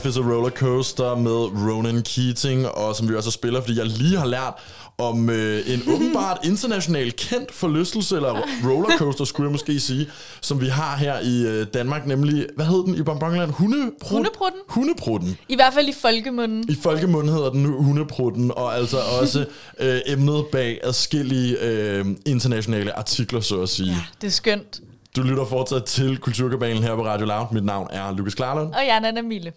Life 0.00 0.08
is 0.08 0.16
a 0.16 0.20
Roller 0.20 0.50
Coaster 0.50 1.14
med 1.14 1.32
Ronan 1.32 2.02
Keating, 2.02 2.68
og 2.68 2.96
som 2.96 3.08
vi 3.08 3.14
også 3.14 3.30
spiller, 3.30 3.60
fordi 3.60 3.78
jeg 3.78 3.86
lige 3.86 4.18
har 4.18 4.26
lært 4.26 4.54
om 4.98 5.30
øh, 5.30 5.72
en 5.72 5.82
åbenbart 5.94 6.38
internationalt 6.44 7.16
kendt 7.16 7.52
forlystelse, 7.54 8.16
eller 8.16 8.40
rollercoaster, 8.64 9.24
skulle 9.24 9.46
jeg 9.46 9.52
måske 9.52 9.80
sige, 9.80 10.08
som 10.40 10.60
vi 10.60 10.66
har 10.66 10.96
her 10.96 11.20
i 11.20 11.46
øh, 11.46 11.66
Danmark, 11.74 12.06
nemlig, 12.06 12.46
hvad 12.56 12.66
hed 12.66 12.84
den 12.84 12.94
i 12.94 13.02
Bonbonland? 13.02 13.50
Hundeprut? 13.50 14.10
Hundeprutten? 14.10 14.60
Hundeprutten. 14.68 15.38
I 15.48 15.54
hvert 15.54 15.74
fald 15.74 15.88
i 15.88 15.94
folkemunden. 16.02 16.64
I 16.68 16.74
folkemund 16.82 17.30
hedder 17.30 17.50
den 17.50 17.64
Hundeprutten, 17.64 18.52
og 18.56 18.76
altså 18.76 18.98
også 19.20 19.46
øh, 19.80 20.00
emnet 20.06 20.44
bag 20.52 20.80
adskillige 20.82 21.58
øh, 21.62 22.06
internationale 22.26 22.98
artikler, 22.98 23.40
så 23.40 23.62
at 23.62 23.68
sige. 23.68 23.90
Ja, 23.90 24.04
det 24.20 24.26
er 24.26 24.30
skønt. 24.30 24.80
Du 25.16 25.22
lytter 25.22 25.44
fortsat 25.44 25.84
til 25.84 26.18
Kulturkabalen 26.18 26.82
her 26.82 26.94
på 26.96 27.04
Radio 27.04 27.26
Loud. 27.26 27.46
Mit 27.52 27.64
navn 27.64 27.88
er 27.90 28.16
Lukas 28.16 28.34
Klarlund. 28.34 28.74
Og 28.74 28.80
jeg 28.86 28.96
er 28.96 29.00
Nana 29.00 29.22
Mille. 29.22 29.52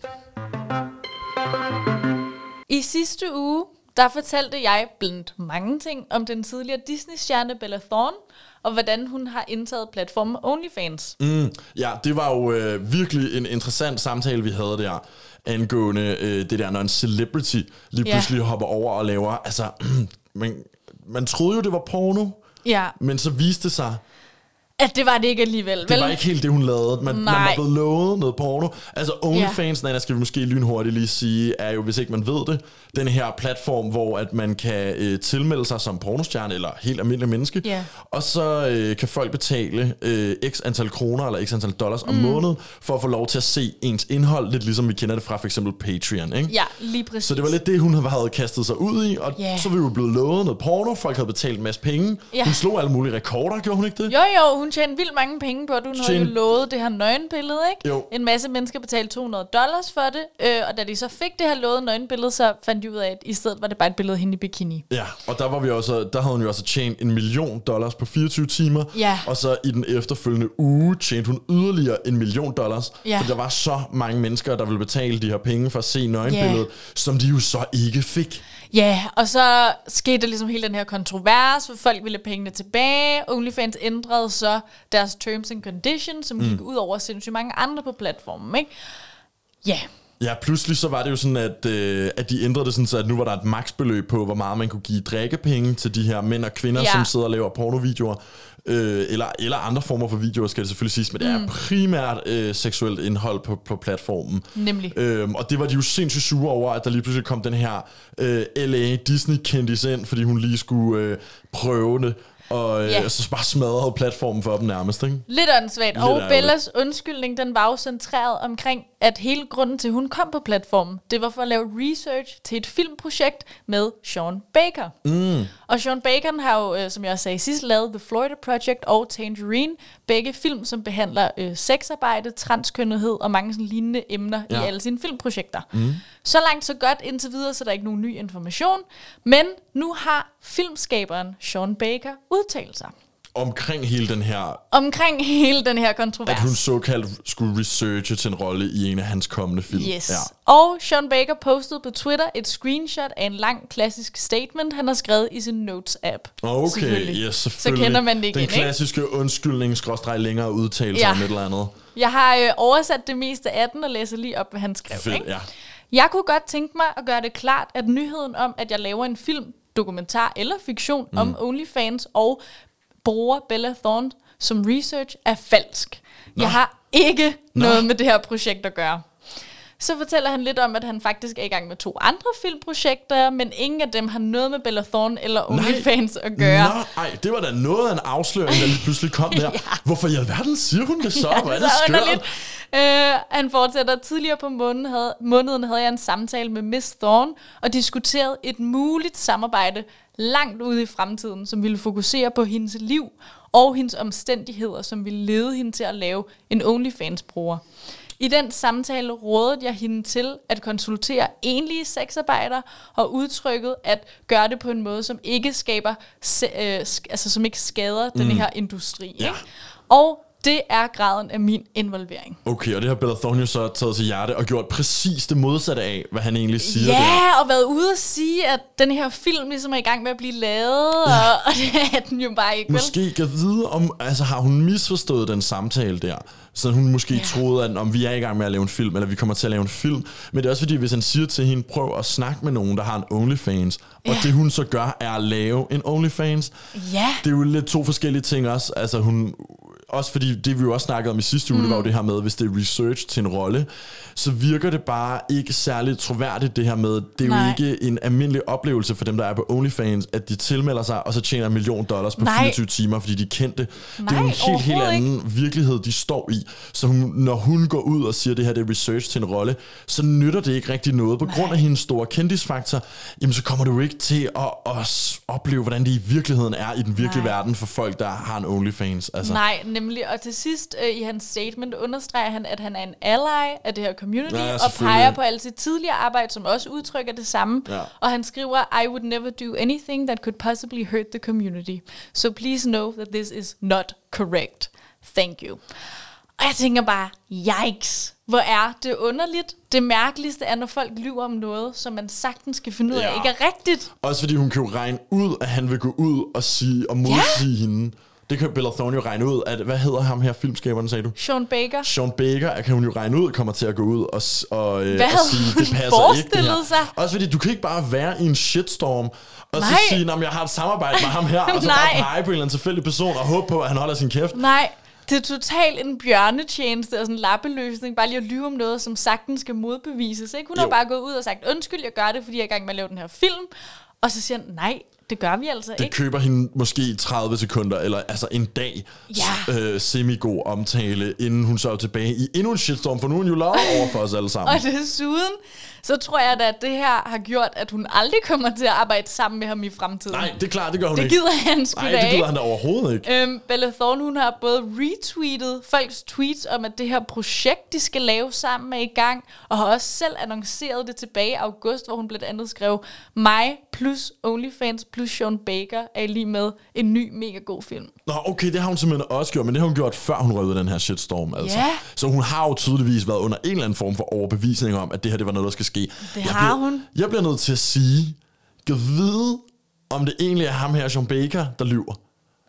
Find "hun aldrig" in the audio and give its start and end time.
347.71-348.19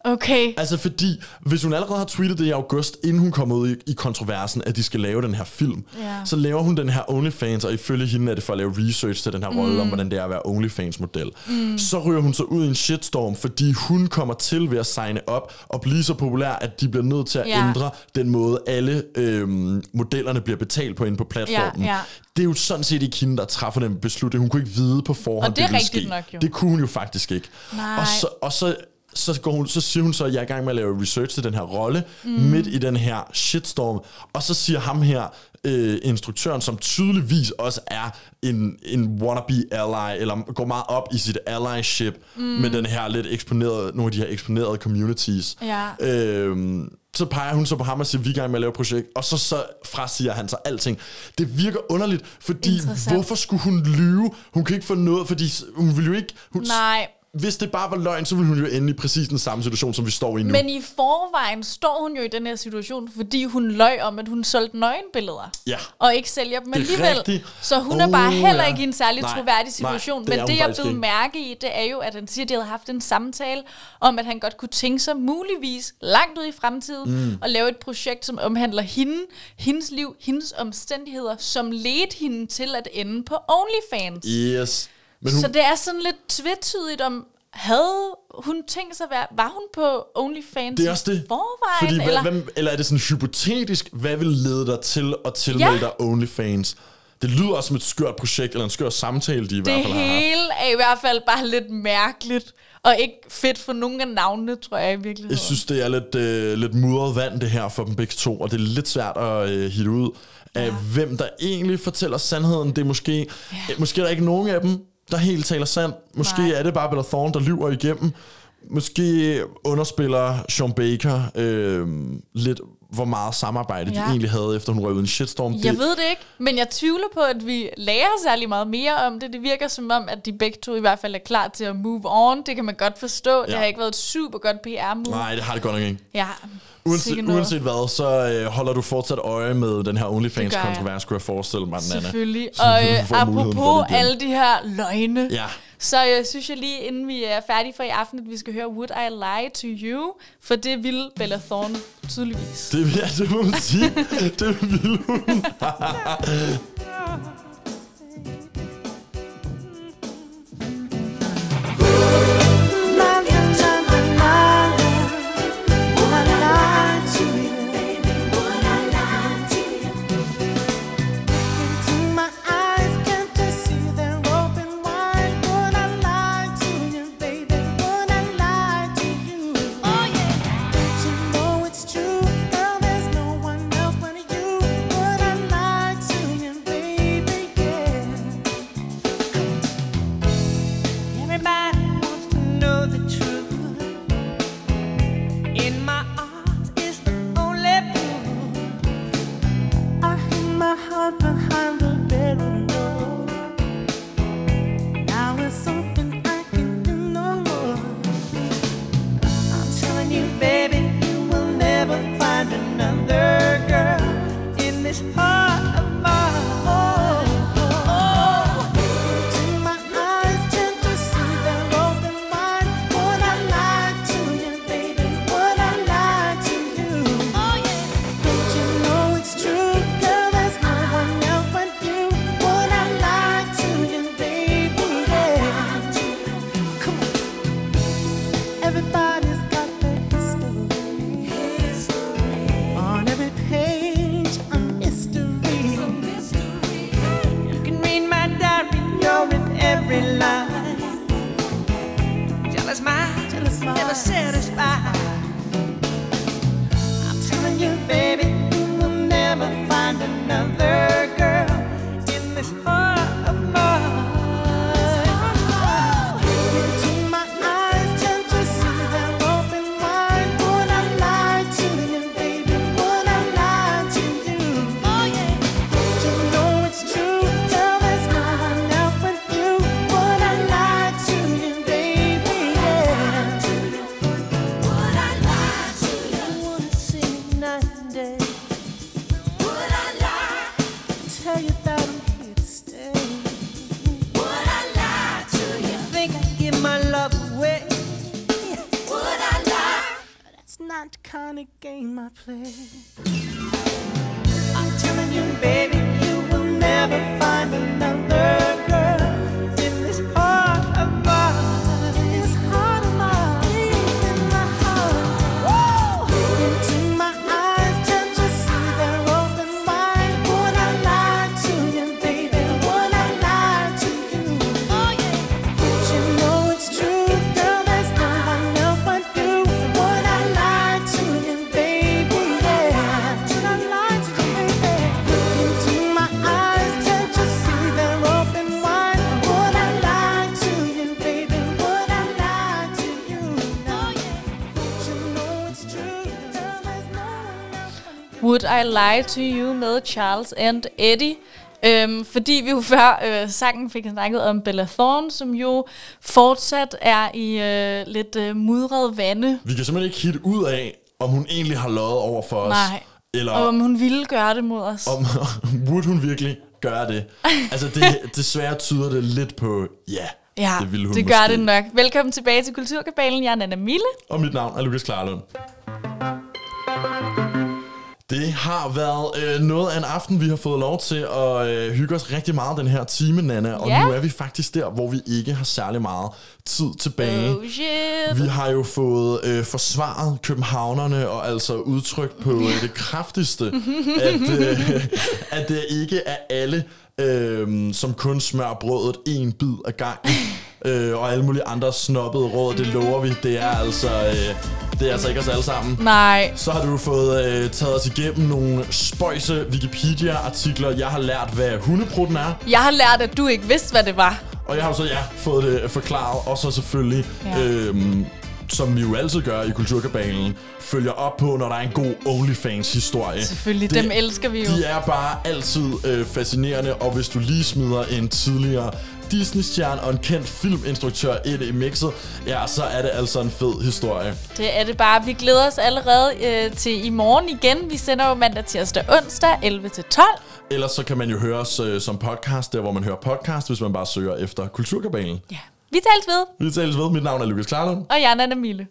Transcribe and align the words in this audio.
Okay. 0.07 0.52
Altså 0.57 0.76
fordi, 0.76 1.20
hvis 1.40 1.62
hun 1.62 1.72
allerede 1.74 1.98
har 1.98 2.05
tweetet 2.05 2.38
det 2.38 2.44
i 2.44 2.50
august, 2.50 2.96
inden 3.05 3.18
hun 3.18 3.30
kom 3.30 3.52
ud 3.52 3.68
i, 3.70 3.74
i 3.86 3.92
kontroversen, 3.92 4.62
at 4.66 4.76
de 4.76 4.82
skal 4.82 5.00
lave 5.00 5.22
den 5.22 5.34
her 5.34 5.44
film, 5.44 5.84
Ja. 5.98 6.16
så 6.24 6.36
laver 6.36 6.62
hun 6.62 6.76
den 6.76 6.88
her 6.88 7.11
OnlyFans, 7.11 7.64
og 7.64 7.72
ifølge 7.72 8.07
hende 8.07 8.30
er 8.30 8.34
det 8.34 8.44
for 8.44 8.52
at 8.52 8.57
lave 8.59 8.74
research 8.78 9.22
til 9.22 9.32
den 9.32 9.42
her 9.42 9.50
rolle 9.50 9.80
om, 9.80 9.86
hvordan 9.88 10.11
det 10.11 10.18
er 10.18 10.24
at 10.24 10.30
være 10.30 10.40
OnlyFans-model. 10.44 11.30
Mm. 11.48 11.78
Så 11.78 11.98
ryger 11.98 12.20
hun 12.20 12.34
så 12.34 12.42
ud 12.42 12.64
i 12.64 12.68
en 12.68 12.74
shitstorm, 12.74 13.36
fordi 13.36 13.72
hun 13.72 14.07
kommer 14.07 14.34
til 14.34 14.70
ved 14.70 14.78
at 14.78 14.86
signe 14.86 15.28
op 15.28 15.52
og 15.68 15.80
blive 15.80 16.02
så 16.05 16.14
populær, 16.14 16.52
at 16.52 16.80
de 16.80 16.88
bliver 16.88 17.05
nødt 17.05 17.26
til 17.26 17.38
at 17.38 17.46
Ja. 17.48 17.68
ændre 17.68 17.90
den 18.14 18.28
måde, 18.28 18.59
alle 18.66 19.02
øhm, 19.16 19.82
modellerne 19.94 20.40
bliver 20.40 20.57
betalt 20.57 20.96
på 20.96 21.05
inde 21.05 21.16
på 21.16 21.24
platformen. 21.24 21.84
Ja, 21.84 21.92
ja. 21.94 21.98
Det 22.36 22.42
er 22.42 22.46
jo 22.46 22.55
sådan 22.55 22.84
set 22.84 23.02
ikke 23.02 23.16
hende, 23.16 23.36
der 23.36 23.44
træffer 23.44 23.80
den 23.80 23.96
beslutning. 23.96 24.40
Hun 24.42 24.48
kunne 24.50 24.62
ikke 24.62 24.74
vide 24.74 25.02
på 25.02 25.14
forhånd, 25.14 25.50
Og 25.50 25.57
det 25.57 25.64
er 25.64 25.68
ville 25.68 25.86
ske. 25.86 26.05
nok 26.09 26.24
jo. 26.34 26.38
Det 26.38 26.52
kunne 26.52 26.70
hun 26.70 26.80
jo 26.80 26.86
faktisk 26.86 27.32
ikke. 27.32 27.48
Nej. 27.76 27.96
Og 28.00 28.07
så, 28.20 28.26
og 28.42 28.52
så, 28.52 28.76
så, 29.14 29.40
går 29.40 29.52
hun, 29.52 29.68
så 29.68 29.80
siger 29.80 30.04
hun 30.04 30.12
så, 30.12 30.24
at 30.24 30.32
jeg 30.32 30.38
er 30.38 30.42
i 30.42 30.46
gang 30.46 30.64
med 30.64 30.70
at 30.70 30.76
lave 30.76 31.02
research 31.02 31.34
til 31.34 31.44
den 31.44 31.54
her 31.54 31.62
rolle, 31.62 32.04
mm. 32.24 32.30
midt 32.30 32.66
i 32.66 32.78
den 32.78 32.96
her 32.96 33.30
shitstorm. 33.32 34.00
Og 34.32 34.42
så 34.42 34.54
siger 34.54 34.80
ham 34.80 35.02
her, 35.02 35.28
øh, 35.64 35.98
instruktøren, 36.02 36.60
som 36.60 36.76
tydeligvis 36.76 37.50
også 37.50 37.80
er 37.86 38.10
en, 38.42 38.76
en 38.82 39.22
wannabe 39.22 39.52
ally, 39.70 40.20
eller 40.20 40.52
går 40.52 40.64
meget 40.64 40.84
op 40.88 41.08
i 41.12 41.18
sit 41.18 41.38
allyship 41.46 42.14
mm. 42.36 42.42
med 42.42 42.70
den 42.70 42.86
her 42.86 43.08
lidt 43.08 43.26
eksponerede, 43.26 43.96
nogle 43.96 44.04
af 44.04 44.12
de 44.12 44.18
her 44.18 44.26
eksponerede 44.28 44.76
communities. 44.76 45.56
Ja. 45.62 45.88
Øhm, 46.00 46.96
så 47.16 47.24
peger 47.24 47.54
hun 47.54 47.66
så 47.66 47.76
på 47.76 47.84
ham 47.84 48.00
og 48.00 48.06
siger, 48.06 48.22
vi 48.22 48.28
er 48.28 48.32
i 48.32 48.34
gang 48.34 48.50
med 48.50 48.58
at 48.58 48.60
lave 48.60 48.68
et 48.68 48.76
projekt, 48.76 49.08
og 49.16 49.24
så, 49.24 49.36
så 49.36 49.64
frasiger 49.84 50.32
han 50.32 50.48
sig 50.48 50.58
alting. 50.64 50.98
Det 51.38 51.58
virker 51.58 51.78
underligt, 51.92 52.22
fordi 52.40 52.80
hvorfor 53.12 53.34
skulle 53.34 53.62
hun 53.62 53.82
lyve? 53.82 54.30
Hun 54.54 54.64
kan 54.64 54.74
ikke 54.74 54.86
få 54.86 54.94
noget, 54.94 55.28
fordi 55.28 55.44
hun 55.74 55.96
vil 55.96 56.06
jo 56.06 56.12
ikke... 56.12 56.34
Hun, 56.52 56.62
Nej. 56.62 57.08
Hvis 57.35 57.57
det 57.57 57.70
bare 57.72 57.91
var 57.91 57.97
løgn, 57.97 58.24
så 58.26 58.35
ville 58.35 58.49
hun 58.49 58.59
jo 58.59 58.66
ende 58.66 58.91
i 58.91 58.93
præcis 58.93 59.28
den 59.28 59.39
samme 59.39 59.64
situation, 59.64 59.95
som 59.95 60.07
vi 60.07 60.11
står 60.11 60.39
i 60.39 60.43
nu. 60.43 60.53
Men 60.53 60.68
i 60.68 60.80
forvejen 60.97 61.62
står 61.62 61.99
hun 62.03 62.16
jo 62.16 62.22
i 62.22 62.28
den 62.28 62.47
her 62.47 62.57
situation, 62.57 63.09
fordi 63.16 63.45
hun 63.45 63.70
løj 63.70 63.99
om, 64.03 64.18
at 64.18 64.28
hun 64.28 64.45
solgte 64.45 64.78
nøgenbilleder. 64.78 65.51
Ja. 65.66 65.76
Og 65.99 66.14
ikke 66.14 66.30
sælger 66.30 66.61
dem 66.61 66.72
Det 66.72 66.76
er 66.76 66.80
alligevel. 66.85 67.16
rigtigt. 67.16 67.45
Så 67.62 67.78
hun 67.80 68.01
er 68.01 68.07
Oh, 68.07 68.12
bare 68.12 68.32
heller 68.32 68.62
ja. 68.62 68.68
ikke 68.68 68.80
i 68.80 68.85
en 68.85 68.93
særlig 68.93 69.22
Nej, 69.22 69.30
troværdig 69.32 69.64
nej, 69.64 69.70
situation. 69.70 70.24
det 70.26 70.35
er 70.35 70.39
Men 70.39 70.47
det, 70.49 70.59
jeg 70.59 70.74
blev 70.82 70.95
mærke 70.95 71.51
i, 71.51 71.55
det 71.61 71.70
er 71.72 71.82
jo, 71.82 71.99
at 71.99 72.14
han 72.14 72.28
siger, 72.28 72.45
at 72.45 72.49
de 72.49 72.55
havde 72.55 72.66
haft 72.66 72.89
en 72.89 73.01
samtale 73.01 73.62
om, 74.01 74.18
at 74.18 74.24
han 74.24 74.39
godt 74.39 74.57
kunne 74.57 74.68
tænke 74.68 74.99
sig 74.99 75.16
muligvis 75.16 75.95
langt 76.01 76.39
ud 76.39 76.45
i 76.45 76.53
fremtiden 76.61 77.11
mm. 77.30 77.39
at 77.43 77.51
lave 77.51 77.68
et 77.68 77.76
projekt, 77.76 78.26
som 78.26 78.39
omhandler 78.43 78.82
hende, 78.82 79.18
hendes 79.59 79.91
liv, 79.91 80.16
hendes 80.20 80.55
omstændigheder, 80.59 81.37
som 81.39 81.70
ledte 81.70 82.16
hende 82.20 82.47
til 82.47 82.74
at 82.76 82.89
ende 82.93 83.22
på 83.24 83.35
OnlyFans. 83.49 84.24
Yes. 84.28 84.91
Men 85.24 85.32
hun, 85.32 85.40
Så 85.42 85.48
det 85.48 85.62
er 85.64 85.74
sådan 85.76 86.00
lidt 86.00 86.16
tvetydigt 86.28 87.00
om, 87.00 87.26
havde 87.52 88.14
hun 88.44 88.56
tænkt 88.68 88.96
sig 88.96 89.04
at 89.04 89.10
være, 89.10 89.26
var 89.36 89.48
hun 89.54 89.62
på 89.74 90.06
OnlyFans 90.14 90.76
det 90.76 90.86
er 90.86 90.90
også 90.90 91.10
det. 91.10 91.24
forvejen? 91.28 91.78
Fordi, 91.80 91.92
eller? 91.94 92.06
eller? 92.06 92.22
Hvem, 92.22 92.48
eller 92.56 92.70
er 92.70 92.76
det 92.76 92.86
sådan 92.86 92.98
hypotetisk, 92.98 93.88
hvad 93.92 94.16
vil 94.16 94.26
lede 94.28 94.66
dig 94.66 94.80
til 94.80 95.14
at 95.24 95.34
tilmelde 95.34 95.72
Ja. 95.72 95.78
dig 95.78 96.00
OnlyFans? 96.00 96.76
Det 97.22 97.30
lyder 97.30 97.50
også 97.52 97.66
som 97.66 97.76
et 97.76 97.82
skørt 97.82 98.16
projekt, 98.16 98.52
eller 98.52 98.64
en 98.64 98.70
skør 98.70 98.90
samtale, 98.90 99.48
de 99.48 99.56
i 99.56 99.60
hvert 99.60 99.76
det 99.76 99.84
fald 99.84 99.94
har 99.94 100.00
haft. 100.04 100.12
hele 100.14 100.42
er 100.60 100.72
i 100.72 100.76
hvert 100.76 100.98
fald 101.02 101.20
bare 101.26 101.46
lidt 101.48 101.70
mærkeligt, 101.70 102.52
og 102.82 102.96
ikke 102.98 103.14
fedt 103.28 103.58
for 103.58 103.72
nogen 103.72 104.00
af 104.00 104.08
navnene, 104.08 104.56
tror 104.56 104.76
jeg 104.78 104.92
i 104.92 104.96
virkeligheden. 104.96 105.30
Jeg 105.30 105.38
synes, 105.38 105.64
det 105.64 105.84
er 105.84 105.88
lidt, 105.88 106.14
øh, 106.14 106.58
lidt 106.58 106.74
mudret 106.74 107.16
vand, 107.16 107.40
det 107.40 107.50
her 107.50 107.68
for 107.68 107.84
dem 107.84 107.94
begge 107.94 108.14
to, 108.16 108.40
og 108.40 108.50
det 108.50 108.56
er 108.56 108.64
lidt 108.64 108.88
svært 108.88 109.16
at 109.16 109.48
øh, 109.50 109.70
hitte 109.70 109.90
ud 109.90 110.10
af, 110.54 110.66
ja. 110.66 110.74
hvem 110.92 111.16
der 111.16 111.28
egentlig 111.40 111.80
fortæller 111.80 112.18
sandheden. 112.18 112.68
Det 112.70 112.78
er 112.78 112.84
måske, 112.84 113.26
ja. 113.52 113.74
måske 113.78 114.00
er 114.00 114.04
der 114.04 114.10
ikke 114.10 114.24
nogen 114.24 114.48
af 114.48 114.60
dem, 114.60 114.78
der 115.11 115.16
helt 115.16 115.46
taler 115.46 115.64
sandt. 115.64 115.96
Måske 116.16 116.42
Nej. 116.42 116.50
Er 116.50 116.62
det 116.62 116.74
bare 116.74 116.88
Bella 116.88 117.02
Thorne, 117.02 117.32
der 117.32 117.40
lyver 117.40 117.70
igennem. 117.70 118.12
Måske 118.70 119.40
underspiller 119.64 120.38
Sean 120.48 120.72
Baker 120.72 121.20
øh, 121.34 121.88
lidt, 122.32 122.61
hvor 122.91 123.05
meget 123.05 123.35
samarbejde 123.35 123.91
ja. 123.95 124.01
De 124.01 124.05
egentlig 124.05 124.30
havde, 124.30 124.57
efter 124.57 124.72
hun 124.72 124.85
røg 124.85 124.99
en 124.99 125.07
shitstorm. 125.07 125.55
Jeg 125.64 125.78
ved 125.78 125.91
det 125.91 126.03
ikke, 126.11 126.22
men 126.39 126.59
jeg 126.59 126.70
tvivler 126.70 127.07
på, 127.14 127.20
at 127.20 127.47
vi 127.47 127.68
lærer 127.76 128.09
særlig 128.24 128.49
meget 128.49 128.66
mere 128.68 128.95
om 129.07 129.20
det. 129.20 129.32
Det 129.32 129.43
virker 129.43 129.68
som 129.68 129.91
om, 129.91 130.09
at 130.09 130.26
de 130.26 130.32
begge 130.32 130.59
to 130.62 130.74
i 130.74 130.80
hvert 130.80 130.99
fald 130.99 131.14
er 131.14 131.18
klar 131.18 131.49
til 131.49 131.64
at 131.64 131.76
move 131.76 132.01
on. 132.05 132.43
Det 132.47 132.57
kan 132.57 132.64
man 132.64 132.74
godt 132.74 132.99
forstå. 132.99 133.41
Ja. 133.41 133.47
Det 133.47 133.55
har 133.55 133.64
ikke 133.64 133.78
været 133.78 133.89
et 133.89 133.97
super 133.97 134.39
godt 134.39 134.57
PR-move. 134.66 135.11
Nej, 135.11 135.35
det 135.35 135.45
har 135.45 135.53
det 135.55 135.62
godt 135.62 135.74
nok 135.74 135.82
ikke. 135.82 135.99
Ja, 136.14 136.26
Uanset, 136.87 137.28
uanset 137.28 137.61
hvad, 137.61 137.89
så 137.89 138.07
øh, 138.32 138.47
holder 138.47 138.72
du 138.72 138.82
fortsat 138.82 139.18
øje 139.18 139.55
med 139.55 139.85
den 139.85 139.97
her. 139.97 140.07
OnlyFans-kontrovers, 140.07 141.05
kunne 141.05 141.14
jeg 141.14 141.22
forestille 141.22 141.66
mig, 141.66 141.80
Nana. 141.89 142.01
Selvfølgelig. 142.01 142.49
Så 142.55 142.62
Og 142.62 142.82
øh, 142.85 143.11
apropos 143.22 143.85
alle 143.89 144.20
de 144.20 144.26
her 144.26 144.53
løgne, 144.64 145.28
Ja. 145.30 145.45
Så 145.85 146.07
øh, 146.07 146.24
synes 146.24 146.51
jeg 146.51 146.57
lige, 146.57 146.78
inden 146.78 147.09
vi 147.09 147.24
er 147.24 147.41
færdige 147.47 147.72
for 147.76 147.82
i 147.82 147.89
aften, 147.89 148.18
at 148.18 148.30
vi 148.30 148.37
skal 148.37 148.53
høre 148.53 148.68
Would 148.68 148.91
I 148.91 149.11
Lie 149.11 149.51
to 149.51 149.87
You? 149.87 150.12
For 150.41 150.57
det 150.57 150.82
vil 150.82 151.11
Bella 151.16 151.41
Thorne 151.47 151.76
tydeligvis. 152.09 152.68
Det, 152.72 152.97
ja, 152.97 153.07
det 153.18 153.30
må 153.30 153.43
man 153.43 153.61
sige. 153.61 153.91
det 154.39 154.62
vil 154.62 154.99
hun. 155.07 155.45
Would 348.24 348.42
I 348.42 348.62
Lie 348.64 349.02
to 349.02 349.20
You 349.20 349.54
med 349.54 349.80
Charles 349.84 350.32
and 350.36 350.62
Eddie. 350.78 351.14
Øhm, 351.66 352.04
fordi 352.04 352.40
vi 352.44 352.50
jo 352.50 352.60
før 352.60 353.02
øh, 353.06 353.28
sangen 353.30 353.70
fik 353.70 353.86
snakket 353.90 354.22
om 354.22 354.40
Bella 354.40 354.66
Thorne, 354.72 355.10
som 355.10 355.30
jo 355.34 355.64
fortsat 356.00 356.76
er 356.80 357.08
i 357.14 357.38
øh, 357.40 357.86
lidt 357.86 358.16
øh, 358.16 358.36
mudret 358.36 358.96
vande. 358.96 359.38
Vi 359.44 359.54
kan 359.54 359.64
simpelthen 359.64 359.90
ikke 359.90 360.00
hit 360.02 360.16
ud 360.22 360.44
af, 360.44 360.76
om 361.00 361.10
hun 361.10 361.26
egentlig 361.30 361.58
har 361.58 361.68
løjet 361.68 361.98
over 361.98 362.22
for 362.30 362.36
os. 362.36 362.48
Nej. 362.50 362.82
Eller 363.14 363.32
Og 363.32 363.46
om 363.48 363.60
hun 363.60 363.80
ville 363.80 364.04
gøre 364.06 364.34
det 364.34 364.44
mod 364.44 364.62
os. 364.62 364.86
om, 364.86 365.04
would 365.68 365.84
hun 365.84 366.02
virkelig 366.02 366.36
gøre 366.60 366.86
det? 366.88 367.04
Altså, 367.52 367.66
det, 367.74 368.16
desværre 368.16 368.54
tyder 368.54 368.90
det 368.90 369.04
lidt 369.04 369.36
på, 369.36 369.66
ja, 369.88 370.06
Ja, 370.38 370.52
det 370.60 370.72
ville 370.72 370.86
hun 370.86 370.96
det 370.96 371.06
gør 371.06 371.20
måske. 371.20 371.32
det 371.36 371.40
nok. 371.46 371.64
Velkommen 371.72 372.12
tilbage 372.12 372.42
til 372.42 372.54
Kulturkabalen. 372.54 373.24
Jeg 373.24 373.30
er 373.30 373.34
Nana 373.34 373.56
Mille. 373.56 373.84
Og 374.10 374.20
mit 374.20 374.34
navn 374.34 374.58
er 374.58 374.62
Lukas 374.62 374.82
Klarlund. 374.82 375.20
Det 378.14 378.32
har 378.32 378.68
været 378.68 379.34
øh, 379.34 379.40
noget 379.40 379.70
af 379.70 379.78
en 379.78 379.84
aften, 379.84 380.20
vi 380.20 380.28
har 380.28 380.36
fået 380.36 380.60
lov 380.60 380.80
til 380.80 381.06
at 381.16 381.46
øh, 381.48 381.72
hygge 381.72 381.94
os 381.94 382.12
rigtig 382.12 382.34
meget 382.34 382.58
den 382.58 382.66
her 382.66 382.84
time, 382.84 383.22
Nana. 383.22 383.52
Og 383.54 383.68
Ja. 383.68 383.84
nu 383.84 383.92
er 383.92 384.00
vi 384.00 384.08
faktisk 384.08 384.54
der, 384.54 384.70
hvor 384.70 384.90
vi 384.90 385.00
ikke 385.06 385.34
har 385.34 385.44
særlig 385.44 385.82
meget 385.82 386.10
tid 386.46 386.66
tilbage. 386.80 387.30
Oh 387.30 387.44
shit. 387.48 388.22
Vi 388.22 388.28
har 388.28 388.48
jo 388.50 388.62
fået 388.62 389.20
øh, 389.24 389.44
forsvaret 389.44 390.18
københavnerne 390.22 391.08
og 391.08 391.28
altså 391.28 391.54
udtrykt 391.56 392.20
på 392.22 392.30
øh, 392.32 392.60
det 392.62 392.74
kraftigste, 392.74 393.52
at, 394.02 394.20
øh, 394.40 394.86
at 395.30 395.48
det 395.48 395.64
ikke 395.70 396.00
er 396.06 396.16
alle, 396.30 396.64
øh, 397.00 397.74
som 397.74 397.94
kun 397.94 398.20
smører 398.20 398.54
brødet 398.60 398.96
en 399.06 399.32
bid 399.32 399.48
ad 399.66 399.72
gangen. 399.72 400.14
Øh, 400.64 400.96
og 400.98 401.12
alle 401.12 401.24
mulige 401.24 401.44
andre 401.46 401.72
snobbede 401.72 402.24
råd, 402.24 402.54
det 402.54 402.66
lover 402.66 403.00
vi. 403.00 403.12
Det 403.22 403.38
er 403.42 403.48
altså, 403.50 403.86
øh, 403.86 404.34
det 404.80 404.88
er 404.88 404.92
altså 404.92 405.08
ikke 405.08 405.20
os 405.20 405.28
alle 405.28 405.42
sammen. 405.42 405.78
Nej. 405.80 406.32
Så 406.36 406.50
har 406.50 406.66
du 406.66 406.76
fået 406.76 407.24
øh, 407.26 407.50
taget 407.50 407.74
os 407.80 407.86
igennem 407.86 408.28
nogle 408.28 408.64
spøjse 408.70 409.46
Wikipedia-artikler. 409.50 410.70
Jeg 410.70 410.86
har 410.88 410.98
lært, 410.98 411.30
hvad 411.32 411.50
hundeprutten 411.60 412.16
er. 412.16 412.32
Jeg 412.50 412.58
har 412.60 412.70
lært, 412.70 413.00
at 413.10 413.16
du 413.16 413.26
ikke 413.26 413.44
vidste, 413.48 413.72
hvad 413.72 413.82
det 413.82 413.96
var. 413.96 414.22
Og 414.46 414.56
jeg 414.56 414.64
har 414.64 414.72
så 414.72 414.84
ja, 414.84 414.98
fået 415.16 415.44
det 415.44 415.70
forklaret, 415.70 416.18
og 416.26 416.38
så 416.38 416.50
selvfølgelig, 416.50 417.04
ja. 417.24 417.42
øhm, 417.42 418.06
som 418.48 418.76
vi 418.76 418.80
jo 418.80 418.94
altid 418.94 419.20
gør 419.22 419.42
i 419.42 419.50
Kulturkabalen, 419.50 420.36
følger 420.60 420.90
op 420.92 421.16
på, 421.16 421.36
når 421.36 421.48
der 421.48 421.54
er 421.56 421.60
en 421.60 421.70
god 421.74 421.94
OnlyFans-historie. 422.06 423.24
Selvfølgelig, 423.24 423.70
Det- 423.70 423.82
dem 423.82 423.90
elsker 423.94 424.28
vi 424.28 424.38
jo. 424.44 424.56
De 424.56 424.64
er 424.64 424.80
bare 424.80 425.16
altid 425.24 425.64
øh, 425.86 426.06
fascinerende, 426.06 426.74
og 426.74 426.90
hvis 426.92 427.08
du 427.08 427.18
lige 427.18 427.44
smider 427.44 427.84
en 427.90 428.08
tidligere 428.08 428.70
Disney-stjerne 429.14 429.80
og 429.82 429.90
en 429.90 429.98
kendt 429.98 430.28
filminstruktør 430.28 431.16
ind 431.24 431.42
i 431.42 431.52
mixet, 431.52 431.90
ja, 432.26 432.46
så 432.46 432.62
er 432.64 432.82
det 432.82 432.90
altså 432.94 433.20
en 433.20 433.30
fed 433.30 433.62
historie. 433.62 434.14
Det 434.36 434.58
er 434.60 434.64
det 434.64 434.76
bare. 434.76 435.04
Vi 435.04 435.12
glæder 435.12 435.46
os 435.46 435.58
allerede 435.58 436.12
øh, 436.26 436.52
til 436.56 436.86
i 436.86 436.90
morgen 436.90 437.28
igen. 437.28 437.70
Vi 437.70 437.76
sender 437.76 438.08
jo 438.08 438.14
mandag, 438.14 438.44
tirsdag, 438.44 438.84
onsdag 438.88 439.38
11-12. 439.42 440.02
Ellers 440.50 440.70
så 440.72 440.84
kan 440.84 440.98
man 440.98 441.10
jo 441.10 441.18
høre 441.18 441.38
os 441.38 441.60
øh, 441.60 441.80
som 441.80 441.98
podcast, 441.98 442.52
der 442.52 442.60
hvor 442.60 442.72
man 442.72 442.84
hører 442.84 442.96
podcast, 442.96 443.48
hvis 443.48 443.60
man 443.60 443.72
bare 443.72 443.86
søger 443.86 444.16
efter 444.16 444.48
Kulturkabalen. 444.48 445.20
Ja. 445.30 445.38
Vi 445.70 445.80
tales 445.80 446.06
ved. 446.08 446.46
Vi 446.46 446.50
tales 446.52 446.76
ved. 446.76 446.90
Mit 446.90 447.02
navn 447.02 447.20
er 447.22 447.26
Lukas 447.26 447.46
Klarlund. 447.46 447.86
Og 447.90 447.96
jeg 448.02 448.10
er 448.10 448.14
Nana 448.14 448.34
Mille. 448.34 448.66